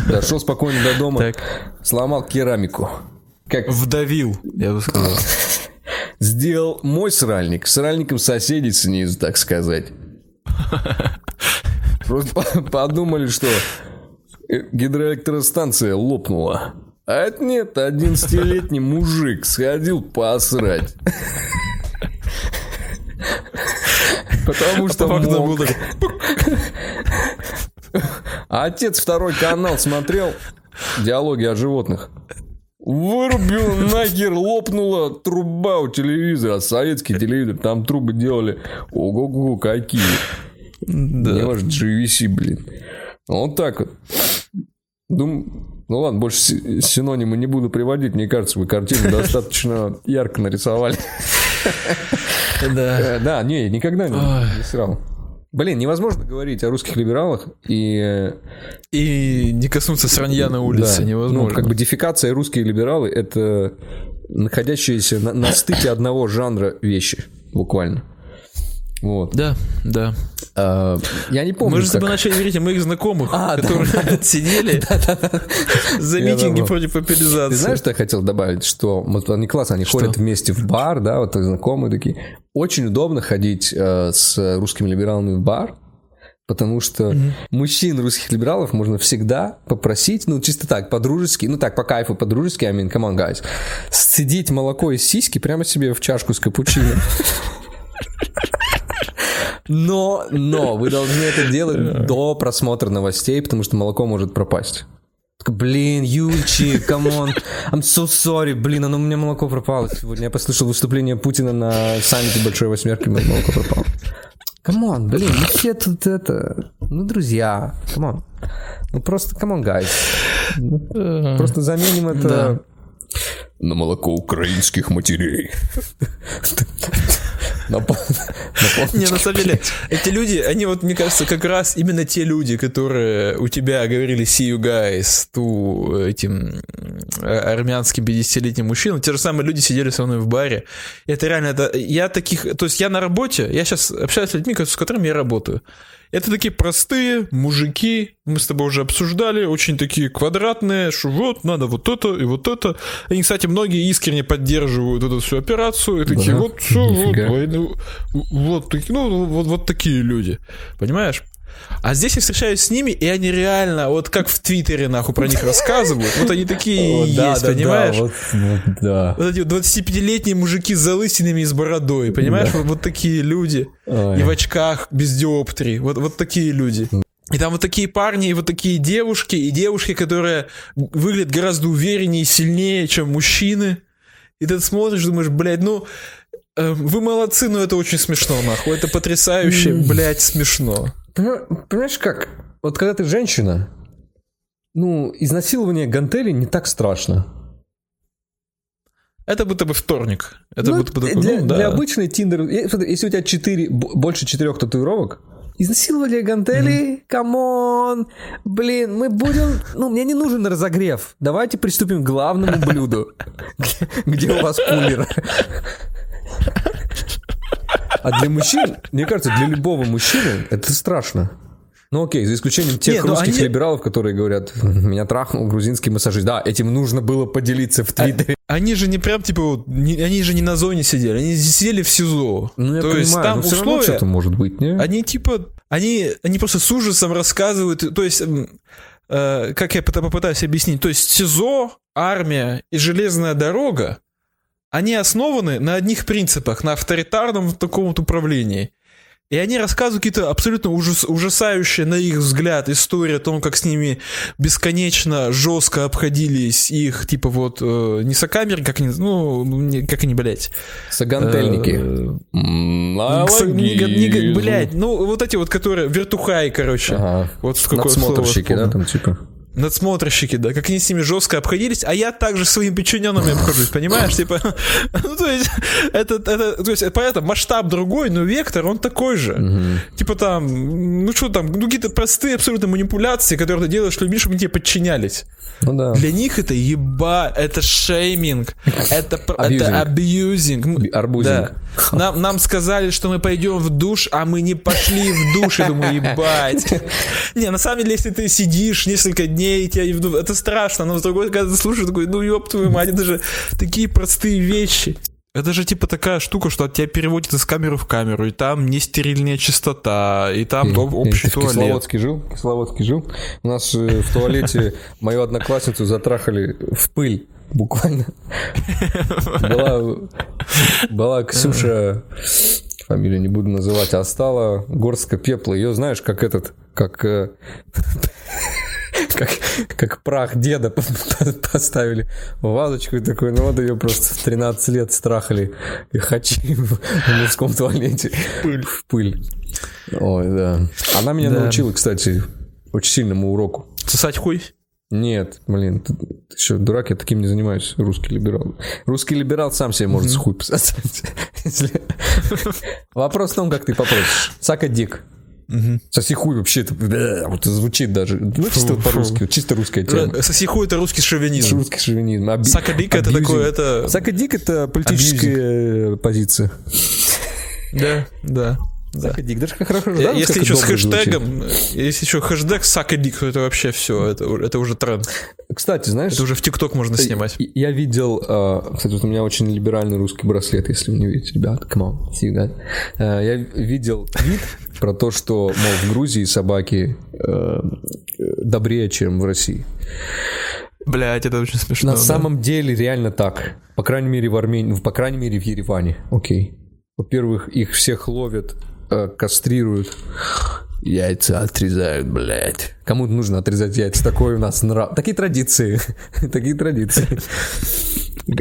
Дошел 0.09 0.41
спокойно 0.41 0.83
до 0.83 0.99
дома. 0.99 1.19
Так. 1.19 1.37
Сломал 1.83 2.23
керамику. 2.23 2.89
Как... 3.47 3.69
Вдавил, 3.69 4.39
я 4.43 4.73
бы 4.73 4.81
сказал. 4.81 5.13
Сделал 6.19 6.81
мой 6.83 7.11
сральник. 7.11 7.67
Сральником 7.67 8.17
соседей 8.17 8.73
снизу, 8.73 9.19
так 9.19 9.37
сказать. 9.37 9.93
Просто 12.07 12.63
подумали, 12.73 13.27
что 13.27 13.49
гидроэлектростанция 14.49 15.95
лопнула. 15.95 16.73
А 17.05 17.13
это 17.13 17.45
нет, 17.45 17.77
11-летний 17.77 18.81
мужик 18.81 19.45
сходил 19.45 20.01
посрать. 20.01 20.95
Потому 24.47 24.89
что 24.89 25.09
мог. 25.09 25.61
А 28.49 28.65
отец 28.65 29.01
второй 29.01 29.35
канал 29.35 29.79
смотрел 29.79 30.33
диалоги 31.05 31.45
о 31.45 31.55
животных. 31.55 32.11
Вырубил 32.79 33.75
нахер, 33.93 34.33
лопнула 34.33 35.11
труба 35.15 35.79
у 35.79 35.89
телевизора. 35.89 36.61
Советский 36.61 37.19
телевизор, 37.19 37.59
там 37.59 37.85
трубы 37.85 38.15
делали. 38.15 38.61
Ого-го, 38.93 39.59
какие. 39.59 40.01
Да. 40.81 41.33
Не 41.33 41.43
может 41.43 41.65
GVC, 41.65 42.29
блин. 42.29 42.65
Вот 43.27 43.57
так 43.57 43.81
вот. 43.81 43.91
Думаю, 45.11 45.47
ну 45.89 46.01
ладно, 46.01 46.21
больше 46.21 46.81
синонимы 46.81 47.37
не 47.37 47.47
буду 47.47 47.69
приводить. 47.69 48.15
Мне 48.15 48.27
кажется, 48.29 48.59
вы 48.59 48.67
картину 48.67 49.11
достаточно 49.11 49.99
ярко 50.07 50.41
нарисовали. 50.41 50.97
Да. 52.75 53.01
Э, 53.01 53.21
да, 53.21 53.43
не, 53.43 53.71
никогда 53.71 54.09
не 54.09 54.65
срал. 54.65 54.99
Блин, 55.51 55.79
невозможно 55.79 56.25
говорить 56.25 56.63
о 56.63 56.71
русских 56.71 56.97
либералах 56.97 57.47
и... 57.67 58.33
И 58.93 59.51
не 59.53 59.69
коснуться 59.69 60.09
сранья 60.09 60.49
на 60.51 60.61
улице, 60.61 60.99
да. 60.99 61.05
невозможно. 61.05 61.49
Ну, 61.49 61.55
как 61.55 61.67
бы 61.67 61.75
дефикация 61.75 62.35
русские 62.35 62.65
либералы— 62.65 63.09
это 63.15 63.73
находящиеся 64.29 65.19
на, 65.21 65.33
на 65.33 65.53
стыке 65.53 65.91
одного 65.91 66.27
жанра 66.27 66.75
вещи, 66.83 67.25
буквально. 67.53 68.05
Вот. 69.03 69.35
Да, 69.35 69.55
да. 69.85 70.15
А, 70.57 70.99
я 71.31 71.45
не 71.45 71.53
помню. 71.53 71.77
Мы 71.77 71.83
же 71.83 71.91
тобой 71.91 72.11
начали 72.11 72.33
говорить 72.33 72.57
о 72.57 72.61
моих 72.61 72.83
знакомых, 72.83 73.31
а, 73.33 73.57
которые 73.57 73.91
да, 73.93 74.03
да. 74.03 74.19
сидели 74.23 74.83
за 76.01 76.21
митинги 76.21 76.63
против 76.63 76.93
популяризации. 76.93 77.55
Ты 77.55 77.57
знаешь, 77.57 77.79
что 77.79 77.91
я 77.91 77.95
хотел 77.95 78.23
добавить? 78.23 78.65
Что 78.65 79.03
вот 79.03 79.31
они 79.31 79.47
классно, 79.47 79.77
они 79.77 79.85
ходят 79.85 80.17
вместе 80.17 80.53
в 80.53 80.67
бар, 80.67 81.01
да, 81.01 81.21
вот 81.21 81.35
знакомые 81.35 81.91
такие. 81.91 82.17
Очень 82.55 82.87
удобно 82.87 83.21
ходить 83.21 83.73
э, 83.73 84.11
с 84.13 84.57
русскими 84.59 84.89
либералами 84.89 85.37
в 85.37 85.41
бар, 85.41 85.77
Потому 86.49 86.81
что 86.81 87.11
mm-hmm. 87.11 87.33
мужчин 87.51 88.01
русских 88.01 88.33
либералов 88.33 88.73
можно 88.73 88.97
всегда 88.97 89.59
попросить, 89.67 90.27
ну, 90.27 90.41
чисто 90.41 90.67
так, 90.67 90.89
по-дружески, 90.89 91.45
ну, 91.45 91.59
так, 91.59 91.75
по 91.75 91.85
кайфу, 91.85 92.15
по-дружески, 92.15 92.65
I 92.65 92.73
mean, 92.73 92.91
come 92.91 93.03
on, 93.03 93.19
guys, 93.19 93.45
сцедить 93.91 94.51
молоко 94.51 94.91
из 94.91 95.07
сиськи 95.07 95.39
прямо 95.39 95.65
себе 95.65 95.93
в 95.93 96.01
чашку 96.01 96.33
с 96.33 96.41
капучино. 96.41 96.95
Но, 99.69 100.27
но, 100.31 100.77
вы 100.77 100.91
должны 100.91 101.23
это 101.23 101.51
делать 101.51 102.07
до 102.07 102.35
просмотра 102.35 102.91
новостей, 102.91 103.41
потому 103.43 103.63
что 103.63 103.77
молоко 103.77 104.07
может 104.07 104.35
пропасть. 104.35 104.87
Блин, 105.47 106.03
Юльчик, 106.03 106.85
come 106.85 107.11
on, 107.11 107.31
I'm 107.71 107.81
so 107.81 108.05
sorry, 108.05 108.55
блин, 108.55 108.85
оно 108.85 108.97
у 108.97 109.01
меня 109.01 109.17
молоко 109.17 109.49
пропало 109.49 109.89
сегодня. 109.89 110.25
Я 110.25 110.31
послушал 110.31 110.67
выступление 110.67 111.17
Путина 111.17 111.53
на 111.53 112.01
саммите 112.01 112.43
Большой 112.45 112.69
Восьмерки, 112.69 113.09
мое 113.09 113.25
молоко 113.25 113.53
пропало. 113.53 113.87
Come 114.63 114.89
on, 114.89 115.09
блин, 115.09 115.31
мы 115.39 115.47
все 115.47 115.73
тут 115.75 116.07
это... 116.07 116.73
Ну, 116.91 117.05
друзья, 117.05 117.75
come 117.95 118.12
on. 118.12 118.25
Ну, 118.93 119.01
просто, 119.01 119.35
come 119.37 119.53
on, 119.53 119.65
guys. 119.65 119.89
Просто 121.39 121.63
заменим 121.63 122.09
это... 122.09 122.29
Да. 122.29 122.59
На 123.61 123.75
молоко 123.75 124.13
украинских 124.13 124.91
матерей. 124.91 125.51
Не, 128.93 129.07
на 129.07 129.19
самом 129.19 129.37
деле, 129.37 129.61
эти 129.91 130.09
люди, 130.09 130.39
они 130.39 130.67
вот, 130.67 130.83
мне 130.83 130.95
кажется, 130.95 131.27
как 131.27 131.45
раз 131.45 131.77
именно 131.77 132.05
те 132.05 132.25
люди, 132.25 132.57
которые 132.57 133.37
у 133.39 133.49
тебя 133.49 133.87
говорили 133.87 134.25
see 134.25 134.51
you 134.51 134.59
guys, 134.59 135.29
ту 135.33 135.97
этим 135.99 136.61
э, 137.21 137.27
армянским 137.27 138.05
50-летним 138.05 138.67
мужчинам, 138.67 139.01
те 139.01 139.13
же 139.13 139.19
самые 139.19 139.47
люди 139.47 139.61
сидели 139.61 139.91
со 139.91 140.07
мной 140.07 140.19
в 140.19 140.27
баре. 140.27 140.65
Это 141.07 141.27
реально, 141.27 141.49
это, 141.49 141.77
я 141.77 142.09
таких, 142.09 142.57
то 142.57 142.67
есть 142.67 142.81
я 142.81 142.89
на 142.89 143.01
работе, 143.01 143.49
я 143.51 143.65
сейчас 143.65 143.91
общаюсь 143.91 144.31
с 144.31 144.35
людьми, 144.35 144.55
с 144.55 144.77
которыми 144.77 145.09
я 145.09 145.15
работаю. 145.15 145.63
Это 146.11 146.31
такие 146.31 146.51
простые 146.51 147.29
мужики, 147.31 148.17
мы 148.25 148.39
с 148.39 148.47
тобой 148.47 148.69
уже 148.69 148.81
обсуждали, 148.83 149.45
очень 149.45 149.77
такие 149.77 150.09
квадратные, 150.09 150.91
что 150.91 151.09
вот, 151.09 151.45
надо 151.45 151.67
вот 151.67 151.89
это 151.89 152.15
и 152.15 152.25
вот 152.25 152.49
это. 152.49 152.77
Они, 153.09 153.23
кстати, 153.23 153.47
многие 153.47 153.89
искренне 153.89 154.25
поддерживают 154.25 155.05
эту 155.05 155.21
всю 155.21 155.39
операцию, 155.39 156.03
и 156.03 156.05
такие, 156.05 156.33
да, 156.33 156.39
вот, 156.39 156.61
все, 156.61 156.87
вот, 156.89 157.17
войны, 157.17 157.69
вот, 158.13 158.75
ну, 158.89 159.25
вот, 159.27 159.47
вот 159.47 159.67
такие 159.67 160.03
люди, 160.03 160.39
понимаешь? 160.79 161.23
А 161.83 161.95
здесь 161.95 162.17
я 162.17 162.21
встречаюсь 162.21 162.61
с 162.61 162.71
ними, 162.71 162.91
и 162.91 163.07
они 163.07 163.31
реально, 163.31 163.89
вот 163.89 164.09
как 164.09 164.29
в 164.29 164.39
Твиттере, 164.41 164.89
нахуй, 164.89 165.15
про 165.15 165.29
них 165.29 165.43
рассказывают. 165.43 166.11
Вот 166.19 166.31
они 166.31 166.45
такие 166.45 167.07
есть, 167.07 167.45
понимаешь? 167.45 167.97
Да, 168.81 169.15
вот 169.17 169.37
эти 169.37 169.41
25-летние 169.41 170.35
мужики 170.35 170.75
с 170.75 170.79
залысинами 170.79 171.43
и 171.43 171.45
с 171.45 171.53
бородой, 171.53 172.13
понимаешь? 172.13 172.51
Вот 172.53 172.81
такие 172.81 173.23
люди. 173.23 173.69
И 173.87 174.23
в 174.23 174.29
очках 174.29 174.89
без 174.91 175.17
диоптрии. 175.17 175.79
Вот 175.79 175.99
вот 175.99 176.17
такие 176.17 176.53
люди. 176.53 176.89
И 177.31 177.39
там 177.39 177.53
вот 177.53 177.61
такие 177.61 177.89
парни, 177.89 178.29
и 178.29 178.33
вот 178.33 178.47
такие 178.47 178.79
девушки, 178.79 179.37
и 179.37 179.51
девушки, 179.51 179.93
которые 179.93 180.47
выглядят 180.77 181.31
гораздо 181.31 181.69
увереннее 181.69 182.23
и 182.23 182.25
сильнее, 182.25 182.89
чем 182.89 183.13
мужчины. 183.13 183.79
И 184.41 184.47
ты 184.47 184.59
смотришь, 184.61 185.05
думаешь, 185.05 185.29
блядь, 185.29 185.63
ну, 185.63 185.87
вы 186.59 187.01
молодцы, 187.01 187.49
но 187.49 187.61
это 187.61 187.77
очень 187.77 187.99
смешно, 187.99 188.41
нахуй. 188.43 188.77
Это 188.77 188.89
потрясающе, 188.89 189.75
блядь, 189.75 190.21
смешно. 190.21 190.89
Понимаешь, 191.15 191.99
как? 191.99 192.29
Вот 192.63 192.77
когда 192.77 192.95
ты 192.95 193.05
женщина, 193.05 193.71
ну, 194.75 195.13
изнасилование 195.19 195.87
гантели 195.87 196.31
не 196.31 196.47
так 196.47 196.67
страшно. 196.67 197.27
Это 199.27 199.45
будто 199.45 199.67
бы 199.67 199.75
вторник. 199.75 200.37
Это 200.57 200.71
ну, 200.71 200.79
будто 200.79 200.93
бы 201.01 201.07
такой, 201.07 201.23
для, 201.23 201.41
ну, 201.41 201.47
да. 201.47 201.57
для 201.57 201.69
обычной 201.69 202.09
тиндер... 202.09 202.43
Если 202.43 203.07
у 203.07 203.11
тебя 203.11 203.23
4, 203.23 203.69
больше 203.71 204.25
четырех 204.25 204.59
татуировок, 204.59 205.21
изнасиловали 205.59 206.23
гантели, 206.23 207.05
come 207.07 207.65
on, 207.65 208.09
блин, 208.45 208.97
мы 208.97 209.11
будем... 209.11 209.61
Ну, 209.75 209.91
мне 209.91 210.05
не 210.05 210.15
нужен 210.15 210.47
разогрев. 210.47 211.15
Давайте 211.21 211.59
приступим 211.59 212.03
к 212.03 212.07
главному 212.07 212.59
блюду. 212.59 213.13
Где 214.07 214.33
у 214.33 214.43
вас 214.43 214.57
кулер? 214.57 215.07
А 218.03 218.21
для 218.21 218.31
мужчин, 218.31 218.77
мне 218.93 219.07
кажется, 219.07 219.33
для 219.37 219.47
любого 219.47 219.85
мужчины 219.85 220.47
это 220.51 220.73
страшно. 220.73 221.31
Ну 221.91 222.05
окей, 222.05 222.27
за 222.27 222.35
исключением 222.35 222.79
тех 222.79 222.97
Нет, 222.97 223.05
ну 223.05 223.11
русских 223.11 223.35
они... 223.35 223.45
либералов, 223.45 223.81
которые 223.81 224.15
говорят, 224.15 224.53
меня 224.63 225.07
трахнул 225.07 225.47
грузинский 225.49 225.89
массажист. 225.89 226.27
Да, 226.27 226.43
этим 226.45 226.73
нужно 226.73 227.01
было 227.01 227.25
поделиться 227.25 227.83
в 227.83 227.93
Твиттере. 227.93 228.35
А, 228.47 228.55
они 228.55 228.75
же 228.75 228.89
не 228.89 228.99
прям, 228.99 229.23
типа, 229.23 229.43
вот, 229.43 229.67
не, 229.67 229.97
они 229.97 230.23
же 230.23 230.35
не 230.35 230.43
на 230.43 230.57
зоне 230.57 230.83
сидели, 230.83 231.19
они 231.19 231.37
сидели 231.37 231.83
в 231.83 231.89
СИЗО. 231.89 232.53
Ну, 232.57 232.75
я 232.75 232.83
То 232.83 232.89
понимаю, 232.89 232.99
есть 232.99 233.15
там 233.15 233.39
условия... 233.41 233.83
что-то 233.83 234.05
может 234.05 234.35
быть, 234.35 234.61
не? 234.61 234.79
Они, 234.79 235.03
типа, 235.03 235.47
они, 235.71 236.11
они 236.23 236.39
просто 236.39 236.59
с 236.59 236.71
ужасом 236.71 237.13
рассказывают, 237.13 237.95
то 237.95 238.03
есть... 238.03 238.23
Э, 239.11 239.55
как 239.55 239.75
я 239.75 239.83
попытаюсь 239.83 240.43
объяснить, 240.45 240.83
то 240.83 240.89
есть 240.89 241.09
СИЗО, 241.09 241.73
армия 241.95 242.63
и 242.71 242.77
железная 242.77 243.33
дорога 243.33 244.01
они 244.71 244.95
основаны 244.95 245.61
на 245.61 245.75
одних 245.75 246.07
принципах, 246.07 246.65
на 246.65 246.73
авторитарном 246.73 247.53
таком 247.53 247.87
вот 247.87 247.99
управлении. 247.99 248.73
И 249.31 249.37
они 249.37 249.59
рассказывают 249.59 250.03
какие-то 250.03 250.31
абсолютно 250.31 250.71
ужас, 250.71 251.05
ужасающие, 251.05 251.85
на 251.85 251.97
их 251.97 252.17
взгляд, 252.17 252.71
истории 252.71 253.17
о 253.17 253.19
том, 253.19 253.43
как 253.43 253.57
с 253.57 253.65
ними 253.67 253.99
бесконечно 254.39 255.33
жестко 255.33 255.85
обходились 255.85 256.71
их, 256.71 257.07
типа 257.07 257.29
вот, 257.29 257.59
э, 257.61 258.01
не 258.05 258.15
сокамеры, 258.15 258.65
как 258.65 258.81
они, 258.81 258.89
ну, 258.97 259.45
не, 259.45 259.87
как 259.87 260.05
они, 260.05 260.15
блядь. 260.15 260.51
Сагантельники. 260.91 261.79
Э, 261.79 262.17
блядь, 264.33 264.73
ну, 264.73 265.05
вот 265.05 265.21
эти 265.21 265.37
вот, 265.37 265.51
которые, 265.51 265.89
вертухай, 265.89 266.51
короче. 266.51 266.95
Ага. 266.95 267.31
Вот 267.43 267.61
какое 267.61 267.93
слово 267.93 268.25
да, 268.49 268.69
там, 268.69 268.87
типа 268.87 269.19
надсмотрщики, 269.59 270.37
да, 270.37 270.53
как 270.53 270.69
они 270.69 270.79
с 270.79 270.89
ними 270.89 271.01
жестко 271.01 271.39
обходились, 271.39 271.85
а 271.85 271.95
я 271.95 272.13
также 272.13 272.45
своими 272.45 272.75
подчиненными 272.75 273.33
обхожусь, 273.33 273.69
понимаешь, 273.69 274.15
типа, 274.15 274.41
ну, 274.93 275.17
то 275.17 275.31
есть, 275.31 275.51
это, 275.93 276.15
это, 276.15 276.63
то 276.63 276.71
есть, 276.71 276.93
понятно, 276.93 277.21
масштаб 277.21 277.69
другой, 277.69 278.11
но 278.11 278.23
вектор, 278.23 278.67
он 278.67 278.79
такой 278.79 279.17
же. 279.17 279.35
Угу. 279.35 279.97
Типа 279.97 280.15
там, 280.15 281.05
ну, 281.05 281.13
что 281.13 281.29
там, 281.29 281.53
ну, 281.53 281.65
какие-то 281.65 281.91
простые 281.91 282.37
абсолютно 282.37 282.69
манипуляции, 282.69 283.37
которые 283.37 283.67
ты 283.67 283.73
делаешь 283.73 284.01
людьми, 284.01 284.19
чтобы 284.19 284.37
тебе 284.37 284.49
подчинялись. 284.49 285.25
Ну, 285.63 285.73
да. 285.75 285.93
Для 285.93 286.13
них 286.13 286.39
это 286.39 286.55
еба, 286.55 287.33
это 287.35 287.63
шейминг, 287.63 288.55
это 288.91 289.17
абьюзинг. 289.17 290.95
Арбузинг. 290.95 291.53
Нам, 291.93 292.21
нам 292.21 292.39
сказали, 292.39 292.91
что 292.91 293.09
мы 293.09 293.19
пойдем 293.19 293.59
в 293.59 293.71
душ, 293.71 294.09
а 294.13 294.25
мы 294.25 294.41
не 294.41 294.55
пошли 294.55 295.13
в 295.13 295.35
душ, 295.35 295.59
я 295.59 295.69
думаю, 295.69 295.95
ебать. 295.95 296.83
Не, 297.35 297.51
на 297.51 297.59
самом 297.59 297.79
деле, 297.83 297.93
если 297.93 298.11
ты 298.11 298.29
сидишь 298.29 298.87
несколько 298.87 299.27
дней, 299.27 299.69
тебя, 299.69 299.85
это 300.19 300.35
страшно, 300.35 300.85
но 300.85 300.99
с 300.99 301.03
другой 301.03 301.31
когда 301.31 301.51
ты 301.51 301.57
слушаешь, 301.57 301.87
такой, 301.87 302.07
ну 302.07 302.21
ёб 302.21 302.49
твою 302.49 302.71
мать, 302.71 302.89
это 302.89 303.05
же 303.05 303.21
такие 303.59 303.89
простые 303.89 304.41
вещи. 304.41 304.97
Это 305.35 305.53
же 305.53 305.65
типа 305.65 305.87
такая 305.87 306.21
штука, 306.21 306.51
что 306.51 306.65
от 306.65 306.73
тебя 306.73 306.87
переводит 306.87 307.33
из 307.33 307.45
камеры 307.45 307.77
в 307.77 307.85
камеру, 307.87 308.27
и 308.27 308.31
там 308.31 308.67
не 308.67 308.81
стерильная 308.81 309.37
чистота, 309.37 310.33
и 310.33 310.45
там 310.45 310.73
и, 310.73 310.77
общий 310.77 311.29
ты 311.29 311.35
туалет. 311.35 311.51
В 311.51 311.55
Кисловодске 311.55 311.99
жил? 311.99 312.17
В 312.17 312.35
Кисловодске 312.35 312.85
жил? 312.85 313.13
У 313.43 313.49
нас 313.49 313.75
в 313.75 314.13
туалете 314.13 314.75
мою 315.01 315.23
одноклассницу 315.23 315.85
затрахали 315.85 316.57
в 316.73 316.91
пыль 316.91 317.29
буквально. 317.53 318.07
Была, 319.41 319.97
была 320.91 321.25
Ксюша, 321.25 322.05
фамилию 322.87 323.21
не 323.21 323.29
буду 323.29 323.49
называть, 323.49 323.95
а 323.95 324.05
стала 324.05 324.65
горстка 324.69 325.17
пепла. 325.17 325.55
Ее 325.55 325.75
знаешь, 325.75 326.03
как 326.03 326.23
этот, 326.23 326.55
как 326.75 327.05
э, 327.05 327.31
как, 329.15 329.31
как 329.77 330.03
прах 330.03 330.37
деда 330.37 330.71
поставили 331.53 332.09
в 332.41 332.49
вазочку 332.49 332.97
и 332.97 333.01
такой, 333.01 333.33
ну 333.33 333.45
вот 333.45 333.59
ее 333.59 333.77
просто 333.77 334.15
в 334.15 334.23
13 334.23 334.69
лет 334.69 334.93
страхали 334.93 335.55
и 335.93 335.99
хачи 335.99 336.55
в 336.55 336.81
мужском 337.21 337.53
туалете. 337.53 338.11
Пыль. 338.43 338.65
В 338.65 338.85
пыль. 338.87 339.23
Ой, 339.93 340.27
да. 340.29 340.61
Она 340.99 341.13
меня 341.13 341.31
да. 341.31 341.41
научила, 341.41 341.73
кстати, 341.73 342.23
очень 342.73 342.93
сильному 342.93 343.33
уроку. 343.33 343.67
Сосать 343.87 344.17
хуй? 344.17 344.43
Нет, 344.91 345.43
блин, 345.47 345.81
ты, 345.81 345.95
ты 345.95 346.37
что, 346.39 346.57
дурак, 346.57 346.89
я 346.89 346.97
таким 346.97 347.21
не 347.21 347.27
занимаюсь, 347.27 347.75
русский 347.77 348.15
либерал. 348.15 348.57
Русский 348.87 349.15
либерал 349.15 349.53
сам 349.53 349.73
себе 349.73 349.89
может 349.89 350.11
mm-hmm. 350.11 350.17
хуй 350.17 350.35
пососать. 350.35 351.03
Вопрос 352.95 353.33
в 353.33 353.35
том, 353.35 353.51
как 353.51 353.67
ты 353.67 353.75
попросишь. 353.75 354.33
Suck 354.41 354.69
a 354.69 354.75
dick. 354.75 355.05
Угу. 355.49 355.81
Соси 355.89 356.13
хуй 356.15 356.37
вообще 356.37 356.61
это, 356.61 356.75
вот 357.27 357.45
звучит 357.47 357.93
даже. 357.93 358.19
Ну, 358.19 358.51
чисто 358.51 358.75
по-русски, 358.75 359.27
чисто 359.29 359.55
русская 359.55 359.83
тема. 359.83 360.23
Соси 360.23 360.45
хуй 360.45 360.67
это 360.67 360.77
русский 360.77 361.01
шовинизм. 361.01 361.57
Русский 361.57 361.79
шовинизм. 361.79 362.29
Аби... 362.29 362.43
Suck 362.43 362.66
a 362.66 362.72
dick 362.72 362.95
это 362.95 363.13
такое, 363.13 363.47
это... 363.47 363.89
Suck 363.89 364.09
a 364.09 364.14
dick 364.14 364.35
это 364.35 364.69
политическая 364.69 365.87
Абьюзинг. 365.87 366.03
позиция. 366.03 366.53
Да, 367.73 368.07
да. 368.23 368.59
Suck 368.93 369.11
a 369.11 369.16
dick, 369.16 369.39
даже 369.39 369.55
как 369.55 369.69
хорошо. 369.69 369.95
Да, 369.95 370.13
если 370.13 370.41
еще 370.41 370.57
с 370.57 370.63
хэштегом, 370.63 371.43
звучит. 371.43 371.75
если 371.75 372.05
еще 372.05 372.21
хэштег 372.21 372.65
suck 372.65 372.87
a 372.87 372.92
dick, 372.92 373.19
то 373.19 373.27
это 373.27 373.41
вообще 373.41 373.71
все, 373.71 374.07
это, 374.07 374.25
это 374.25 374.59
уже 374.59 374.75
тренд. 374.75 375.09
Кстати, 375.55 375.91
знаешь... 375.91 376.15
Это 376.15 376.23
уже 376.23 376.35
в 376.35 376.43
ТикТок 376.43 376.75
можно 376.75 376.97
снимать. 376.97 377.37
Я 377.39 377.71
видел, 377.71 378.23
а, 378.27 378.75
кстати, 378.75 378.93
вот 378.93 379.05
у 379.05 379.07
меня 379.07 379.23
очень 379.23 379.51
либеральный 379.53 379.97
русский 379.97 380.27
браслет, 380.27 380.69
если 380.69 380.91
вы 380.91 380.99
не 380.99 381.07
видите, 381.07 381.35
ребят, 381.35 381.65
see 381.65 382.33
that. 382.33 382.53
Я 382.99 383.37
видел 383.37 384.07
твит 384.07 384.41
про 384.81 384.95
то, 384.95 385.11
что, 385.11 385.49
мол, 385.49 385.73
в 385.83 385.91
Грузии 385.91 386.25
собаки 386.25 386.97
э, 387.13 387.61
добрее, 388.19 388.89
чем 388.89 389.21
в 389.21 389.25
России. 389.25 389.65
Блять, 390.87 391.27
это 391.27 391.41
очень 391.41 391.59
смешно. 391.59 391.91
На 391.91 391.97
да? 391.97 392.03
самом 392.03 392.41
деле 392.41 392.75
реально 392.75 393.11
так. 393.11 393.57
По 393.77 393.83
крайней 393.83 394.09
мере 394.09 394.29
в 394.29 394.37
Армении, 394.37 394.75
по 394.81 394.91
крайней 394.91 395.19
мере 395.19 395.39
в 395.39 395.43
Ереване. 395.43 395.97
Окей. 396.11 396.59
Во-первых, 396.97 397.49
их 397.49 397.73
всех 397.73 398.09
ловят, 398.09 398.57
э, 398.91 399.09
кастрируют. 399.09 399.97
Яйца 400.83 401.41
отрезают, 401.41 402.07
блядь. 402.07 402.75
Кому 402.85 403.07
нужно 403.07 403.39
отрезать 403.39 403.77
яйца? 403.77 404.05
Такой 404.05 404.37
у 404.37 404.39
нас 404.39 404.63
нрав. 404.63 404.95
Такие 404.95 405.15
традиции. 405.15 405.81
Такие 406.33 406.55
традиции. 406.55 407.07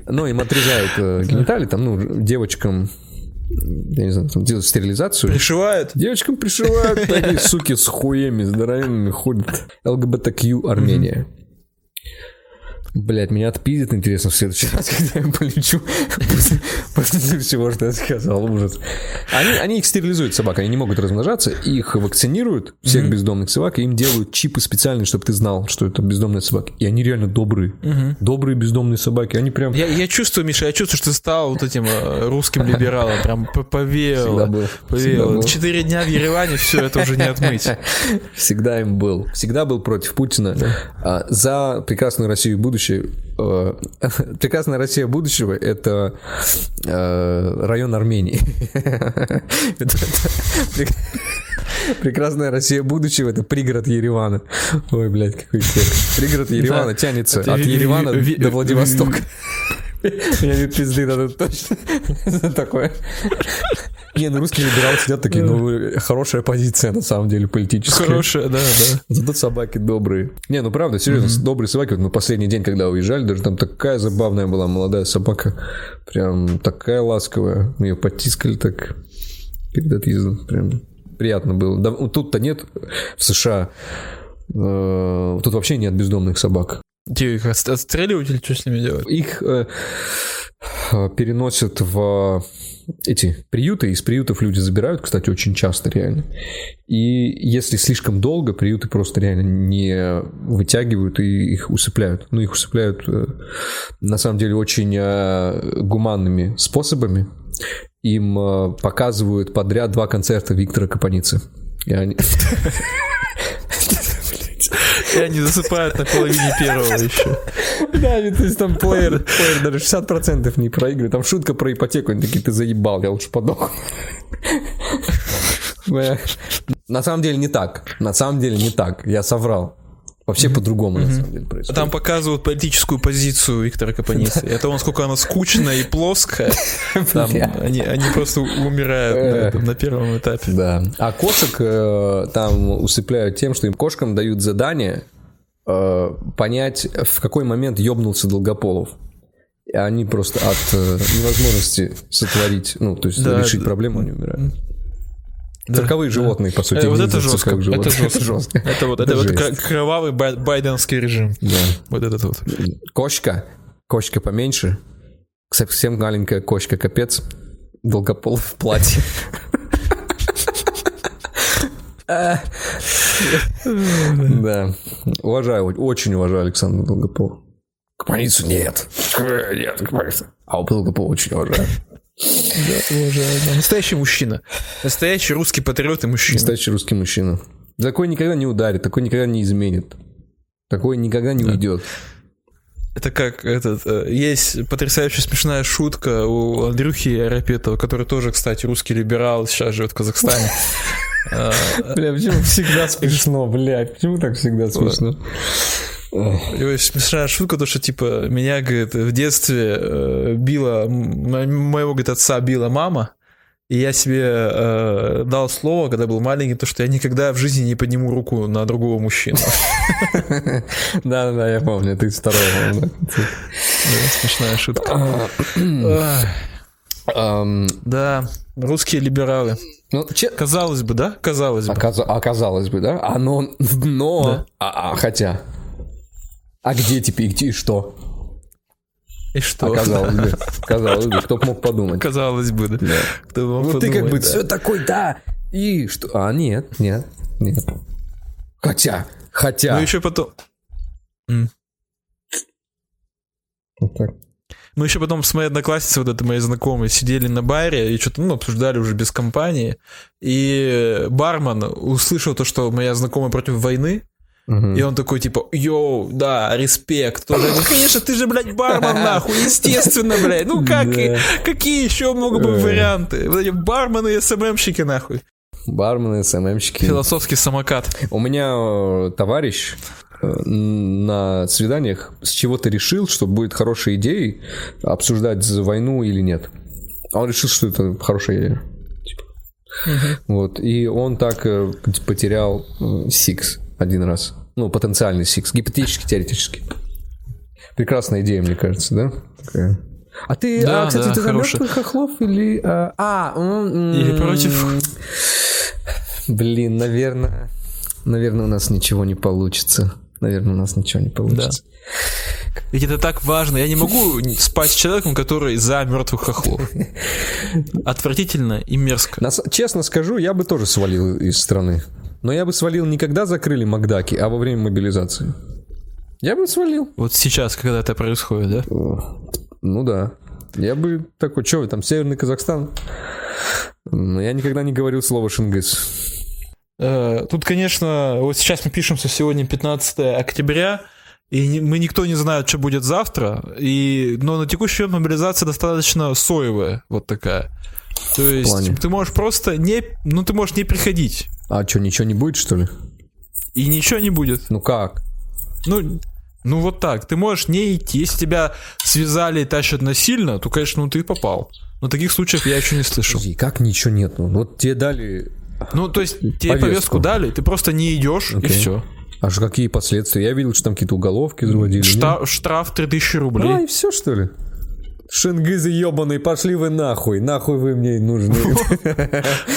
Ну, 0.05 0.25
им 0.25 0.39
отрезают 0.39 0.91
э, 0.97 1.23
гениталии, 1.23 1.65
там, 1.65 1.83
ну, 1.83 2.21
девочкам 2.21 2.89
я 3.49 4.05
не 4.05 4.11
знаю, 4.11 4.29
там 4.29 4.43
делают 4.43 4.65
стерилизацию. 4.65 5.31
Пришивают? 5.31 5.91
Девочкам 5.95 6.35
пришивают, 6.35 7.07
такие 7.07 7.39
суки 7.39 7.75
с 7.75 7.87
хуями 7.87 8.43
здоровенными 8.43 9.09
ходят. 9.09 9.67
ЛГБТК 9.85 10.69
Армения. 10.69 11.27
Блять, 12.97 13.29
меня 13.29 13.49
отпиздит, 13.49 13.93
интересно, 13.93 14.31
в 14.31 14.35
следующий 14.35 14.67
раз, 14.73 14.89
когда 14.89 15.19
я 15.19 15.31
полечу. 15.31 15.81
После, 16.15 16.61
после 16.95 17.39
всего, 17.39 17.71
что 17.71 17.85
я 17.85 17.91
сказал, 17.91 18.43
ужас. 18.45 18.79
Они, 19.31 19.51
они 19.51 19.79
их 19.79 19.85
стерилизуют, 19.85 20.33
собак, 20.33 20.59
они 20.59 20.69
не 20.69 20.77
могут 20.77 20.97
размножаться, 20.97 21.51
их 21.51 21.95
вакцинируют, 21.95 22.73
всех 22.81 23.05
mm-hmm. 23.05 23.09
бездомных 23.09 23.49
собак, 23.49 23.77
и 23.77 23.83
им 23.83 23.95
делают 23.95 24.31
чипы 24.31 24.61
специальные, 24.61 25.05
чтобы 25.05 25.25
ты 25.25 25.33
знал, 25.33 25.67
что 25.67 25.85
это 25.85 26.01
бездомные 26.01 26.41
собаки. 26.41 26.73
И 26.79 26.85
они 26.85 27.03
реально 27.03 27.27
добрые. 27.27 27.73
Mm-hmm. 27.81 28.15
Добрые 28.19 28.55
бездомные 28.55 28.97
собаки, 28.97 29.37
они 29.37 29.51
прям... 29.51 29.73
Я, 29.73 29.85
я 29.85 30.07
чувствую, 30.07 30.45
Миша, 30.45 30.65
я 30.65 30.73
чувствую, 30.73 30.97
что 30.97 31.11
ты 31.11 31.15
стал 31.15 31.51
вот 31.51 31.61
этим 31.61 31.85
э, 31.85 32.27
русским 32.27 32.65
либералом, 32.65 33.21
прям 33.21 33.45
повеяло. 33.45 34.67
Повеяло. 34.89 35.43
Четыре 35.43 35.83
дня 35.83 36.01
в 36.03 36.07
Ереване, 36.07 36.57
все, 36.57 36.85
это 36.85 37.01
уже 37.01 37.15
не 37.15 37.29
отмыть. 37.29 37.69
Всегда 38.33 38.81
им 38.81 38.97
был. 38.97 39.27
Всегда 39.33 39.65
был 39.65 39.81
против 39.81 40.15
Путина. 40.15 40.57
А, 41.03 41.25
за 41.29 41.83
прекрасную 41.85 42.27
Россию 42.27 42.57
будущее 42.57 42.86
будущее, 42.87 43.09
э, 43.37 43.73
прекрасная 44.39 44.77
Россия 44.77 45.07
будущего– 45.07 45.53
это 45.55 46.13
э, 46.85 47.65
район 47.65 47.95
Армении. 47.95 48.39
Прекрасная 52.01 52.51
Россия 52.51 52.83
будущего– 52.83 53.29
это 53.31 53.43
пригород 53.43 53.87
Еревана. 53.87 54.41
Ой, 54.91 55.09
блядь, 55.09 55.35
какой 55.35 55.61
текст. 55.61 56.17
Пригород 56.17 56.49
Еревана 56.49 56.93
тянется 56.93 57.41
от 57.41 57.59
Еревана 57.59 58.13
до 58.13 58.49
Владивостока. 58.49 59.19
Я 60.03 60.55
не 60.55 60.67
пизды 60.67 61.05
надо 61.05 61.29
точно. 61.29 61.77
Такое. 62.55 62.91
Не, 64.17 64.29
ну 64.29 64.39
русские 64.39 64.67
либералы 64.67 64.97
сидят 64.97 65.21
такие, 65.21 65.43
ну, 65.43 65.99
хорошая 65.99 66.41
позиция, 66.41 66.91
на 66.91 67.01
самом 67.01 67.29
деле, 67.29 67.47
политическая. 67.47 68.05
Хорошая, 68.05 68.49
да, 68.49 68.59
да. 68.59 69.01
Зато 69.09 69.33
собаки 69.33 69.77
добрые. 69.77 70.31
Не, 70.49 70.61
ну 70.61 70.71
правда, 70.71 70.99
серьезно, 70.99 71.43
добрые 71.43 71.67
собаки. 71.67 71.91
Вот 71.91 71.99
мы 71.99 72.09
последний 72.09 72.47
день, 72.47 72.63
когда 72.63 72.89
уезжали, 72.89 73.23
даже 73.23 73.41
там 73.43 73.57
такая 73.57 73.99
забавная 73.99 74.47
была 74.47 74.67
молодая 74.67 75.05
собака. 75.05 75.55
Прям 76.05 76.59
такая 76.59 77.01
ласковая. 77.01 77.73
Мы 77.77 77.87
ее 77.87 77.95
потискали 77.95 78.55
так 78.55 78.95
перед 79.73 79.91
отъездом. 79.91 80.45
Прям 80.47 80.81
приятно 81.17 81.53
было. 81.53 81.79
Да, 81.79 81.91
тут-то 81.91 82.39
нет 82.39 82.65
в 83.17 83.23
США. 83.23 83.69
Э, 84.53 85.39
тут 85.43 85.53
вообще 85.53 85.77
нет 85.77 85.93
бездомных 85.93 86.37
собак. 86.37 86.81
Где 87.05 87.35
их 87.35 87.45
отстреливать 87.45 88.29
или 88.29 88.37
что 88.37 88.55
с 88.55 88.65
ними 88.65 88.79
делать? 88.79 89.07
Их 89.07 89.41
э, 89.41 89.65
переносят 91.15 91.81
в 91.81 92.43
эти 93.05 93.45
приюты, 93.49 93.91
из 93.91 94.01
приютов 94.01 94.41
люди 94.41 94.59
забирают, 94.59 95.01
кстати, 95.01 95.29
очень 95.29 95.53
часто 95.53 95.89
реально. 95.89 96.25
И 96.87 96.95
если 96.95 97.77
слишком 97.77 98.21
долго, 98.21 98.53
приюты 98.53 98.87
просто 98.87 99.19
реально 99.19 99.41
не 99.41 100.21
вытягивают 100.21 101.19
и 101.19 101.53
их 101.53 101.69
усыпляют. 101.69 102.27
Ну, 102.31 102.41
их 102.41 102.53
усыпляют 102.53 103.07
э, 103.07 103.25
на 103.99 104.17
самом 104.17 104.37
деле 104.37 104.55
очень 104.55 104.95
э, 104.97 105.81
гуманными 105.81 106.55
способами. 106.57 107.27
Им 108.03 108.39
э, 108.39 108.75
показывают 108.81 109.53
подряд 109.53 109.91
два 109.91 110.07
концерта 110.07 110.53
Виктора 110.53 110.87
Капаницы. 110.87 111.41
И 111.85 111.93
они... 111.93 112.15
И 115.15 115.19
они 115.19 115.39
засыпают 115.39 115.97
на 115.97 116.05
половине 116.05 116.55
первого 116.59 116.93
еще. 116.93 117.37
Да, 117.93 118.35
то 118.37 118.43
есть 118.43 118.57
там 118.57 118.75
плеер, 118.75 119.19
плеер 119.19 119.63
даже 119.63 119.77
60% 119.77 120.53
не 120.59 120.69
проигрывает. 120.69 121.11
Там 121.11 121.23
шутка 121.23 121.53
про 121.53 121.71
ипотеку, 121.73 122.11
они 122.11 122.21
такие, 122.21 122.41
ты 122.41 122.51
заебал, 122.51 123.01
я 123.03 123.11
лучше 123.11 123.29
подохну. 123.29 123.69
На 126.87 127.03
самом 127.03 127.21
деле 127.21 127.37
не 127.37 127.47
так. 127.47 127.83
На 127.99 128.13
самом 128.13 128.39
деле 128.39 128.57
не 128.57 128.71
так. 128.71 129.05
Я 129.05 129.23
соврал. 129.23 129.77
Вообще 130.27 130.49
по-другому, 130.49 130.99
на 130.99 131.09
самом 131.09 131.31
деле, 131.31 131.45
происходит. 131.45 131.75
Там 131.75 131.89
показывают 131.89 132.43
политическую 132.43 132.99
позицию 132.99 133.61
Виктора 133.61 133.93
Капаницы. 133.93 134.45
Это 134.45 134.67
он, 134.67 134.77
сколько 134.77 135.05
она 135.05 135.15
скучная 135.15 135.77
и 135.77 135.83
плоская. 135.83 136.51
Там 137.13 137.29
они, 137.61 137.79
они 137.79 138.03
просто 138.13 138.41
умирают 138.41 139.53
на, 139.53 139.73
первом 139.73 140.17
этапе. 140.17 140.51
Да. 140.51 140.83
А 140.97 141.13
кошек 141.13 141.55
э, 141.59 142.27
там 142.33 142.71
усыпляют 142.71 143.37
тем, 143.37 143.53
что 143.53 143.67
им 143.67 143.73
кошкам 143.73 144.15
дают 144.15 144.41
задание 144.41 145.03
э, 145.65 146.11
понять, 146.35 146.87
в 146.93 147.21
какой 147.21 147.45
момент 147.45 147.79
ёбнулся 147.79 148.27
Долгополов. 148.27 148.89
И 149.65 149.77
они 149.77 150.03
просто 150.03 150.39
от 150.39 150.73
э, 150.73 150.97
невозможности 151.19 151.93
сотворить, 152.09 152.75
ну, 152.81 152.97
то 152.97 153.07
есть 153.07 153.25
решить 153.25 153.63
проблему, 153.63 154.01
они 154.01 154.11
умирают. 154.11 154.53
Цирковые 155.73 156.09
да. 156.09 156.13
животные, 156.13 156.53
по 156.53 156.63
сути. 156.63 156.85
Э, 156.85 156.89
вот 156.89 156.99
это 156.99 157.19
жестко. 157.19 157.51
Это 157.51 157.89
жестко. 157.89 158.57
Это 158.65 158.87
вот, 158.87 158.99
это, 158.99 159.15
вот 159.15 159.27
кровавый 159.59 160.11
байденский 160.11 160.99
режим. 160.99 161.33
Да. 161.41 161.57
Вот 161.89 162.03
этот 162.03 162.23
вот. 162.23 162.41
Кошка. 162.93 163.45
Кошка 163.87 164.21
поменьше. 164.21 164.77
Совсем 165.51 165.99
маленькая 165.99 166.41
кошка, 166.41 166.77
капец. 166.77 167.21
Долгопол 167.83 168.37
в 168.37 168.55
платье. 168.55 169.01
Да. 173.65 174.73
Уважаю, 175.23 175.65
очень 175.65 176.13
уважаю 176.13 176.41
Александра 176.41 176.85
Долгопола. 176.85 177.41
Капаницу 177.97 178.45
нет. 178.45 178.87
Нет, 179.19 179.81
Капаницу. 179.81 180.27
А 180.45 180.61
у 180.61 180.63
Долгопола 180.63 181.07
очень 181.07 181.33
уважаю. 181.33 181.67
Да, 182.19 182.95
уважаю. 182.95 183.39
Да. 183.45 183.55
Настоящий 183.55 183.95
мужчина. 183.95 184.41
Настоящий 184.83 185.33
русский 185.33 185.61
патриот 185.61 186.03
и 186.03 186.07
мужчина. 186.07 186.35
Настоящий 186.35 186.71
русский 186.71 186.95
мужчина. 186.95 187.39
Такой 187.79 188.07
никогда 188.07 188.33
не 188.33 188.47
ударит, 188.47 188.81
такой 188.81 189.03
никогда 189.03 189.27
не 189.27 189.43
изменит. 189.43 189.95
Такой 190.67 190.97
никогда 190.97 191.33
не 191.33 191.43
да. 191.43 191.51
уйдет. 191.51 191.83
Это 192.95 193.11
как 193.11 193.45
этот... 193.45 193.85
Э, 193.85 194.07
есть 194.09 194.67
потрясающая 194.67 195.21
смешная 195.21 195.63
шутка 195.63 196.25
у 196.25 196.65
Андрюхи 196.65 197.19
Арапетова, 197.19 197.77
который 197.77 198.07
тоже, 198.07 198.31
кстати, 198.31 198.65
русский 198.65 198.95
либерал, 198.95 199.45
сейчас 199.45 199.75
живет 199.75 199.91
в 199.91 199.95
Казахстане. 199.95 200.51
А, 201.29 201.51
бля, 201.93 202.13
почему 202.13 202.41
всегда 202.43 202.87
смешно, 202.87 203.47
блядь? 203.47 203.95
Почему 203.95 204.17
так 204.17 204.37
всегда 204.37 204.71
смешно? 204.71 205.17
Смешная 206.09 207.27
шутка, 207.27 207.57
то, 207.57 207.65
что, 207.65 207.79
типа, 207.79 208.27
меня, 208.29 208.61
говорит, 208.61 208.93
в 208.93 209.11
детстве 209.11 209.77
э, 209.77 210.33
била, 210.37 210.87
моего, 210.87 211.93
говорит, 211.93 212.09
отца 212.09 212.39
била 212.39 212.69
мама, 212.69 213.11
и 213.69 213.77
я 213.77 213.91
себе 213.91 214.23
э, 214.23 215.23
дал 215.25 215.49
слово, 215.49 215.89
когда 215.89 216.07
был 216.07 216.21
маленький, 216.21 216.55
то, 216.55 216.65
что 216.65 216.83
я 216.83 216.89
никогда 216.89 217.33
в 217.33 217.37
жизни 217.37 217.65
не 217.65 217.75
подниму 217.75 218.09
руку 218.11 218.47
на 218.47 218.65
другого 218.65 218.97
мужчину. 218.97 219.37
Да-да, 221.03 221.49
я 221.49 221.59
помню, 221.59 221.97
ты 221.97 222.09
второй. 222.09 222.39
Смешная 224.21 224.55
шутка. 224.55 225.27
Да, 227.13 228.29
русские 228.55 229.01
либералы. 229.01 229.57
Ну. 229.91 230.07
Казалось 230.37 230.83
бы, 230.83 230.93
да? 230.93 231.17
Казалось 231.21 231.67
бы. 231.67 231.73
Оказалось 231.73 232.69
бы, 232.69 232.81
да? 232.81 232.99
А 233.01 233.17
но, 233.17 233.49
но, 233.59 234.45
а, 234.59 234.91
а, 234.91 234.95
хотя, 234.95 235.41
а 236.67 236.73
где 236.73 236.99
теперь, 236.99 237.29
где 237.29 237.47
и 237.47 237.51
что? 237.53 237.95
И 239.33 239.39
что? 239.39 239.67
Оказалось 239.67 240.15
бы. 240.15 240.33
Казалось 240.67 241.05
бы, 241.05 241.21
кто 241.21 241.37
мог 241.37 241.61
подумать. 241.61 242.01
Казалось 242.01 242.51
бы, 242.51 242.67
да. 242.67 242.77
да. 242.81 242.95
Кто 243.29 243.47
мог 243.47 243.63
ну 243.63 243.71
подумать, 243.71 243.81
ты 243.81 244.01
как 244.01 244.11
бы 244.11 244.19
да. 244.19 244.25
все 244.25 244.43
такой, 244.43 244.83
да. 244.83 245.21
И 245.53 245.87
что? 245.87 246.09
А, 246.13 246.33
нет, 246.33 246.77
нет, 246.79 247.07
нет. 247.39 247.63
Хотя, 248.57 249.07
хотя. 249.31 249.77
Ну 249.77 249.81
еще 249.81 250.01
потом... 250.01 250.33
Вот 253.79 253.93
так. 253.95 254.09
Мы 254.75 254.87
еще 254.87 254.99
потом 254.99 255.23
с 255.23 255.33
моей 255.33 255.47
одноклассницей, 255.47 256.03
вот 256.03 256.13
это 256.13 256.25
мои 256.25 256.39
знакомые, 256.39 256.89
сидели 256.89 257.27
на 257.27 257.41
баре 257.41 257.95
и 257.95 257.97
что-то, 257.97 258.21
ну, 258.21 258.33
обсуждали 258.33 258.77
уже 258.77 258.93
без 258.93 259.11
компании. 259.11 259.77
И 260.19 261.07
бармен 261.09 261.63
услышал 261.63 262.35
то, 262.35 262.43
что 262.43 262.69
моя 262.71 262.93
знакомая 262.93 263.31
против 263.31 263.53
войны, 263.53 264.03
и 264.47 264.81
он 264.81 264.95
такой, 264.95 265.19
типа, 265.19 265.47
йоу, 265.51 266.09
да, 266.09 266.55
респект. 266.55 267.27
Тоже, 267.27 267.47
ну, 267.55 267.61
конечно, 267.67 267.99
ты 267.99 268.15
же, 268.15 268.27
блядь, 268.27 268.55
бармен, 268.55 268.93
нахуй, 269.03 269.35
естественно, 269.35 270.15
блядь. 270.23 270.47
Ну, 270.47 270.65
как, 270.65 270.89
да. 270.95 271.17
какие 271.43 271.83
еще 271.83 272.13
могут 272.13 272.43
быть 272.43 272.63
варианты? 272.63 273.29
Вот 273.29 273.39
эти 273.39 273.49
бармены 273.49 274.15
и 274.15 274.21
СММщики, 274.21 274.83
нахуй. 274.83 275.21
Бармены, 275.67 276.23
СММщики. 276.23 276.85
Философский 276.85 277.35
самокат. 277.35 277.93
У 278.09 278.19
меня 278.19 278.53
э, 278.55 279.11
товарищ 279.17 279.75
э, 280.21 280.27
на 280.27 281.45
свиданиях 281.47 282.13
с 282.21 282.29
чего-то 282.29 282.69
решил, 282.69 283.05
что 283.05 283.27
будет 283.27 283.53
хорошей 283.53 283.95
идеей 283.95 284.39
обсуждать 284.81 285.45
войну 285.49 286.03
или 286.03 286.21
нет. 286.21 286.49
А 287.11 287.19
он 287.19 287.27
решил, 287.27 287.49
что 287.49 287.67
это 287.67 287.97
хорошая 287.99 288.37
идея. 288.37 288.61
Типа. 289.03 289.23
Угу. 289.87 290.35
Вот. 290.35 290.59
И 290.61 290.87
он 290.87 291.17
так 291.17 291.45
э, 291.45 291.69
потерял 292.05 292.65
секс 293.09 293.59
один 293.77 294.03
раз. 294.03 294.33
Ну, 294.55 294.69
потенциальный 294.69 295.25
секс, 295.25 295.53
гипотетически, 295.53 296.07
теоретически. 296.07 296.63
Прекрасная 297.75 298.21
идея, 298.21 298.41
мне 298.41 298.55
кажется, 298.55 298.95
да? 298.95 299.11
Такая. 299.45 299.79
А 300.27 300.35
ты, 300.35 300.63
да, 300.63 300.83
а, 300.83 300.87
кстати, 300.87 301.05
да, 301.05 301.13
ты 301.13 301.21
за 301.21 301.31
мертвых 301.31 301.69
хохлов 301.69 302.11
или... 302.21 302.59
А, 302.63 302.93
а 302.97 303.33
или 303.35 304.17
против? 304.17 304.65
Блин, 306.27 306.77
наверное... 306.77 307.49
Наверное, 308.05 308.45
у 308.45 308.47
нас 308.47 308.69
ничего 308.69 309.03
не 309.05 309.15
получится. 309.15 309.93
Наверное, 310.21 310.53
у 310.53 310.57
нас 310.57 310.75
ничего 310.75 311.03
не 311.03 311.09
получится. 311.09 311.61
Да. 311.61 312.61
Ведь 312.71 312.83
это 312.83 312.97
так 312.97 313.23
важно. 313.23 313.57
Я 313.57 313.67
не 313.67 313.75
могу 313.75 314.19
спать 314.39 314.71
с 314.71 314.75
человеком, 314.75 315.13
который 315.13 315.55
за 315.57 315.83
мертвых 315.83 316.21
хохлов. 316.21 316.61
Отвратительно 317.85 318.61
и 318.65 318.77
мерзко. 318.77 319.21
Нас, 319.21 319.41
честно 319.51 319.83
скажу, 319.83 320.17
я 320.17 320.33
бы 320.33 320.43
тоже 320.43 320.65
свалил 320.65 321.17
из 321.17 321.37
страны. 321.37 321.83
Но 322.21 322.31
я 322.31 322.45
бы 322.45 322.53
свалил 322.53 322.85
не 322.85 322.97
когда 322.97 323.25
закрыли 323.25 323.63
Макдаки, 323.63 324.15
а 324.15 324.29
во 324.29 324.37
время 324.37 324.63
мобилизации. 324.63 325.33
Я 326.21 326.35
бы 326.35 326.47
свалил. 326.47 326.89
Вот 326.97 327.13
сейчас, 327.13 327.55
когда 327.55 327.79
это 327.79 327.93
происходит, 327.93 328.49
да? 328.49 328.63
Ну 329.61 329.83
да. 329.83 330.13
Я 330.55 330.75
бы 330.75 331.05
такой, 331.17 331.45
что 331.45 331.59
вы 331.59 331.67
там, 331.67 331.83
Северный 331.83 332.17
Казахстан? 332.17 332.71
Но 333.85 334.21
я 334.21 334.33
никогда 334.33 334.63
не 334.63 334.73
говорил 334.73 335.01
слово 335.01 335.29
Шингис. 335.29 336.25
Э, 336.79 337.25
тут, 337.29 337.45
конечно, 337.45 338.17
вот 338.19 338.37
сейчас 338.37 338.65
мы 338.65 338.71
пишемся 338.71 339.07
сегодня 339.07 339.45
15 339.45 339.99
октября, 340.17 340.81
и 341.29 341.59
мы 341.59 341.79
никто 341.79 342.05
не 342.05 342.15
знает, 342.15 342.47
что 342.47 342.57
будет 342.57 342.83
завтра, 342.83 343.43
и, 343.59 344.17
но 344.21 344.37
на 344.37 344.45
текущий 344.45 344.83
момент 344.83 345.03
мобилизация 345.03 345.45
достаточно 345.45 346.13
соевая, 346.13 346.83
вот 346.89 347.05
такая. 347.05 347.51
То 348.15 348.21
есть 348.29 348.79
ты 348.79 348.89
можешь 348.89 349.13
просто 349.13 349.57
не, 349.57 349.83
ну 350.05 350.23
ты 350.23 350.33
можешь 350.33 350.55
не 350.55 350.63
приходить. 350.63 351.27
А 351.49 351.67
что, 351.67 351.79
ничего 351.79 352.05
не 352.05 352.13
будет, 352.13 352.35
что 352.35 352.55
ли? 352.55 352.67
И 353.53 353.67
ничего 353.67 353.99
не 353.99 354.09
будет. 354.09 354.49
Ну 354.49 354.61
как? 354.61 355.03
Ну, 355.65 355.99
ну 356.43 356.59
вот 356.59 356.79
так. 356.79 357.05
Ты 357.05 357.15
можешь 357.15 357.47
не 357.47 357.75
идти. 357.75 357.99
Если 357.99 358.17
тебя 358.19 358.53
связали 358.83 359.41
и 359.41 359.45
тащат 359.45 359.81
насильно, 359.81 360.39
то, 360.39 360.49
конечно, 360.49 360.83
ну 360.83 360.89
ты 360.89 361.03
попал. 361.03 361.51
Но 361.81 361.87
таких 361.87 362.11
случаев 362.11 362.45
я 362.45 362.57
еще 362.57 362.75
не 362.75 362.83
слышал. 362.83 363.21
И 363.21 363.33
как 363.33 363.59
ничего 363.59 363.93
нет? 363.93 364.17
Ну, 364.17 364.27
вот 364.27 364.57
тебе 364.57 364.75
дали... 364.75 365.31
Ну, 365.73 365.87
то 365.89 366.01
есть 366.01 366.19
тебе 366.19 366.53
повестку, 366.53 366.59
повестку 366.59 366.99
дали, 366.99 367.31
ты 367.31 367.41
просто 367.41 367.71
не 367.71 367.95
идешь, 367.95 368.33
okay. 368.33 368.45
и 368.45 368.47
все. 368.47 368.83
А 369.21 369.29
же 369.29 369.41
какие 369.41 369.67
последствия? 369.67 370.23
Я 370.23 370.33
видел, 370.33 370.53
что 370.53 370.65
там 370.65 370.75
какие-то 370.75 370.95
уголовки 370.95 371.45
заводили. 371.45 371.81
Штраф, 371.81 372.29
штраф 372.29 372.73
3000 372.73 373.17
рублей. 373.17 373.53
А, 373.53 373.61
и 373.61 373.65
все, 373.65 373.91
что 373.91 374.13
ли? 374.13 374.29
Шингизы 375.09 375.69
ебаные, 375.69 376.19
пошли 376.19 376.55
вы 376.55 376.69
нахуй, 376.69 377.19
нахуй 377.19 377.57
вы 377.57 377.75
мне 377.75 377.99
нужны. 377.99 378.35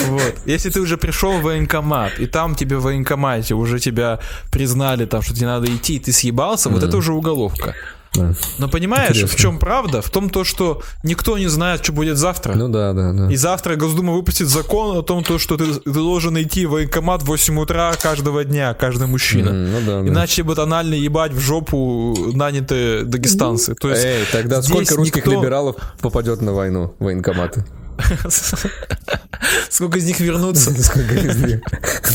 Вот. 0.09 0.35
Если 0.47 0.71
ты 0.71 0.81
уже 0.81 0.97
пришел 0.97 1.39
в 1.39 1.43
военкомат, 1.43 2.19
и 2.19 2.27
там 2.27 2.55
тебе 2.55 2.77
в 2.77 2.83
военкомате 2.83 3.55
уже 3.55 3.79
тебя 3.79 4.19
признали, 4.51 5.07
там, 5.07 5.23
что 5.23 5.35
тебе 5.35 5.47
надо 5.47 5.67
идти, 5.67 5.97
и 5.97 5.99
ты 5.99 6.13
съебался, 6.13 6.69
вот 6.69 6.83
это 6.83 6.97
уже 6.97 7.13
уголовка. 7.13 7.75
Да. 8.15 8.35
Но 8.59 8.69
понимаешь, 8.69 9.11
Интересно. 9.11 9.37
в 9.37 9.41
чем 9.41 9.59
правда? 9.59 10.03
В 10.03 10.11
том, 10.11 10.31
то, 10.31 10.45
что 10.45 10.83
никто 11.05 11.39
не 11.39 11.47
знает, 11.47 11.85
что 11.85 11.93
будет 11.93 12.17
завтра. 12.17 12.55
Ну 12.55 12.69
да, 12.69 12.93
да, 12.93 13.13
да. 13.13 13.31
И 13.31 13.37
завтра 13.37 13.77
Госдума 13.77 14.13
выпустит 14.13 14.49
закон 14.49 14.97
о 14.97 15.03
том, 15.03 15.23
то, 15.23 15.39
что 15.39 15.57
ты, 15.57 15.75
ты 15.75 15.93
должен 15.93 16.41
идти 16.41 16.67
в 16.67 16.71
военкомат 16.71 17.23
в 17.23 17.27
8 17.27 17.59
утра 17.61 17.95
каждого 18.01 18.45
дня, 18.45 18.75
каждый 18.75 19.07
мужчина. 19.07 19.51
Mm, 19.51 19.81
ну 19.81 19.87
да, 19.87 20.09
Иначе 20.09 20.43
да. 20.43 20.47
будут 20.47 20.59
анально 20.59 20.95
ебать 20.95 21.33
в 21.33 21.41
жопу 21.41 22.33
нанятые 22.35 23.05
дагестанцы. 23.05 23.75
То 23.75 23.91
есть 23.91 24.05
Эй, 24.05 24.25
тогда 24.33 24.61
сколько 24.63 24.97
русских 24.97 25.27
никто... 25.27 25.33
либералов 25.33 25.77
попадет 26.01 26.41
на 26.41 26.53
войну 26.53 26.95
в 26.99 27.05
военкоматы? 27.05 27.65
Сколько 29.71 29.99
из 29.99 30.05
них 30.05 30.21
вернутся? 30.21 30.71
Сколько 30.83 31.15
из 31.15 31.37
них, 31.37 31.61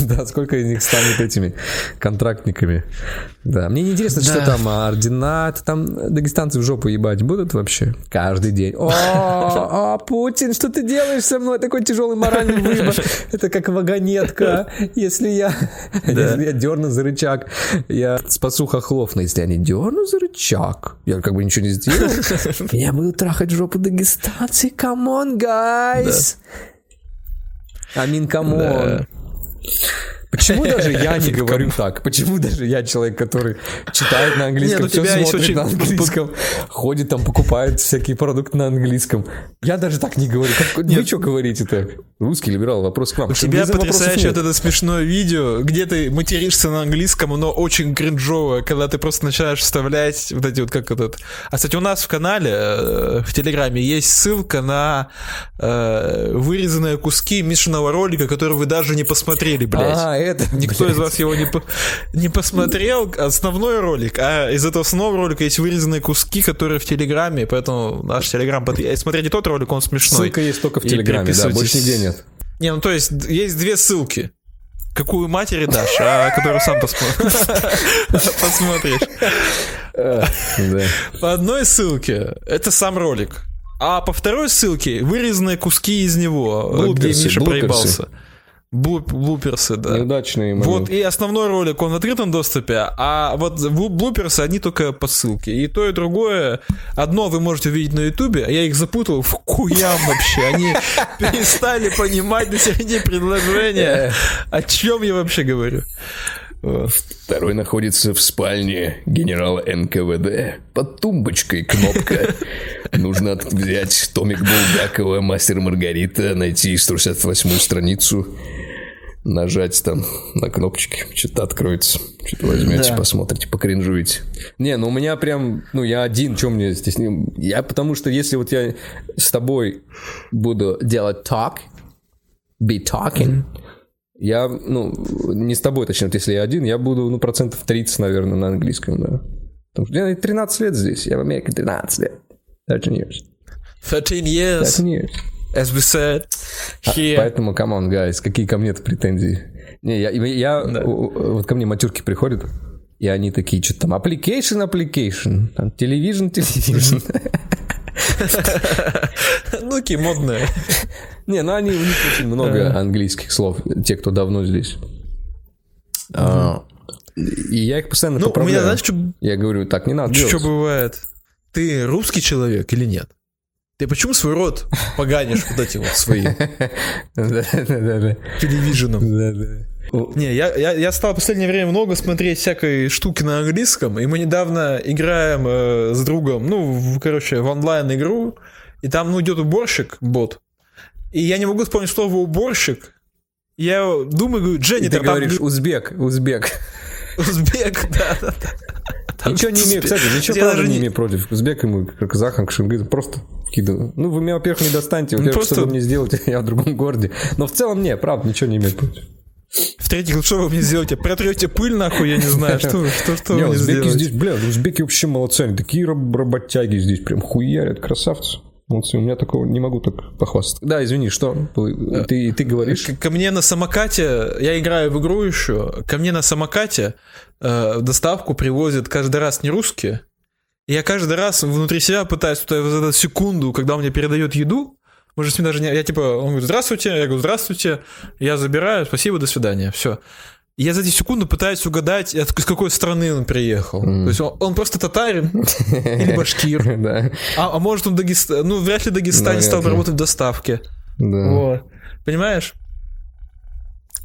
да, 0.02 0.26
сколько 0.26 0.58
из 0.58 0.66
них 0.66 0.82
станут 0.82 1.20
этими 1.20 1.54
контрактниками. 2.00 2.84
Да, 3.46 3.70
мне 3.70 3.84
не 3.84 3.92
интересно, 3.92 4.24
да. 4.24 4.32
что 4.32 4.44
там 4.44 4.68
а, 4.68 4.88
ординат, 4.88 5.62
там 5.64 6.12
дагестанцы 6.12 6.58
в 6.58 6.64
жопу 6.64 6.88
ебать 6.88 7.22
будут 7.22 7.54
вообще 7.54 7.94
каждый 8.10 8.52
день. 8.52 8.74
О, 8.76 8.90
о, 8.90 9.98
Путин, 10.00 10.52
что 10.54 10.70
ты 10.70 10.82
делаешь 10.82 11.26
со 11.26 11.38
мной? 11.38 11.60
Такой 11.60 11.84
тяжелый 11.84 12.16
моральный 12.16 12.60
выбор. 12.60 12.96
Это 13.32 13.50
как 13.50 13.70
вагонетка. 13.70 14.68
Если 14.96 15.30
я, 15.30 15.54
да. 16.08 16.12
если 16.12 16.44
я 16.44 16.52
дерну 16.54 16.90
за 16.90 17.04
рычаг, 17.04 17.46
я 17.88 18.20
спасу 18.28 18.66
хохлов, 18.66 19.16
но 19.16 19.22
если 19.22 19.42
я 19.42 19.48
не 19.48 19.60
дерну 19.60 20.08
за 20.08 20.18
рычаг, 20.18 20.96
я 21.06 21.22
как 21.22 21.36
бы 21.36 21.44
ничего 21.44 21.68
не 21.68 21.72
сделал, 21.72 22.10
я 22.72 22.92
буду 22.94 23.14
трахать 23.14 23.52
жопу 23.52 23.78
дагестанцы. 23.78 24.70
Guys. 24.76 26.38
Да. 27.94 28.02
I 28.02 28.06
mean, 28.06 28.28
come 28.28 28.72
on. 28.72 29.06
Почему 30.36 30.66
даже 30.66 30.92
я 30.92 31.18
не 31.18 31.32
говорю 31.32 31.72
так? 31.76 32.02
Почему 32.04 32.40
даже 32.40 32.66
я 32.66 32.84
человек, 32.84 33.18
который 33.18 33.58
читает 33.92 34.38
на 34.38 34.48
английском, 34.48 34.82
ну 34.82 34.88
все 34.88 35.26
смотрит 35.26 35.56
на 35.56 35.64
английском, 35.64 36.32
ходит 36.70 37.10
там, 37.10 37.24
покупает 37.24 37.80
всякие 37.80 38.16
продукты 38.16 38.58
на 38.58 38.68
английском. 38.68 39.26
Я 39.62 39.78
даже 39.78 40.00
так 40.00 40.18
не 40.18 40.28
говорю. 40.28 40.52
Как, 40.58 40.84
вы 40.84 41.06
что 41.06 41.20
говорите 41.20 41.66
так? 41.66 41.90
Русский 42.18 42.50
либерал, 42.50 42.82
вопрос 42.82 43.12
к 43.12 43.18
вам. 43.18 43.32
У 43.32 43.34
тебя 43.34 43.66
потрясающее 43.66 44.30
вот 44.30 44.38
это 44.38 44.54
смешное 44.54 45.04
видео, 45.04 45.62
где 45.64 45.86
ты 45.86 46.10
материшься 46.10 46.70
на 46.70 46.84
английском, 46.84 47.38
но 47.38 47.52
очень 47.52 47.94
кринжовое, 47.94 48.62
когда 48.62 48.88
ты 48.88 48.98
просто 48.98 49.26
начинаешь 49.26 49.60
вставлять 49.60 50.32
вот 50.32 50.46
эти 50.46 50.62
вот 50.62 50.72
как 50.72 50.92
этот... 50.92 51.18
А, 51.52 51.58
кстати, 51.58 51.76
у 51.76 51.82
нас 51.82 52.04
в 52.04 52.08
канале, 52.08 52.52
э, 52.54 53.22
в 53.22 53.34
Телеграме, 53.34 53.82
есть 53.82 54.10
ссылка 54.14 54.62
на 54.62 55.10
э, 55.60 56.32
вырезанные 56.34 56.98
куски 56.98 57.42
Мишиного 57.42 57.92
ролика, 57.92 58.30
который 58.30 58.56
вы 58.56 58.66
даже 58.66 58.96
не 58.96 59.04
посмотрели, 59.04 59.66
блядь. 59.66 59.98
А, 59.98 60.16
это... 60.16 60.46
Никто 60.56 60.88
из 60.88 60.96
вас 60.96 61.20
его 61.20 61.36
не, 61.36 61.48
по... 61.48 61.64
не 62.14 62.30
посмотрел, 62.30 63.14
основной 63.18 63.82
ролик, 63.82 64.20
а 64.20 64.50
из 64.52 64.66
этого 64.66 64.86
основного 64.86 65.18
ролика 65.18 65.44
есть 65.44 65.60
вырезанные 65.60 66.00
куски, 66.00 66.42
которые 66.42 66.80
в 66.80 66.86
Телеграме, 66.86 67.46
поэтому 67.46 68.04
наш 68.04 68.30
Телеграм... 68.30 68.66
Смотрите 68.96 69.30
тот 69.30 69.46
ролик, 69.48 69.70
он 69.74 69.82
смешной. 69.82 70.28
Ссылка 70.28 70.40
есть 70.40 70.62
только 70.62 70.80
в 70.80 70.84
Телеграме, 70.84 71.34
да, 71.34 71.50
больше 71.50 71.80
нигде 71.80 72.05
нет. 72.06 72.26
Не, 72.60 72.74
ну 72.74 72.82
то 72.82 72.92
есть 72.92 73.12
есть 73.28 73.58
две 73.58 73.78
ссылки. 73.78 74.32
Какую 74.94 75.28
матери 75.28 75.66
дашь, 75.66 75.98
а 76.00 76.30
которую 76.36 76.62
сам 76.62 76.80
посмотришь. 76.80 77.42
По 81.20 81.34
одной 81.34 81.66
ссылке 81.66 82.36
это 82.46 82.72
сам 82.72 82.98
ролик. 82.98 83.42
А 83.80 84.02
по 84.02 84.14
второй 84.14 84.50
ссылке 84.50 85.04
вырезанные 85.04 85.58
куски 85.58 86.06
из 86.06 86.16
него, 86.16 86.94
где 86.94 87.10
Миша 87.10 87.42
проебался. 87.42 88.08
Блуп, 88.76 89.14
блуперсы, 89.14 89.78
да. 89.78 89.98
Неудачные 89.98 90.54
моменты. 90.54 90.70
Вот, 90.70 90.90
и 90.90 91.02
основной 91.02 91.48
ролик, 91.48 91.82
он 91.82 91.94
в 91.94 91.96
открытом 91.96 92.30
доступе, 92.30 92.90
а 92.98 93.38
вот 93.38 93.58
блуперсы, 93.70 94.42
они 94.42 94.60
только 94.60 94.92
по 94.92 95.08
ссылке. 95.08 95.54
И 95.54 95.68
то, 95.68 95.88
и 95.88 95.94
другое, 95.94 96.60
одно 96.98 97.30
вы 97.30 97.40
можете 97.40 97.70
увидеть 97.70 97.94
на 97.94 98.02
ютубе, 98.02 98.44
а 98.44 98.52
я 98.52 98.64
их 98.64 98.76
запутал 98.76 99.22
в 99.22 99.32
куям 99.46 99.98
вообще. 100.06 100.42
Они 100.54 100.74
перестали 101.20 101.90
понимать 101.98 102.52
на 102.52 102.60
середине 102.60 103.00
предложения, 103.00 104.12
о 104.52 104.62
чем 104.62 105.04
я 105.04 105.14
вообще 105.14 105.44
говорю. 105.44 105.84
Второй 106.62 107.54
находится 107.54 108.14
в 108.14 108.20
спальне 108.20 108.98
генерала 109.06 109.64
НКВД. 109.66 110.60
Под 110.74 111.00
тумбочкой 111.00 111.64
кнопка. 111.64 112.36
Нужно 112.92 113.36
взять 113.36 114.12
томик 114.14 114.40
Булгакова 114.40 115.22
«Мастер 115.22 115.60
Маргарита», 115.60 116.34
найти 116.34 116.74
168-ю 116.76 117.60
страницу 117.60 118.28
нажать 119.26 119.84
там 119.84 120.06
на 120.36 120.50
кнопочки, 120.50 121.06
что-то 121.14 121.44
откроется, 121.44 122.00
что-то 122.26 122.48
возьмете, 122.48 122.92
да. 122.92 122.96
посмотрите, 122.96 123.50
покринжуете. 123.50 124.22
Не, 124.60 124.78
ну 124.78 124.88
у 124.88 124.92
меня 124.92 125.18
прям, 125.18 125.64
ну 125.74 125.84
я 125.84 126.04
один, 126.04 126.38
что 126.38 126.52
мне 126.52 126.72
здесь, 126.74 126.96
я 127.36 127.64
потому 127.64 127.96
что 127.96 128.10
если 128.10 128.38
вот 128.38 128.52
я 128.52 128.76
с 129.18 129.32
тобой 129.32 129.84
буду 130.32 130.78
делать 130.82 131.28
talk, 131.28 131.58
be 132.64 132.78
talking, 132.78 133.44
mm-hmm. 133.44 133.60
я, 134.20 134.48
ну, 134.48 134.94
не 135.34 135.56
с 135.56 135.62
тобой, 135.62 135.88
точнее, 135.88 136.08
вот 136.08 136.14
если 136.14 136.34
я 136.34 136.44
один, 136.44 136.64
я 136.64 136.78
буду, 136.78 137.10
ну, 137.10 137.20
процентов 137.20 137.64
30, 137.66 138.00
наверное, 138.00 138.36
на 138.36 138.48
английском, 138.48 139.02
да. 139.02 139.22
Потому 139.74 139.88
что 139.88 139.96
я 139.96 140.16
13 140.16 140.62
лет 140.62 140.76
здесь, 140.76 141.08
я 141.08 141.18
в 141.18 141.22
Америке 141.22 141.52
13 141.52 142.00
лет. 142.00 142.20
13 142.68 142.94
years. 142.94 143.16
13 143.90 144.26
years. 144.26 144.60
13 144.60 144.86
years. 144.86 145.12
As 145.56 145.74
we 145.74 145.80
said 145.80 146.26
here. 146.82 147.16
А, 147.16 147.22
поэтому, 147.22 147.54
come 147.54 147.72
on, 147.72 147.90
guys, 147.90 148.22
какие 148.22 148.46
ко 148.46 148.58
мне-то 148.58 148.84
претензии? 148.84 149.44
Не, 149.82 150.02
я, 150.02 150.10
я 150.10 150.64
да. 150.66 150.84
вот 150.84 151.46
ко 151.46 151.56
мне 151.56 151.66
матюрки 151.66 152.02
приходят, 152.02 152.46
и 153.00 153.08
они 153.08 153.32
такие, 153.32 153.64
что 153.64 153.74
там, 153.80 153.94
application, 153.94 154.70
application, 154.70 155.48
там, 155.56 155.68
television, 155.70 156.32
television. 156.32 157.02
Ну, 159.62 159.72
какие 159.72 159.98
модные. 159.98 160.48
Не, 161.28 161.42
ну 161.42 161.54
они, 161.54 161.72
у 161.72 161.80
них 161.80 161.96
очень 162.14 162.28
много 162.28 162.78
английских 162.78 163.32
слов, 163.32 163.58
те, 163.86 163.96
кто 163.96 164.12
давно 164.12 164.46
здесь. 164.46 164.78
А, 166.14 166.66
и 167.16 167.58
я 167.58 167.80
их 167.80 167.90
постоянно 167.90 168.20
ну, 168.20 168.28
поправляю. 168.28 168.58
У 168.58 168.62
меня, 168.62 168.64
знаешь, 168.64 168.80
что... 168.80 168.94
Я 169.22 169.38
говорю, 169.38 169.66
так 169.66 169.88
не 169.88 169.94
надо 169.94 170.14
Что 170.14 170.40
бывает? 170.40 171.00
Ты 171.52 171.86
русский 171.86 172.22
человек 172.22 172.72
или 172.74 172.86
нет? 172.86 173.10
Ты 173.78 173.88
почему 173.90 174.14
свой 174.14 174.34
рот 174.36 174.68
поганишь 174.96 175.44
вот 175.50 175.60
эти 175.60 175.78
вот 175.78 175.88
свои? 175.88 176.22
Телевизионом. 178.40 179.04
Не, 180.16 180.34
я, 180.34 180.56
я, 180.56 180.72
я 180.72 180.92
стал 180.94 181.12
в 181.12 181.16
последнее 181.16 181.50
время 181.50 181.72
много 181.72 181.96
смотреть 181.96 182.40
всякой 182.40 182.88
штуки 182.88 183.24
на 183.24 183.40
английском, 183.40 184.00
и 184.00 184.06
мы 184.06 184.20
недавно 184.20 184.80
играем 184.84 185.46
э, 185.46 185.94
с 185.94 186.02
другом, 186.06 186.48
ну, 186.48 186.72
в, 186.72 187.00
короче, 187.00 187.42
в 187.42 187.48
онлайн-игру, 187.48 188.38
и 188.82 188.88
там, 188.88 189.12
ну, 189.12 189.20
идет 189.20 189.40
уборщик, 189.40 189.98
бот, 190.00 190.40
и 191.12 191.22
я 191.22 191.38
не 191.38 191.46
могу 191.46 191.66
вспомнить 191.66 191.90
слово 191.90 192.16
уборщик, 192.16 192.96
я 193.58 193.86
думаю, 194.06 194.42
говорю, 194.42 194.60
Дженни, 194.60 194.88
ты 194.88 195.02
говоришь 195.02 195.36
там... 195.36 195.46
узбек, 195.46 195.94
узбек. 195.98 196.52
Узбек, 197.18 197.90
да, 197.92 198.18
да, 198.22 198.34
да. 198.42 198.50
Ничего 199.26 199.52
не 199.52 199.64
имею, 199.64 199.82
кстати, 199.82 200.04
ничего 200.16 200.38
правда 200.40 200.64
не 200.64 200.78
имею 200.78 200.92
против 200.92 201.32
узбекам 201.32 201.84
и 201.84 202.08
казахам, 202.08 202.46
кшингызам, 202.46 202.88
просто 202.88 203.20
вкидываю. 203.48 203.94
Ну, 203.96 204.10
вы 204.10 204.22
меня, 204.22 204.36
во-первых, 204.36 204.62
не 204.62 204.70
достанете, 204.70 205.18
во-первых, 205.18 205.36
просто... 205.36 205.56
что 205.56 205.64
вы 205.66 205.72
мне 205.72 205.80
сделаете, 205.80 206.20
я 206.26 206.42
в 206.42 206.46
другом 206.46 206.76
городе. 206.76 207.12
Но 207.38 207.48
в 207.48 207.52
целом, 207.52 207.82
не, 207.82 207.96
правда, 207.98 208.28
ничего 208.28 208.50
не 208.50 208.58
имею 208.58 208.74
против. 208.74 209.04
В-третьих, 209.80 210.26
что 210.26 210.38
вы 210.38 210.50
мне 210.50 210.62
сделаете? 210.62 210.98
Протрете 210.98 211.48
пыль, 211.48 211.76
нахуй, 211.76 212.10
я 212.10 212.18
не 212.18 212.24
знаю. 212.24 212.60
Что, 212.60 212.88
что, 212.90 213.16
что 213.16 213.34
не, 213.36 213.44
вы 213.44 213.50
мне 213.50 213.58
сделаете? 213.58 213.90
здесь, 213.90 214.12
бля, 214.12 214.34
узбеки 214.34 214.82
вообще 214.82 215.08
молодцы. 215.08 215.42
Они 215.42 215.56
такие 215.56 215.86
работяги 215.86 216.78
здесь 216.78 217.00
прям 217.00 217.22
хуярят, 217.22 217.80
красавцы. 217.80 218.40
Вот 218.68 218.84
у 218.94 219.00
меня 219.00 219.16
такого 219.16 219.46
не 219.46 219.60
могу 219.60 219.80
так 219.80 220.18
похвастаться. 220.18 220.66
Да, 220.66 220.84
извини, 220.84 221.10
что? 221.10 221.36
Ты, 222.08 222.32
ты 222.32 222.44
говоришь? 222.44 222.88
Ко 223.00 223.12
мне 223.12 223.30
на 223.30 223.42
самокате, 223.42 224.34
я 224.40 224.60
играю 224.60 224.92
в 224.92 225.00
игру 225.00 225.22
еще, 225.22 225.84
ко 225.88 225.98
мне 226.00 226.12
на 226.12 226.24
самокате 226.24 226.96
э, 227.42 227.80
доставку 227.82 228.34
привозят 228.34 228.90
каждый 228.90 229.18
раз 229.18 229.44
не 229.44 229.52
русские. 229.52 230.02
И 230.68 230.74
я 230.74 230.82
каждый 230.82 231.16
раз 231.16 231.44
внутри 231.44 231.80
себя 231.80 232.06
пытаюсь 232.06 232.40
вот 232.40 232.52
эту 232.52 232.92
секунду, 232.92 233.54
когда 233.54 233.76
он 233.76 233.82
мне 233.82 233.92
передает 233.92 234.34
еду, 234.34 234.80
мы 235.16 235.24
с 235.26 235.38
ним 235.38 235.46
даже 235.46 235.62
не... 235.62 235.74
Я 235.74 235.84
типа, 235.84 236.00
он 236.00 236.30
говорит, 236.30 236.44
здравствуйте, 236.44 236.90
я 236.90 237.06
говорю, 237.06 237.20
здравствуйте, 237.20 237.82
я 238.20 238.36
забираю, 238.36 238.86
спасибо, 238.86 239.20
до 239.20 239.28
свидания, 239.28 239.72
все. 239.72 240.00
Я 240.58 240.74
за 240.74 240.82
эти 240.82 240.88
секунды 240.88 241.26
пытаюсь 241.26 241.66
угадать, 241.66 242.16
из 242.16 242.46
какой 242.46 242.72
страны 242.72 243.14
он 243.14 243.26
приехал. 243.26 243.84
Mm. 243.84 244.04
То 244.04 244.08
есть 244.08 244.22
он, 244.22 244.38
он 244.40 244.56
просто 244.56 244.80
татарин 244.80 245.30
или 245.70 246.16
башкир. 246.16 246.78
да. 246.82 247.12
а, 247.38 247.56
а 247.56 247.60
может 247.60 247.88
он 247.88 247.96
Дагестан... 247.96 248.48
Ну, 248.48 248.62
вряд 248.62 248.86
ли 248.86 248.92
Дагестане 248.92 249.42
стал 249.42 249.62
работать 249.62 249.96
в 249.96 249.98
доставке. 249.98 250.62
Да. 250.98 251.30
Вот. 251.30 251.64
Понимаешь? 252.06 252.54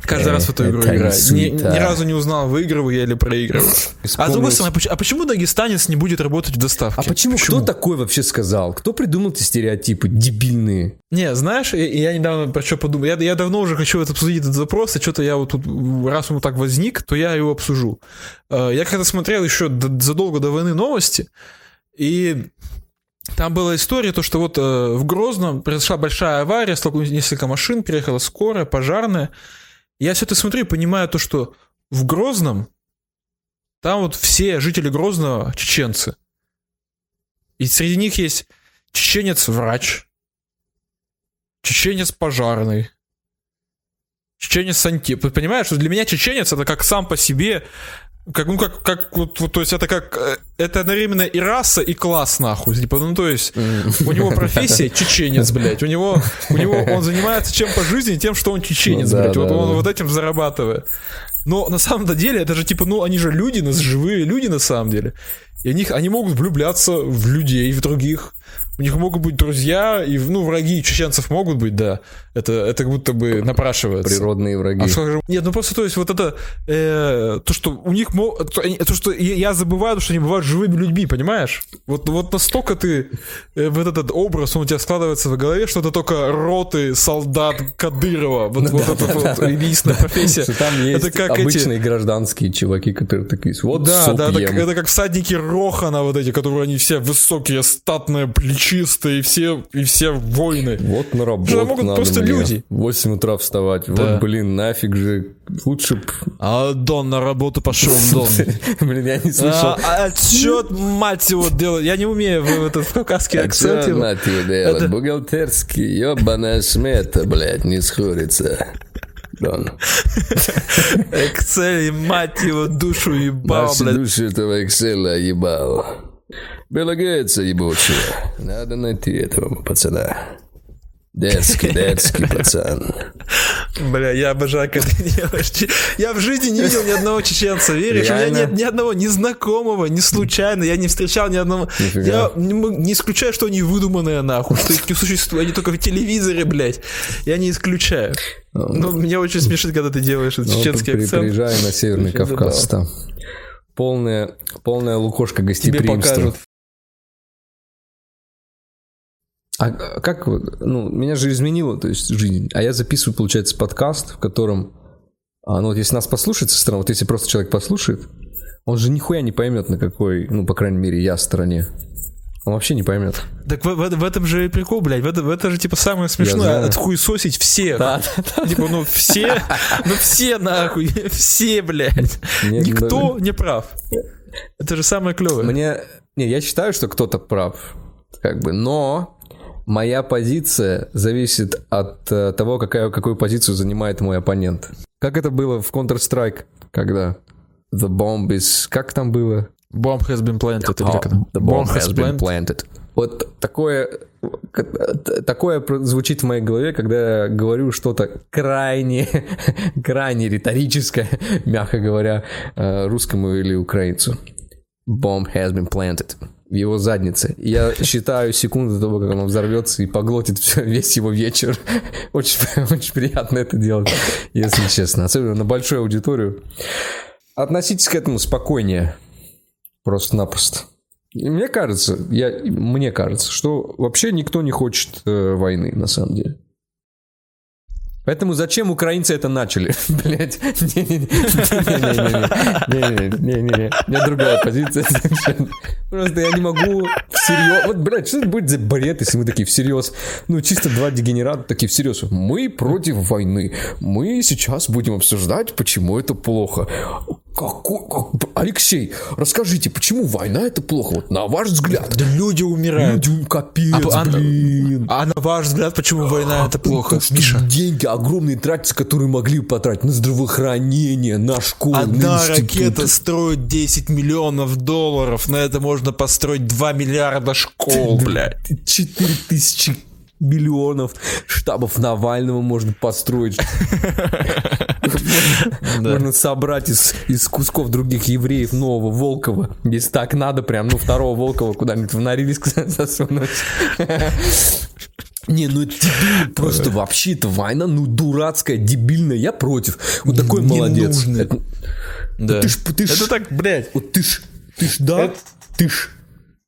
Каждый 0.03 0.28
э, 0.28 0.32
раз 0.32 0.46
в 0.46 0.51
эту 0.51 0.68
игру 0.68 0.82
играть. 0.82 1.30
Ни, 1.30 1.51
ни 1.51 1.78
разу 1.78 2.05
не 2.05 2.14
узнал, 2.14 2.48
выигрываю 2.48 2.96
я 2.96 3.05
или 3.05 3.14
проигрываю. 3.14 3.70
А 4.16 4.28
с 4.28 4.32
другой 4.32 4.53
стороны, 4.53 4.74
а 4.88 4.96
почему 4.96 5.24
дагестанец 5.24 5.88
не 5.88 5.96
будет 5.96 6.20
работать 6.20 6.57
в 6.57 6.59
доставке? 6.59 7.01
А 7.01 7.03
почему? 7.03 7.34
почему? 7.34 7.59
Кто 7.59 7.66
такой 7.66 7.96
вообще 7.96 8.22
сказал? 8.22 8.72
Кто 8.72 8.92
придумал 8.92 9.30
эти 9.30 9.42
стереотипы 9.42 10.09
дебильные? 10.09 10.96
Не, 11.11 11.34
знаешь, 11.34 11.72
я, 11.74 11.86
я 11.86 12.16
недавно 12.16 12.53
про 12.53 12.62
что 12.62 12.76
подумал. 12.76 13.07
Я, 13.07 13.14
я 13.14 13.34
давно 13.34 13.61
уже 13.61 13.76
хочу 13.76 14.01
это 14.01 14.12
обсудить 14.12 14.42
этот 14.42 14.57
вопрос, 14.57 14.96
и 14.96 15.01
что-то 15.01 15.22
я 15.22 15.36
вот 15.36 15.51
тут, 15.51 15.64
раз 16.07 16.30
он 16.30 16.40
так 16.40 16.57
возник, 16.57 17.03
то 17.03 17.14
я 17.14 17.34
его 17.34 17.51
обсужу. 17.51 18.01
Э, 18.48 18.70
я 18.72 18.84
когда 18.84 19.05
смотрел 19.05 19.44
еще 19.44 19.70
задолго 20.01 20.40
до 20.40 20.51
войны 20.51 20.74
новости, 20.74 21.28
и 21.96 22.46
там 23.36 23.55
была 23.55 23.74
история, 23.74 24.12
то, 24.12 24.22
что 24.22 24.38
вот 24.40 24.59
э, 24.59 24.92
в 24.94 25.05
Грозном 25.05 25.62
произошла 25.62 25.96
большая 25.96 26.42
авария, 26.42 26.76
столкнулись 26.76 27.11
несколько 27.11 27.46
машин, 27.46 27.82
приехала 27.82 28.18
скорая, 28.18 28.64
пожарная, 28.64 29.30
я 30.01 30.14
все 30.14 30.24
это 30.24 30.34
смотрю 30.34 30.62
и 30.62 30.68
понимаю 30.68 31.09
то, 31.09 31.18
что 31.18 31.55
в 31.90 32.05
Грозном 32.07 32.68
там 33.80 34.01
вот 34.01 34.14
все 34.14 34.61
жители 34.61 34.88
Грозного 34.88 35.55
чеченцы. 35.55 36.16
И 37.59 37.66
среди 37.66 37.96
них 37.96 38.16
есть 38.16 38.46
чеченец-врач, 38.92 40.07
чеченец-пожарный, 41.62 42.90
чеченец-сантип. 44.38 45.32
Понимаешь, 45.32 45.66
что 45.66 45.76
для 45.76 45.90
меня 45.90 46.07
чеченец 46.07 46.53
это 46.53 46.64
как 46.64 46.82
сам 46.82 47.07
по 47.07 47.16
себе 47.16 47.66
как, 48.32 48.46
ну, 48.46 48.58
как, 48.58 48.82
как, 48.82 49.16
вот, 49.16 49.40
вот, 49.40 49.52
то 49.52 49.60
есть 49.60 49.72
это 49.72 49.86
как, 49.86 50.16
э, 50.16 50.36
это 50.58 50.80
одновременно 50.80 51.22
и 51.22 51.40
раса, 51.40 51.80
и 51.80 51.94
класс, 51.94 52.38
нахуй, 52.38 52.76
типа, 52.76 52.98
ну, 52.98 53.14
то 53.14 53.28
есть, 53.28 53.56
у 53.56 54.12
него 54.12 54.30
профессия 54.30 54.88
чеченец, 54.94 55.50
блядь, 55.50 55.82
у 55.82 55.86
него, 55.86 56.22
у 56.50 56.56
него, 56.56 56.74
он 56.74 57.02
занимается 57.02 57.52
чем 57.52 57.68
по 57.74 57.82
жизни, 57.82 58.16
тем, 58.16 58.34
что 58.34 58.52
он 58.52 58.60
чеченец, 58.60 59.10
ну, 59.10 59.16
да, 59.16 59.22
блядь, 59.22 59.34
да, 59.34 59.40
вот 59.40 59.48
да. 59.48 59.56
он 59.56 59.74
вот 59.74 59.86
этим 59.86 60.08
зарабатывает. 60.08 60.86
Но 61.46 61.68
на 61.68 61.78
самом 61.78 62.06
деле, 62.16 62.42
это 62.42 62.54
же, 62.54 62.64
типа, 62.64 62.84
ну, 62.84 63.02
они 63.02 63.18
же 63.18 63.30
люди, 63.30 63.60
нас 63.60 63.76
живые 63.76 64.24
люди, 64.24 64.46
на 64.46 64.58
самом 64.58 64.90
деле. 64.90 65.14
И 65.64 65.70
они, 65.70 65.84
они 65.84 66.08
могут 66.08 66.38
влюбляться 66.38 66.92
в 66.92 67.26
людей, 67.26 67.72
в 67.72 67.80
других, 67.80 68.34
у 68.78 68.82
них 68.82 68.96
могут 68.96 69.20
быть 69.20 69.36
друзья, 69.36 70.03
и, 70.03 70.18
ну, 70.18 70.42
враги 70.44 70.82
чеченцев 70.82 71.28
могут 71.28 71.59
быть, 71.59 71.76
да. 71.76 72.01
Это, 72.32 72.53
это 72.53 72.84
как 72.84 72.92
будто 72.92 73.12
бы 73.12 73.42
напрашивается. 73.42 74.14
Природные 74.14 74.57
враги. 74.57 74.82
А 74.82 74.88
что, 74.88 75.20
нет, 75.28 75.44
ну 75.44 75.53
просто, 75.53 75.74
то 75.74 75.84
есть, 75.84 75.96
вот 75.96 76.09
это, 76.09 76.36
э, 76.66 77.40
то, 77.44 77.53
что 77.53 77.72
у 77.72 77.92
них, 77.92 78.09
то, 78.12 78.94
что 78.94 79.12
я 79.12 79.53
забываю, 79.53 80.01
что 80.01 80.12
они 80.12 80.20
бывают 80.20 80.46
живыми 80.46 80.76
людьми, 80.76 81.07
понимаешь? 81.07 81.62
Вот, 81.86 82.09
вот 82.09 82.32
настолько 82.32 82.74
ты, 82.74 83.11
э, 83.55 83.68
вот 83.68 83.86
этот 83.86 84.11
образ, 84.12 84.57
он 84.57 84.62
у 84.62 84.64
тебя 84.64 84.78
складывается 84.78 85.28
в 85.28 85.36
голове, 85.36 85.66
что 85.66 85.80
это 85.80 85.90
только 85.90 86.32
роты 86.32 86.94
солдат 86.94 87.57
Кадырова, 87.76 88.48
вот, 88.48 88.70
вот 88.70 88.88
эта 88.88 89.07
вот 89.07 89.48
единственная 89.48 89.96
профессия. 89.96 90.44
Там 90.44 90.72
есть 90.82 91.05
это 91.05 91.11
как 91.11 91.38
обычные 91.38 91.78
эти... 91.78 91.84
гражданские 91.84 92.53
чуваки, 92.53 92.92
которые 92.92 93.28
такие, 93.28 93.55
вот 93.62 93.82
Да, 93.82 94.12
да, 94.14 94.30
это, 94.30 94.40
это 94.40 94.74
как 94.74 94.86
всадники 94.86 95.34
Рохана 95.34 96.03
вот 96.03 96.16
эти, 96.16 96.32
которые 96.32 96.62
они 96.62 96.78
все 96.78 96.98
высокие, 96.98 97.62
статные, 97.62 98.26
плечи 98.41 98.70
чисто, 98.70 99.09
и 99.09 99.22
все, 99.22 99.64
и 99.72 99.84
все 99.84 100.12
воины. 100.12 100.78
Вот 100.80 101.14
на 101.14 101.24
работу 101.24 101.51
Что 101.51 101.64
могут 101.64 101.84
надо 101.84 101.97
просто 101.97 102.20
мне. 102.22 102.32
люди. 102.32 102.64
В 102.68 102.76
8 102.76 103.14
утра 103.14 103.36
вставать. 103.36 103.84
Да. 103.86 104.12
Вот, 104.14 104.20
блин, 104.20 104.57
нафиг 104.57 104.97
же. 104.97 105.34
Лучше 105.64 105.97
б... 105.97 106.03
А 106.38 106.72
Дон 106.72 107.11
на 107.11 107.20
работу 107.20 107.61
пошел, 107.61 107.93
Дон. 108.12 108.28
Блин, 108.80 109.07
я 109.07 109.18
не 109.18 109.32
слышал. 109.32 109.76
А, 109.84 110.05
отчет, 110.05 110.70
мать 110.70 111.28
его, 111.30 111.49
делать. 111.49 111.84
Я 111.84 111.97
не 111.97 112.07
умею 112.07 112.45
в 112.45 112.66
этот 112.66 112.86
кавказский 112.86 113.41
акцент. 113.41 113.80
Отчет, 113.80 113.97
мать 113.97 114.26
его, 114.26 114.43
делать. 114.43 114.88
Бухгалтерский, 114.88 115.99
ебаная 115.99 116.62
смета, 116.62 117.24
блядь, 117.24 117.64
не 117.64 117.80
сходится. 117.80 118.66
Дон. 119.41 119.70
Excel, 121.12 121.93
мать 121.93 122.43
его, 122.43 122.66
душу 122.66 123.12
ебал, 123.12 123.74
блядь. 123.80 123.95
душу 123.95 124.24
этого 124.26 124.62
Excel 124.62 125.18
ебал. 125.18 125.86
Гейтса 126.70 127.42
ебучего. 127.42 127.96
Надо 128.38 128.76
найти 128.76 129.12
этого 129.12 129.62
пацана. 129.62 130.16
Детский, 131.12 131.70
детский 131.74 132.24
пацан. 132.26 132.94
Бля, 133.90 134.12
я 134.12 134.30
обожаю, 134.30 134.70
когда 134.70 134.90
делаешь. 134.98 135.50
Я 135.98 136.12
в 136.12 136.20
жизни 136.20 136.50
не 136.50 136.62
видел 136.62 136.84
ни 136.84 136.90
одного 136.90 137.20
чеченца, 137.20 137.72
веришь? 137.72 138.08
Реально? 138.08 138.26
У 138.26 138.30
меня 138.30 138.40
нет 138.46 138.52
ни 138.52 138.62
одного 138.62 138.92
незнакомого, 138.92 139.86
не 139.86 140.00
случайно, 140.00 140.62
я 140.62 140.76
не 140.76 140.86
встречал 140.86 141.28
ни 141.28 141.36
одного. 141.36 141.68
Нифига. 141.80 142.04
Я 142.06 142.32
не, 142.36 142.92
исключаю, 142.92 143.32
что 143.32 143.46
они 143.46 143.62
выдуманные 143.62 144.22
нахуй, 144.22 144.56
что 144.56 144.72
их 144.72 144.88
не 144.88 144.94
существует, 144.94 145.46
они 145.46 145.52
только 145.52 145.72
в 145.72 145.78
телевизоре, 145.78 146.44
блядь. 146.44 146.80
Я 147.26 147.38
не 147.38 147.50
исключаю. 147.50 148.14
Но 148.52 148.68
ну, 148.68 148.92
меня 148.92 149.18
очень 149.18 149.40
смешит, 149.40 149.74
когда 149.74 149.90
ты 149.90 150.00
делаешь 150.00 150.38
этот 150.38 150.54
ну, 150.54 150.60
чеченский 150.60 150.92
при, 150.92 151.02
акцент. 151.02 151.22
Приезжай 151.22 151.62
на 151.62 151.72
Северный 151.72 152.12
Кавказ 152.12 152.68
там. 152.68 152.88
Полная, 153.74 154.36
полная 154.62 154.96
лукошка 154.96 155.42
гостеприимства. 155.42 156.14
Тебе 156.14 156.24
покажут 156.24 156.36
А 159.61 160.00
как, 160.00 160.26
ну, 160.26 160.88
меня 160.88 161.16
же 161.16 161.30
изменило, 161.30 161.78
то 161.78 161.86
есть 161.86 162.08
жизнь. 162.08 162.48
А 162.54 162.62
я 162.62 162.72
записываю, 162.72 163.14
получается, 163.14 163.54
подкаст, 163.58 164.12
в 164.12 164.16
котором, 164.16 164.72
а, 165.46 165.61
ну, 165.61 165.68
вот 165.68 165.76
если 165.76 165.94
нас 165.94 166.06
послушать 166.06 166.50
со 166.50 166.58
стороны, 166.58 166.80
вот 166.80 166.88
если 166.88 167.04
просто 167.04 167.28
человек 167.28 167.50
послушает, 167.50 168.08
он 168.64 168.78
же 168.78 168.90
нихуя 168.90 169.20
не 169.20 169.32
поймет, 169.32 169.68
на 169.68 169.76
какой, 169.76 170.26
ну, 170.30 170.46
по 170.46 170.54
крайней 170.54 170.78
мере, 170.78 171.02
я 171.02 171.18
стороне. 171.18 171.66
Он 172.46 172.54
вообще 172.54 172.74
не 172.74 172.82
поймет. 172.82 173.20
Так 173.46 173.62
в, 173.62 173.74
в, 173.74 173.96
в 173.96 174.02
этом 174.02 174.24
же 174.24 174.46
и 174.46 174.48
прикол, 174.48 174.80
блядь. 174.80 175.02
В, 175.02 175.06
это, 175.06 175.22
в 175.22 175.28
это 175.28 175.50
же 175.50 175.58
типа 175.58 175.76
самое 175.76 176.08
смешное 176.08 176.64
отхуесосить 176.64 177.36
всех. 177.36 177.78
Да, 177.78 178.00
да, 178.16 178.24
да. 178.38 178.46
Типа, 178.46 178.66
ну 178.70 178.82
все, 178.84 179.42
ну 179.84 179.92
все 179.96 180.38
нахуй, 180.38 180.86
все, 181.11 181.61
блядь. 181.61 182.18
Нет, 182.44 182.66
Никто 182.66 183.18
да. 183.18 183.20
не 183.20 183.32
прав. 183.32 183.66
Это 184.58 184.74
же 184.74 184.82
самое 184.82 185.14
клевое. 185.14 185.44
Мне, 185.44 185.82
не, 186.16 186.30
я 186.30 186.40
считаю, 186.40 186.72
что 186.72 186.88
кто-то 186.88 187.18
прав. 187.18 187.56
как 188.22 188.40
бы, 188.40 188.52
но 188.52 189.19
моя 189.66 190.02
позиция 190.02 190.88
зависит 190.92 191.62
от 191.70 192.11
э, 192.11 192.32
того, 192.32 192.58
какая, 192.58 192.90
какую 192.90 193.16
позицию 193.16 193.54
занимает 193.54 194.00
мой 194.00 194.18
оппонент. 194.18 194.70
Как 195.00 195.16
это 195.16 195.30
было 195.30 195.61
в 195.61 195.72
Counter-Strike, 195.72 196.44
когда 196.70 197.16
the 197.74 197.88
bomb 197.88 198.28
is... 198.28 198.66
Как 198.68 198.92
там 198.92 199.12
было? 199.12 199.48
Bomb 199.72 200.00
has 200.08 200.20
been 200.20 200.38
planted. 200.38 200.80
Oh, 200.80 201.00
the 201.32 201.40
bomb, 201.40 201.64
bomb 201.64 201.68
has, 201.68 201.86
has 201.86 201.92
been 201.92 202.18
planted. 202.18 202.64
Вот 202.96 203.38
такое, 203.38 203.88
такое 205.24 205.64
звучит 205.84 206.22
в 206.22 206.26
моей 206.26 206.42
голове, 206.42 206.72
когда 206.72 207.24
я 207.24 207.28
говорю 207.28 207.70
что-то 207.70 208.20
крайне, 208.30 209.08
крайне 209.84 210.28
риторическое, 210.28 211.08
мягко 211.44 211.78
говоря, 211.78 212.24
э, 212.56 212.86
русскому 212.88 213.34
или 213.34 213.54
украинцу. 213.54 214.16
Bomb 214.88 215.32
has 215.32 215.52
been 215.52 215.68
planted 215.68 216.16
его 216.51 216.78
заднице. 216.78 217.34
Я 217.38 217.74
считаю 217.74 218.32
секунду 218.32 218.74
до 218.74 218.80
того, 218.80 219.01
как 219.01 219.11
он 219.11 219.26
взорвется 219.26 219.82
и 219.82 219.86
поглотит 219.86 220.38
весь 220.57 220.96
его 220.96 221.11
вечер. 221.11 221.57
Очень, 222.12 222.38
очень 222.70 222.92
приятно 222.92 223.38
это 223.38 223.57
делать, 223.57 223.90
если 224.32 224.66
честно. 224.68 225.05
Особенно 225.05 225.34
на 225.34 225.44
большую 225.44 225.80
аудиторию. 225.80 226.42
Относитесь 227.36 227.88
к 227.88 227.94
этому 227.94 228.18
спокойнее. 228.18 228.96
Просто-напросто. 229.84 230.61
Мне 231.14 231.48
кажется, 231.48 231.98
я, 232.11 232.30
мне 232.44 232.92
кажется, 232.92 233.30
что 233.30 233.74
вообще 233.78 234.12
никто 234.12 234.42
не 234.42 234.51
хочет 234.51 235.03
э, 235.07 235.34
войны, 235.34 235.72
на 235.74 235.86
самом 235.86 236.14
деле. 236.14 236.38
Поэтому 238.11 238.34
зачем 238.34 238.72
украинцы 238.72 239.14
это 239.14 239.28
начали? 239.28 239.72
Блять, 239.88 240.40
не-не-не, 243.22 243.70
у 243.86 243.90
меня 243.90 244.04
другая 244.04 244.42
позиция. 244.42 244.84
Просто 245.90 246.20
я 246.20 246.32
не 246.32 246.40
могу 246.40 246.88
всерьез... 247.08 247.66
Вот, 247.66 247.76
блядь, 247.76 248.08
что 248.08 248.18
это 248.18 248.26
будет 248.26 248.50
за 248.50 248.58
бред, 248.58 249.00
если 249.00 249.16
мы 249.16 249.24
такие 249.24 249.46
всерьез... 249.46 249.92
Ну, 250.26 250.40
чисто 250.40 250.68
два 250.70 250.90
дегенерата 250.90 251.44
такие 251.44 251.68
всерьез. 251.68 252.02
Мы 252.11 252.48
против 252.48 252.96
войны. 252.96 253.52
Мы 253.78 254.24
сейчас 254.24 254.68
будем 254.68 254.94
обсуждать, 254.94 255.54
почему 255.54 255.96
это 255.96 256.14
плохо. 256.14 256.66
Какой, 257.41 257.78
как, 257.88 258.30
Алексей, 258.34 258.93
расскажите, 259.16 259.70
почему 259.70 260.05
война 260.05 260.43
это 260.43 260.61
плохо? 260.61 260.97
Вот 260.97 261.11
на 261.11 261.26
ваш 261.26 261.49
взгляд. 261.49 261.97
Да 261.97 262.05
люди 262.05 262.43
умирают. 262.43 263.07
Люди, 263.07 263.24
капец, 263.24 263.74
а, 263.95 264.05
блин. 264.05 264.86
А, 264.91 265.05
а 265.05 265.07
на 265.07 265.14
ваш 265.16 265.47
взгляд, 265.47 265.74
почему 265.74 266.07
война 266.07 266.45
это 266.45 266.59
плохо, 266.59 267.01
Миша? 267.09 267.41
Деньги 267.41 267.86
огромные 267.86 268.36
тратятся, 268.36 268.74
которые 268.74 269.09
могли 269.09 269.41
потратить 269.41 269.84
на 269.84 269.93
здравоохранение, 269.93 271.16
на 271.16 271.41
школу, 271.41 271.76
Одна 271.76 272.18
на 272.18 272.28
ракета 272.28 272.86
стоит 272.86 273.47
10 273.47 273.88
миллионов 273.88 274.57
долларов, 274.57 275.26
на 275.30 275.36
это 275.36 275.61
можно 275.61 275.93
построить 275.93 276.47
2 276.47 276.74
миллиарда 276.74 277.32
школ, 277.32 277.99
блядь. 278.05 278.36
4 278.66 279.14
тысячи 279.30 279.76
миллионов 280.20 280.92
штабов 281.26 281.78
Навального 281.78 282.40
можно 282.42 282.72
построить. 282.72 283.38
Можно 285.78 286.12
собрать 286.12 286.68
из, 286.68 287.28
кусков 287.28 287.68
других 287.70 288.04
евреев 288.04 288.52
нового 288.52 288.90
Волкова. 288.90 289.56
Если 289.64 289.90
так 289.90 290.14
надо, 290.14 290.42
прям, 290.42 290.68
ну, 290.68 290.78
второго 290.78 291.18
Волкова 291.18 291.52
куда-нибудь 291.52 291.92
в 291.92 292.00
Норильск 292.00 292.46
засунуть. 292.66 293.28
Не, 295.28 295.48
ну 295.48 295.64
дебильно, 295.64 296.32
просто 296.34 296.70
вообще 296.70 297.12
это 297.12 297.28
война, 297.28 297.66
ну 297.66 297.86
дурацкая, 297.86 298.56
дебильная, 298.56 299.16
я 299.16 299.32
против. 299.32 299.78
Вот 300.04 300.16
такой 300.16 300.42
молодец. 300.42 301.06
Это, 301.06 301.38
да. 302.18 302.40
Ты 302.40 302.48
ж, 302.48 302.56
ты 302.56 302.86
ж, 302.86 302.90
это 302.92 303.08
так, 303.08 303.30
блядь. 303.30 303.70
Вот 303.74 303.92
ты 303.92 304.02
ж, 304.02 304.22
ты 304.56 304.66
ж, 304.66 304.76
да, 304.78 305.04
это... 305.04 305.16
ты 305.56 305.68
ж 305.68 305.90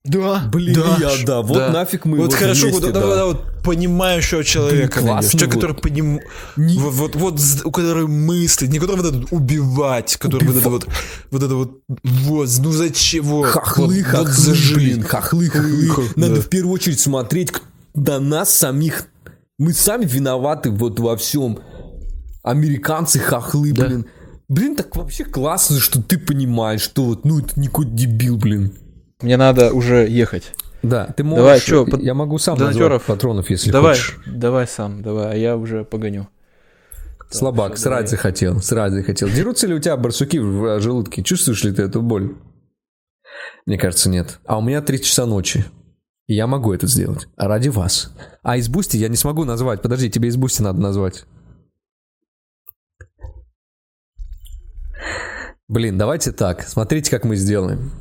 да, 0.05 0.49
блин, 0.53 0.75
да, 0.75 0.97
я, 0.99 1.25
да, 1.25 1.43
вот 1.43 1.57
да. 1.57 1.71
нафиг 1.71 2.05
мы 2.07 2.19
Вот 2.19 2.35
хорошо, 2.35 2.67
вместе, 2.67 2.87
вот, 2.87 2.93
да. 2.93 3.01
Да, 3.01 3.15
да, 3.15 3.27
вот 3.27 3.63
понимающего 3.63 4.43
человека 4.43 5.01
блин, 5.01 5.15
найдешь, 5.15 5.31
человек, 5.31 5.55
который 5.55 5.77
поним... 5.77 6.21
не... 6.57 6.77
вот, 6.77 7.15
вот, 7.15 7.15
вот, 7.15 7.41
у 7.65 7.71
которого 7.71 8.09
мыслит, 8.09 8.71
не 8.71 8.81
который 8.81 9.03
вот 9.03 9.15
это 9.15 9.35
убивать, 9.35 10.17
который 10.17 10.49
Убив... 10.49 10.55
вот 10.55 10.61
это 10.61 10.71
вот, 10.71 10.89
вот 11.31 11.43
это 11.45 11.55
вот, 11.55 11.83
вот, 11.89 12.49
ну 12.59 12.73
зачем? 12.73 13.25
Хохлы, 13.25 13.39
вот, 13.39 13.47
хохлы, 13.47 14.05
вот 14.13 14.29
зажили. 14.29 14.75
блин, 14.75 15.03
хохлы, 15.05 15.49
хохлы. 15.49 15.87
хохлы. 15.87 16.13
Надо 16.17 16.35
да. 16.35 16.41
в 16.41 16.49
первую 16.49 16.75
очередь 16.75 16.99
смотреть 16.99 17.53
до 17.95 18.19
нас 18.19 18.53
самих. 18.53 19.07
Мы 19.59 19.73
сами 19.73 20.05
виноваты 20.05 20.73
вот 20.73 20.99
во 20.99 21.17
всем. 21.17 21.61
Американцы 22.43 23.21
хохлы, 23.21 23.71
да. 23.71 23.87
блин. 23.87 24.07
Блин, 24.49 24.75
так 24.75 24.97
вообще 24.97 25.25
классно, 25.25 25.79
что 25.79 26.03
ты 26.03 26.19
понимаешь, 26.19 26.81
что 26.83 27.05
вот, 27.05 27.25
ну, 27.25 27.39
это 27.39 27.59
не 27.59 27.69
какой 27.69 27.87
дебил, 27.87 28.37
блин. 28.37 28.77
Мне 29.23 29.37
надо 29.37 29.73
уже 29.73 30.09
ехать. 30.09 30.53
Да, 30.83 31.07
ты 31.17 31.23
можешь. 31.23 31.43
Давай, 31.43 31.61
что, 31.61 31.87
я 32.01 32.15
могу 32.15 32.39
сам 32.39 32.59
назвать 32.59 33.03
патронов, 33.03 33.51
если 33.51 33.71
давай, 33.71 33.95
хочешь. 33.95 34.19
Давай 34.27 34.67
сам, 34.67 35.03
давай, 35.03 35.33
а 35.33 35.37
я 35.37 35.57
уже 35.57 35.85
погоню. 35.85 36.29
Слабак, 37.31 37.75
все, 37.75 37.85
срать 37.85 38.05
давай. 38.05 38.09
захотел, 38.09 38.61
срать 38.61 38.93
захотел. 38.93 39.29
Дерутся 39.29 39.67
ли 39.67 39.75
у 39.75 39.79
тебя 39.79 39.97
барсуки 39.97 40.39
в 40.39 40.81
желудке? 40.81 41.23
Чувствуешь 41.23 41.65
ли 41.65 41.73
ты 41.73 41.83
эту 41.83 42.03
боль? 42.03 42.37
Мне 43.65 43.79
кажется, 43.79 44.11
нет. 44.11 44.41
А 44.45 44.59
у 44.59 44.61
меня 44.61 44.83
3 44.83 45.03
часа 45.03 45.25
ночи. 45.25 45.65
И 46.27 46.35
я 46.35 46.47
могу 46.47 46.73
это 46.73 46.87
сделать. 46.87 47.29
А 47.37 47.49
ради 47.49 47.69
вас. 47.69 48.13
А 48.43 48.57
из 48.57 48.69
Boosty 48.69 48.97
я 48.97 49.09
не 49.09 49.17
смогу 49.17 49.45
назвать. 49.45 49.83
Подожди, 49.83 50.11
тебе 50.11 50.29
из 50.29 50.37
Boosty 50.37 50.63
надо 50.63 50.81
назвать. 50.81 51.25
Блин, 55.69 55.97
давайте 55.97 56.33
так. 56.33 56.63
Смотрите, 56.63 57.11
как 57.11 57.25
мы 57.25 57.37
сделаем. 57.37 57.93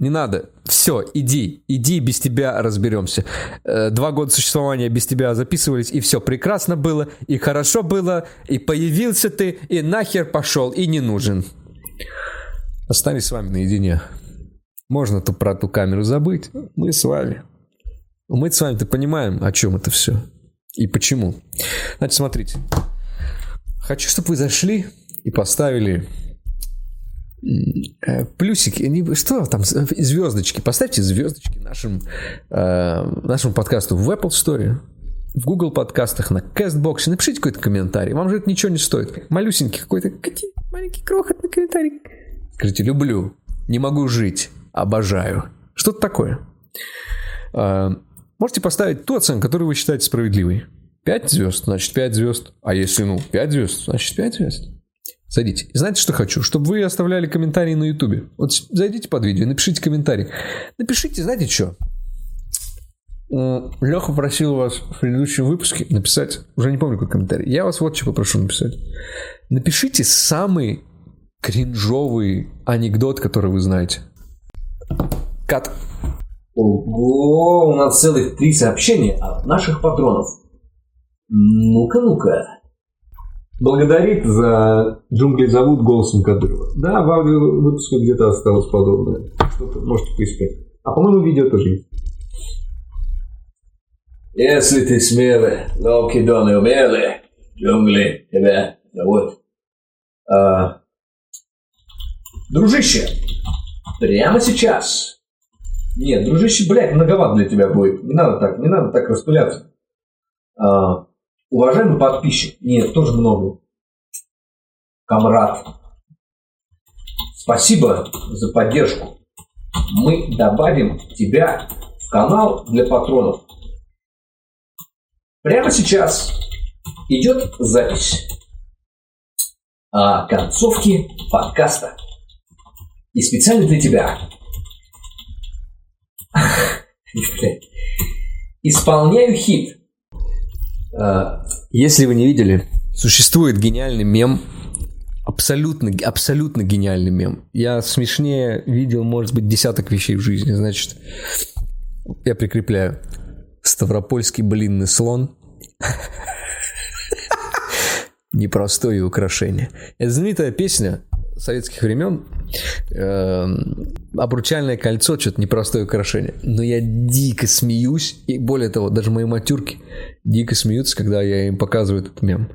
Не 0.00 0.08
надо. 0.08 0.48
Все, 0.64 1.04
иди, 1.12 1.62
иди, 1.68 2.00
без 2.00 2.20
тебя 2.20 2.60
разберемся. 2.62 3.26
Э, 3.64 3.90
два 3.90 4.12
года 4.12 4.30
существования 4.32 4.88
без 4.88 5.06
тебя 5.06 5.34
записывались, 5.34 5.90
и 5.90 6.00
все 6.00 6.22
прекрасно 6.22 6.74
было, 6.74 7.08
и 7.26 7.36
хорошо 7.36 7.82
было, 7.82 8.26
и 8.48 8.58
появился 8.58 9.28
ты, 9.28 9.58
и 9.68 9.82
нахер 9.82 10.24
пошел, 10.24 10.70
и 10.70 10.86
не 10.86 11.00
нужен. 11.00 11.44
Останусь 12.88 13.26
с 13.26 13.30
вами 13.30 13.50
наедине. 13.50 14.00
Можно 14.88 15.20
то 15.20 15.34
про 15.34 15.54
ту 15.54 15.68
камеру 15.68 16.02
забыть. 16.02 16.50
Мы 16.76 16.92
с 16.92 17.04
вами. 17.04 17.42
Мы 18.26 18.50
с 18.50 18.60
вами-то 18.60 18.86
понимаем, 18.86 19.44
о 19.44 19.52
чем 19.52 19.76
это 19.76 19.90
все. 19.90 20.16
И 20.74 20.86
почему. 20.86 21.34
Значит, 21.98 22.14
смотрите. 22.14 22.58
Хочу, 23.82 24.08
чтобы 24.08 24.28
вы 24.28 24.36
зашли 24.36 24.86
и 25.24 25.30
поставили 25.30 26.08
плюсики, 28.36 28.82
не, 28.82 29.14
что 29.14 29.46
там, 29.46 29.62
звездочки, 29.64 30.60
поставьте 30.60 31.02
звездочки 31.02 31.58
нашим, 31.58 32.00
э, 32.50 33.02
нашему 33.22 33.54
подкасту 33.54 33.96
в 33.96 34.10
Apple 34.10 34.30
Store, 34.30 34.76
в 35.34 35.44
Google 35.44 35.70
подкастах, 35.70 36.30
на 36.30 36.38
CastBox, 36.38 37.08
напишите 37.08 37.36
какой-то 37.36 37.60
комментарий, 37.60 38.12
вам 38.12 38.28
же 38.28 38.36
это 38.36 38.48
ничего 38.48 38.70
не 38.70 38.78
стоит. 38.78 39.30
Малюсенький 39.30 39.80
какой-то, 39.80 40.10
маленький 40.70 41.02
крохотный 41.02 41.48
комментарий. 41.48 42.00
Скажите, 42.54 42.82
люблю, 42.82 43.34
не 43.68 43.78
могу 43.78 44.06
жить, 44.08 44.50
обожаю. 44.72 45.44
Что-то 45.74 46.00
такое. 46.00 46.40
Э, 47.54 47.90
можете 48.38 48.60
поставить 48.60 49.04
ту 49.04 49.16
оценку, 49.16 49.42
которую 49.42 49.68
вы 49.68 49.74
считаете 49.74 50.04
справедливой. 50.04 50.66
5 51.04 51.30
звезд, 51.30 51.64
значит 51.64 51.94
5 51.94 52.14
звезд. 52.14 52.52
А 52.62 52.74
если, 52.74 53.04
ну, 53.04 53.18
5 53.30 53.52
звезд, 53.52 53.84
значит 53.84 54.16
5 54.16 54.34
звезд. 54.34 54.79
Зайдите. 55.30 55.66
И 55.66 55.78
знаете, 55.78 56.02
что 56.02 56.12
хочу? 56.12 56.42
Чтобы 56.42 56.66
вы 56.66 56.82
оставляли 56.82 57.26
комментарии 57.26 57.74
на 57.74 57.84
Ютубе. 57.84 58.24
Вот 58.36 58.52
зайдите 58.52 59.08
под 59.08 59.24
видео, 59.24 59.46
напишите 59.46 59.80
комментарий. 59.80 60.26
Напишите, 60.76 61.22
знаете 61.22 61.46
что? 61.46 61.76
Леха 63.80 64.12
просил 64.12 64.56
вас 64.56 64.78
в 64.78 64.98
предыдущем 64.98 65.44
выпуске 65.44 65.86
написать, 65.88 66.40
уже 66.56 66.72
не 66.72 66.78
помню 66.78 66.98
какой 66.98 67.12
комментарий. 67.12 67.48
Я 67.48 67.64
вас 67.64 67.80
вот 67.80 67.96
что 67.96 68.06
попрошу 68.06 68.40
написать. 68.40 68.74
Напишите 69.50 70.02
самый 70.02 70.82
кринжовый 71.40 72.48
анекдот, 72.66 73.20
который 73.20 73.52
вы 73.52 73.60
знаете. 73.60 74.00
Кат. 75.46 75.70
Ого, 76.56 77.68
у 77.68 77.76
нас 77.76 78.00
целых 78.00 78.36
три 78.36 78.52
сообщения 78.52 79.14
от 79.14 79.46
наших 79.46 79.80
патронов. 79.80 80.26
Ну-ка, 81.28 82.00
ну-ка 82.00 82.59
благодарит 83.60 84.24
за 84.24 85.02
«Джунгли 85.12 85.46
зовут» 85.46 85.82
голосом 85.82 86.22
Кадырова. 86.22 86.68
Да, 86.76 87.02
в 87.02 87.10
аудиовыпуске 87.10 87.98
где-то 88.00 88.30
осталось 88.30 88.66
подобное. 88.66 89.30
Что-то 89.54 89.80
можете 89.80 90.16
поискать. 90.16 90.66
А 90.82 90.92
по-моему, 90.92 91.22
видео 91.22 91.48
тоже 91.50 91.68
есть. 91.68 91.86
Если 94.32 94.86
ты 94.86 94.98
смелый, 95.00 95.66
Локидон 95.78 96.48
и 96.48 96.54
умелый, 96.54 97.16
джунгли 97.56 98.26
тебя 98.32 98.78
зовут. 98.92 99.40
А, 100.26 100.80
дружище, 102.50 103.06
прямо 104.00 104.40
сейчас. 104.40 105.20
Нет, 105.96 106.24
дружище, 106.24 106.66
блядь, 106.68 106.94
многовато 106.94 107.34
для 107.34 107.48
тебя 107.48 107.68
будет. 107.68 108.02
Не 108.04 108.14
надо 108.14 108.38
так, 108.38 108.58
не 108.60 108.68
надо 108.68 108.92
так 108.92 109.10
распыляться. 109.10 109.74
А, 110.56 111.09
Уважаемый 111.50 111.98
подписчик, 111.98 112.60
нет, 112.60 112.94
тоже 112.94 113.12
много. 113.12 113.60
Камрад, 115.04 115.66
спасибо 117.34 118.08
за 118.30 118.52
поддержку. 118.52 119.18
мы 119.94 120.36
добавим 120.36 121.00
тебя 121.16 121.68
в 121.98 122.10
канал 122.10 122.64
для 122.66 122.86
патронов. 122.86 123.42
Прямо 125.42 125.72
сейчас 125.72 126.32
идет 127.08 127.52
запись 127.58 128.28
о 129.90 130.28
концовке 130.28 131.08
подкаста. 131.32 131.96
И 133.12 133.22
специально 133.22 133.66
для 133.66 133.80
тебя 133.80 134.20
исполняю 138.62 139.34
хит. 139.34 139.79
А, 140.92 141.44
если 141.70 142.06
вы 142.06 142.14
не 142.14 142.26
видели, 142.26 142.64
существует 142.94 143.58
гениальный 143.58 144.04
мем, 144.04 144.40
абсолютно, 145.24 145.90
абсолютно 146.04 146.62
гениальный 146.62 147.10
мем. 147.10 147.44
Я 147.52 147.82
смешнее 147.82 148.62
видел, 148.66 149.04
может 149.04 149.34
быть, 149.34 149.46
десяток 149.46 149.90
вещей 149.90 150.16
в 150.16 150.20
жизни. 150.20 150.52
Значит, 150.52 150.96
я 152.24 152.34
прикрепляю. 152.34 153.00
Ставропольский 153.62 154.42
блинный 154.42 154.86
слон. 154.86 155.36
Непростое 158.32 159.02
украшение. 159.02 159.70
Это 159.98 160.10
знаменитая 160.10 160.50
песня 160.50 161.02
советских 161.36 161.82
времен. 161.82 162.24
Э, 162.94 163.46
обручальное 164.16 164.76
кольцо, 164.76 165.18
что-то 165.18 165.40
непростое 165.40 165.84
украшение. 165.84 166.34
Но 166.42 166.62
я 166.62 166.80
дико 166.80 167.46
смеюсь. 167.46 168.22
И 168.26 168.38
более 168.38 168.70
того, 168.70 168.90
даже 168.90 169.10
мои 169.10 169.24
матюрки 169.24 169.78
дико 170.24 170.54
смеются, 170.54 170.96
когда 170.96 171.22
я 171.22 171.48
им 171.48 171.58
показываю 171.58 172.02
этот 172.02 172.22
мем. 172.22 172.50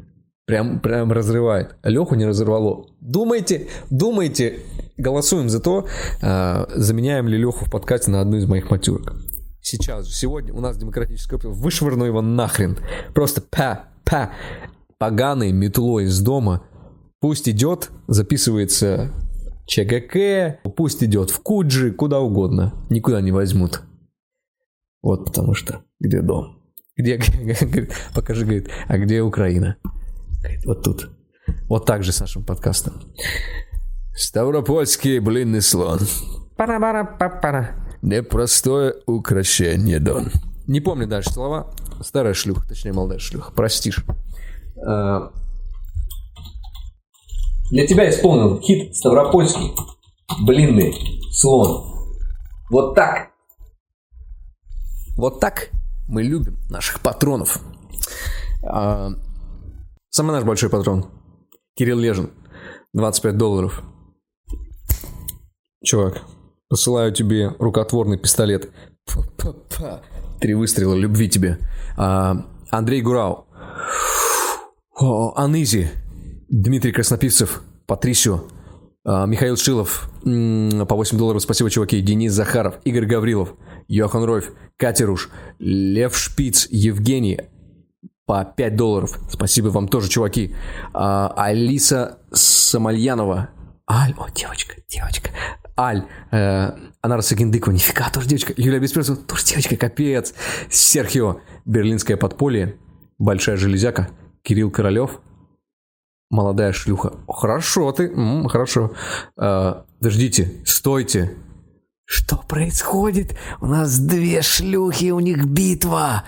Прям, 0.45 0.79
прям 0.79 1.11
разрывает. 1.11 1.75
Леху 1.83 2.15
не 2.15 2.25
разорвало. 2.25 2.87
Думайте, 3.01 3.67
думайте, 3.89 4.59
голосуем 4.97 5.49
за 5.49 5.59
то, 5.59 5.87
э, 6.21 6.65
заменяем 6.75 7.27
ли 7.27 7.37
Леху 7.37 7.65
в 7.65 7.71
подкасте 7.71 8.11
на 8.11 8.21
одну 8.21 8.37
из 8.37 8.45
моих 8.45 8.69
матюрок. 8.69 9.15
Сейчас, 9.61 10.07
сегодня 10.13 10.53
у 10.53 10.61
нас 10.61 10.77
демократическое 10.77 11.37
общество, 11.37 11.55
вышвырну 11.55 12.05
его 12.05 12.21
нахрен. 12.21 12.77
Просто 13.15 13.41
па, 13.41 13.85
па, 14.03 14.31
поганой 14.99 15.51
метлой 15.51 16.03
из 16.03 16.19
дома. 16.21 16.61
Пусть 17.19 17.49
идет, 17.49 17.89
записывается 18.07 19.11
ЧГК, 19.65 20.59
пусть 20.75 21.03
идет 21.03 21.29
в 21.29 21.41
Куджи, 21.41 21.91
куда 21.91 22.19
угодно. 22.19 22.73
Никуда 22.89 23.21
не 23.21 23.31
возьмут. 23.31 23.81
Вот 25.01 25.25
потому 25.25 25.53
что 25.53 25.83
где 25.99 26.21
дом? 26.21 26.61
Где, 26.95 27.19
покажи, 28.13 28.43
говорит, 28.43 28.69
а 28.87 28.97
где 28.97 29.21
Украина? 29.21 29.77
Говорит, 30.41 30.65
вот 30.65 30.83
тут. 30.83 31.09
Вот 31.67 31.85
так 31.85 32.03
же 32.03 32.11
с 32.11 32.19
нашим 32.19 32.43
подкастом. 32.43 33.01
Ставропольский 34.15 35.19
блинный 35.19 35.61
слон. 35.61 35.99
Пара-пара-пара. 36.57 37.75
Непростое 38.01 38.95
украшение, 39.07 39.99
Дон. 39.99 40.31
Не 40.67 40.79
помню 40.79 41.07
дальше 41.07 41.31
слова. 41.31 41.71
Старая 42.01 42.33
шлюха, 42.33 42.67
точнее, 42.67 42.93
молодая 42.93 43.19
шлюха. 43.19 43.51
Простишь. 43.51 44.05
Э, 44.77 45.29
для 47.69 47.87
тебя 47.87 48.09
исполнил 48.09 48.59
хит 48.61 48.95
Ставропольский. 48.95 49.73
Блинный 50.41 50.93
слон. 51.31 52.15
Вот 52.69 52.95
так. 52.95 53.31
Вот 55.17 55.39
так 55.39 55.69
мы 56.07 56.23
любим 56.23 56.57
наших 56.69 56.99
патронов. 57.01 57.59
А, 58.63 59.09
самый 60.09 60.31
наш 60.31 60.43
большой 60.43 60.69
патрон. 60.69 61.05
Кирилл 61.75 61.99
Лежин. 61.99 62.31
25 62.93 63.37
долларов. 63.37 63.83
Чувак, 65.83 66.23
Посылаю 66.67 67.13
тебе 67.13 67.53
рукотворный 67.59 68.17
пистолет. 68.17 68.71
Три 70.41 70.55
выстрела 70.55 70.95
любви 70.95 71.29
тебе. 71.29 71.59
А, 71.95 72.35
Андрей 72.71 73.01
Гурау. 73.01 73.45
О, 74.99 75.33
Анызи. 75.35 75.91
Дмитрий 76.49 76.91
Краснопивцев. 76.91 77.61
Патрисио. 77.87 78.43
А, 79.03 79.25
Михаил 79.25 79.57
Шилов. 79.57 80.09
По 80.23 80.95
8 80.95 81.17
долларов. 81.17 81.41
Спасибо, 81.41 81.69
чуваки. 81.69 82.01
Денис 82.01 82.33
Захаров. 82.33 82.75
Игорь 82.83 83.05
Гаврилов. 83.05 83.53
Йохан 83.87 84.23
Ройф. 84.23 84.51
Катеруш. 84.77 85.29
Лев 85.59 86.15
Шпиц. 86.15 86.67
Евгений. 86.69 87.39
По 88.25 88.43
5 88.43 88.75
долларов. 88.75 89.19
Спасибо 89.29 89.67
вам 89.67 89.87
тоже, 89.87 90.09
чуваки. 90.09 90.55
А, 90.93 91.33
Алиса 91.35 92.19
Самальянова. 92.31 93.49
Аль, 93.89 94.13
о, 94.17 94.27
девочка, 94.29 94.75
девочка. 94.87 95.29
Аль, 95.77 96.05
э, 96.31 96.71
Анара 97.01 97.21
Сагиндыкова, 97.21 97.73
нифига, 97.73 98.09
тоже 98.09 98.27
девочка. 98.27 98.53
Юлия 98.57 98.79
Бесперцева, 98.79 99.17
тоже 99.17 99.45
девочка, 99.45 99.75
капец. 99.75 100.33
Серхио, 100.71 101.41
Берлинское 101.65 102.17
подполье, 102.17 102.77
Большая 103.19 103.57
железяка, 103.57 104.09
Кирилл 104.41 104.71
Королев, 104.71 105.19
молодая 106.29 106.73
шлюха. 106.73 107.13
Хорошо 107.27 107.91
ты, 107.91 108.05
м-м, 108.05 108.47
хорошо. 108.47 108.91
Э, 109.39 109.83
подождите, 109.99 110.63
стойте. 110.65 111.37
Что 112.05 112.37
происходит? 112.47 113.35
У 113.61 113.67
нас 113.67 113.97
две 113.99 114.41
шлюхи, 114.41 115.11
у 115.11 115.19
них 115.19 115.45
битва. 115.45 116.23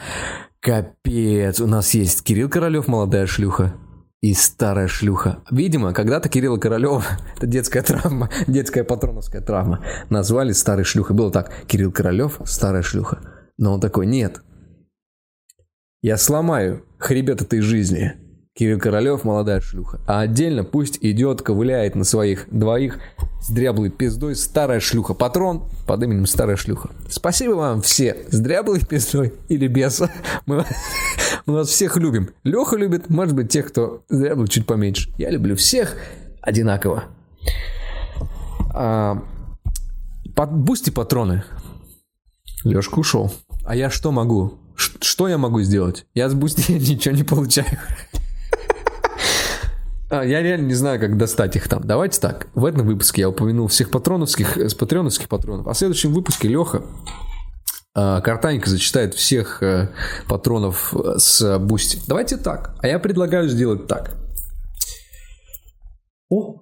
Капец, 0.59 1.61
у 1.61 1.67
нас 1.67 1.93
есть 1.93 2.23
Кирилл 2.23 2.49
Королев, 2.49 2.87
молодая 2.87 3.27
шлюха 3.27 3.75
и 4.21 4.33
старая 4.33 4.87
шлюха. 4.87 5.43
Видимо, 5.51 5.93
когда-то 5.93 6.29
Кирилла 6.29 6.57
Королева, 6.57 7.03
это 7.37 7.45
детская 7.45 7.83
травма, 7.83 8.29
детская 8.47 8.83
патроновская 8.83 9.41
травма, 9.41 9.83
назвали 10.09 10.51
старой 10.51 10.83
шлюхой. 10.83 11.15
Было 11.15 11.31
так, 11.31 11.53
Кирилл 11.67 11.91
Королев, 11.91 12.41
старая 12.45 12.81
шлюха. 12.81 13.19
Но 13.57 13.73
он 13.73 13.79
такой, 13.79 14.05
нет, 14.05 14.41
я 16.01 16.17
сломаю 16.17 16.85
хребет 16.99 17.41
этой 17.41 17.61
жизни. 17.61 18.15
Кирилл 18.57 18.79
Королев, 18.79 19.23
молодая 19.23 19.61
шлюха. 19.61 19.99
А 20.07 20.21
отдельно 20.21 20.63
пусть 20.63 20.97
идет, 21.01 21.43
ковыляет 21.43 21.93
на 21.93 22.03
своих 22.03 22.47
двоих 22.49 22.97
с 23.39 23.49
дряблой 23.51 23.91
пиздой 23.91 24.35
старая 24.35 24.79
шлюха. 24.79 25.13
Патрон 25.13 25.63
под 25.85 26.01
именем 26.01 26.25
старая 26.25 26.55
шлюха. 26.55 26.89
Спасибо 27.07 27.53
вам 27.53 27.81
все 27.83 28.25
с 28.29 28.39
дряблой 28.39 28.83
пиздой 28.83 29.33
или 29.47 29.67
без. 29.67 30.01
Мы, 30.47 30.65
мы 31.45 31.53
вас 31.53 31.69
всех 31.69 31.97
любим. 31.97 32.31
Леха 32.43 32.77
любит, 32.77 33.11
может 33.11 33.35
быть, 33.35 33.51
тех, 33.51 33.67
кто 33.67 34.01
с 34.09 34.17
дряблой 34.17 34.47
чуть 34.47 34.65
поменьше. 34.65 35.11
Я 35.19 35.29
люблю 35.29 35.55
всех 35.55 35.95
одинаково. 36.41 37.03
А, 38.73 39.21
под 40.35 40.51
Boosty 40.51 40.89
патроны. 40.89 41.43
Лешка 42.63 42.97
ушел. 42.97 43.31
А 43.65 43.75
я 43.75 43.91
что 43.91 44.11
могу? 44.11 44.55
Ш- 44.75 44.97
что 44.99 45.27
я 45.27 45.37
могу 45.37 45.61
сделать? 45.61 46.07
Я 46.15 46.27
с 46.27 46.33
Boosty 46.33 46.71
ничего 46.71 47.13
не 47.13 47.23
получаю. 47.23 47.67
А, 50.09 50.23
я 50.23 50.41
реально 50.41 50.67
не 50.67 50.73
знаю, 50.73 50.99
как 50.99 51.17
достать 51.17 51.55
их 51.55 51.67
там. 51.67 51.85
Давайте 51.85 52.19
так. 52.19 52.47
В 52.53 52.65
этом 52.65 52.85
выпуске 52.85 53.21
я 53.21 53.29
упомянул 53.29 53.67
всех 53.67 53.91
патроновских, 53.91 54.57
э, 54.57 54.69
с 54.69 54.73
патроновских 54.73 55.27
патронов. 55.27 55.67
А 55.67 55.73
в 55.73 55.77
следующем 55.77 56.13
выпуске 56.13 56.47
Леха 56.47 56.83
э, 57.95 58.21
Картанько 58.21 58.69
зачитает 58.69 59.13
всех 59.15 59.61
э, 59.61 59.89
патронов 60.29 60.95
э, 60.95 61.17
с 61.17 61.59
Boosty. 61.59 61.99
Давайте 62.07 62.37
так. 62.37 62.75
А 62.81 62.87
я 62.87 62.99
предлагаю 62.99 63.49
сделать 63.49 63.87
так. 63.87 64.15
О! 66.29 66.61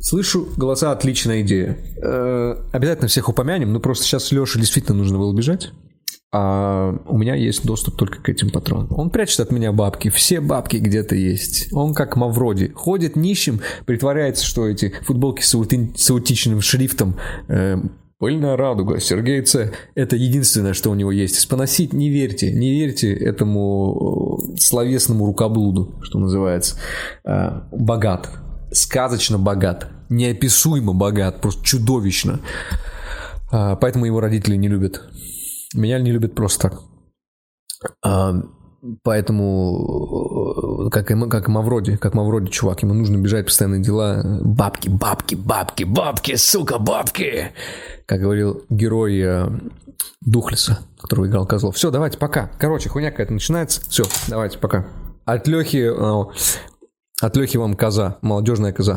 Слышу 0.00 0.48
голоса, 0.56 0.92
отличная 0.92 1.40
идея. 1.40 1.78
Э, 2.02 2.56
обязательно 2.72 3.08
всех 3.08 3.30
упомянем, 3.30 3.72
но 3.72 3.80
просто 3.80 4.04
сейчас 4.04 4.32
Леше 4.32 4.58
действительно 4.58 4.98
нужно 4.98 5.18
было 5.18 5.34
бежать 5.34 5.72
а 6.30 6.94
у 7.06 7.16
меня 7.16 7.34
есть 7.34 7.64
доступ 7.64 7.96
только 7.96 8.20
к 8.20 8.28
этим 8.28 8.50
патронам. 8.50 8.88
Он 8.90 9.10
прячет 9.10 9.40
от 9.40 9.50
меня 9.50 9.72
бабки, 9.72 10.10
все 10.10 10.40
бабки 10.40 10.76
где-то 10.76 11.14
есть. 11.14 11.72
Он 11.72 11.94
как 11.94 12.16
Мавроди, 12.16 12.70
ходит 12.74 13.16
нищим, 13.16 13.60
притворяется, 13.86 14.44
что 14.44 14.68
эти 14.68 14.92
футболки 15.02 15.42
с, 15.42 15.54
аути... 15.54 15.92
с 15.96 16.10
аутичным 16.10 16.60
шрифтом 16.60 17.16
э, 17.48 17.78
Пыльная 18.18 18.56
радуга, 18.56 18.98
Сергей 18.98 19.42
Ц. 19.42 19.72
Это 19.94 20.16
единственное, 20.16 20.74
что 20.74 20.90
у 20.90 20.94
него 20.94 21.12
есть. 21.12 21.48
Поносить 21.48 21.92
не 21.92 22.10
верьте, 22.10 22.52
не 22.52 22.72
верьте 22.72 23.14
этому 23.14 24.40
э, 24.54 24.56
словесному 24.58 25.24
рукоблуду, 25.24 25.94
что 26.02 26.18
называется. 26.18 26.80
Э, 27.24 27.60
богат, 27.70 28.28
сказочно 28.72 29.38
богат, 29.38 29.86
неописуемо 30.08 30.94
богат, 30.94 31.40
просто 31.40 31.64
чудовищно. 31.64 32.40
Э, 33.52 33.76
поэтому 33.80 34.04
его 34.04 34.18
родители 34.18 34.56
не 34.56 34.66
любят. 34.66 35.00
Меня 35.74 35.98
не 35.98 36.12
любят 36.12 36.34
просто 36.34 36.70
так. 36.70 36.80
А, 38.02 38.34
поэтому, 39.02 40.86
э, 40.86 40.90
как, 40.90 41.10
и, 41.10 41.28
как 41.28 41.48
Мавроди, 41.48 41.96
как 41.96 42.14
Мавроди, 42.14 42.50
чувак, 42.50 42.82
ему 42.82 42.94
нужно 42.94 43.18
бежать 43.18 43.46
постоянные 43.46 43.82
дела. 43.82 44.40
Бабки, 44.42 44.88
бабки, 44.88 45.34
бабки, 45.34 45.84
бабки, 45.84 46.36
сука, 46.36 46.78
бабки. 46.78 47.52
Как 48.06 48.20
говорил 48.20 48.62
герой 48.70 49.20
э, 49.20 49.48
Духлиса, 50.22 50.80
которого 50.98 51.26
играл 51.26 51.46
Козлов. 51.46 51.76
Все, 51.76 51.90
давайте, 51.90 52.18
пока. 52.18 52.50
Короче, 52.58 52.88
хуйня 52.88 53.10
какая-то 53.10 53.32
начинается. 53.32 53.82
Все, 53.88 54.04
давайте, 54.28 54.58
пока. 54.58 54.86
От 55.24 55.46
Лехи, 55.46 55.90
э, 55.90 56.24
от 57.20 57.36
Лехи 57.36 57.58
вам 57.58 57.74
коза, 57.74 58.16
молодежная 58.22 58.72
коза. 58.72 58.96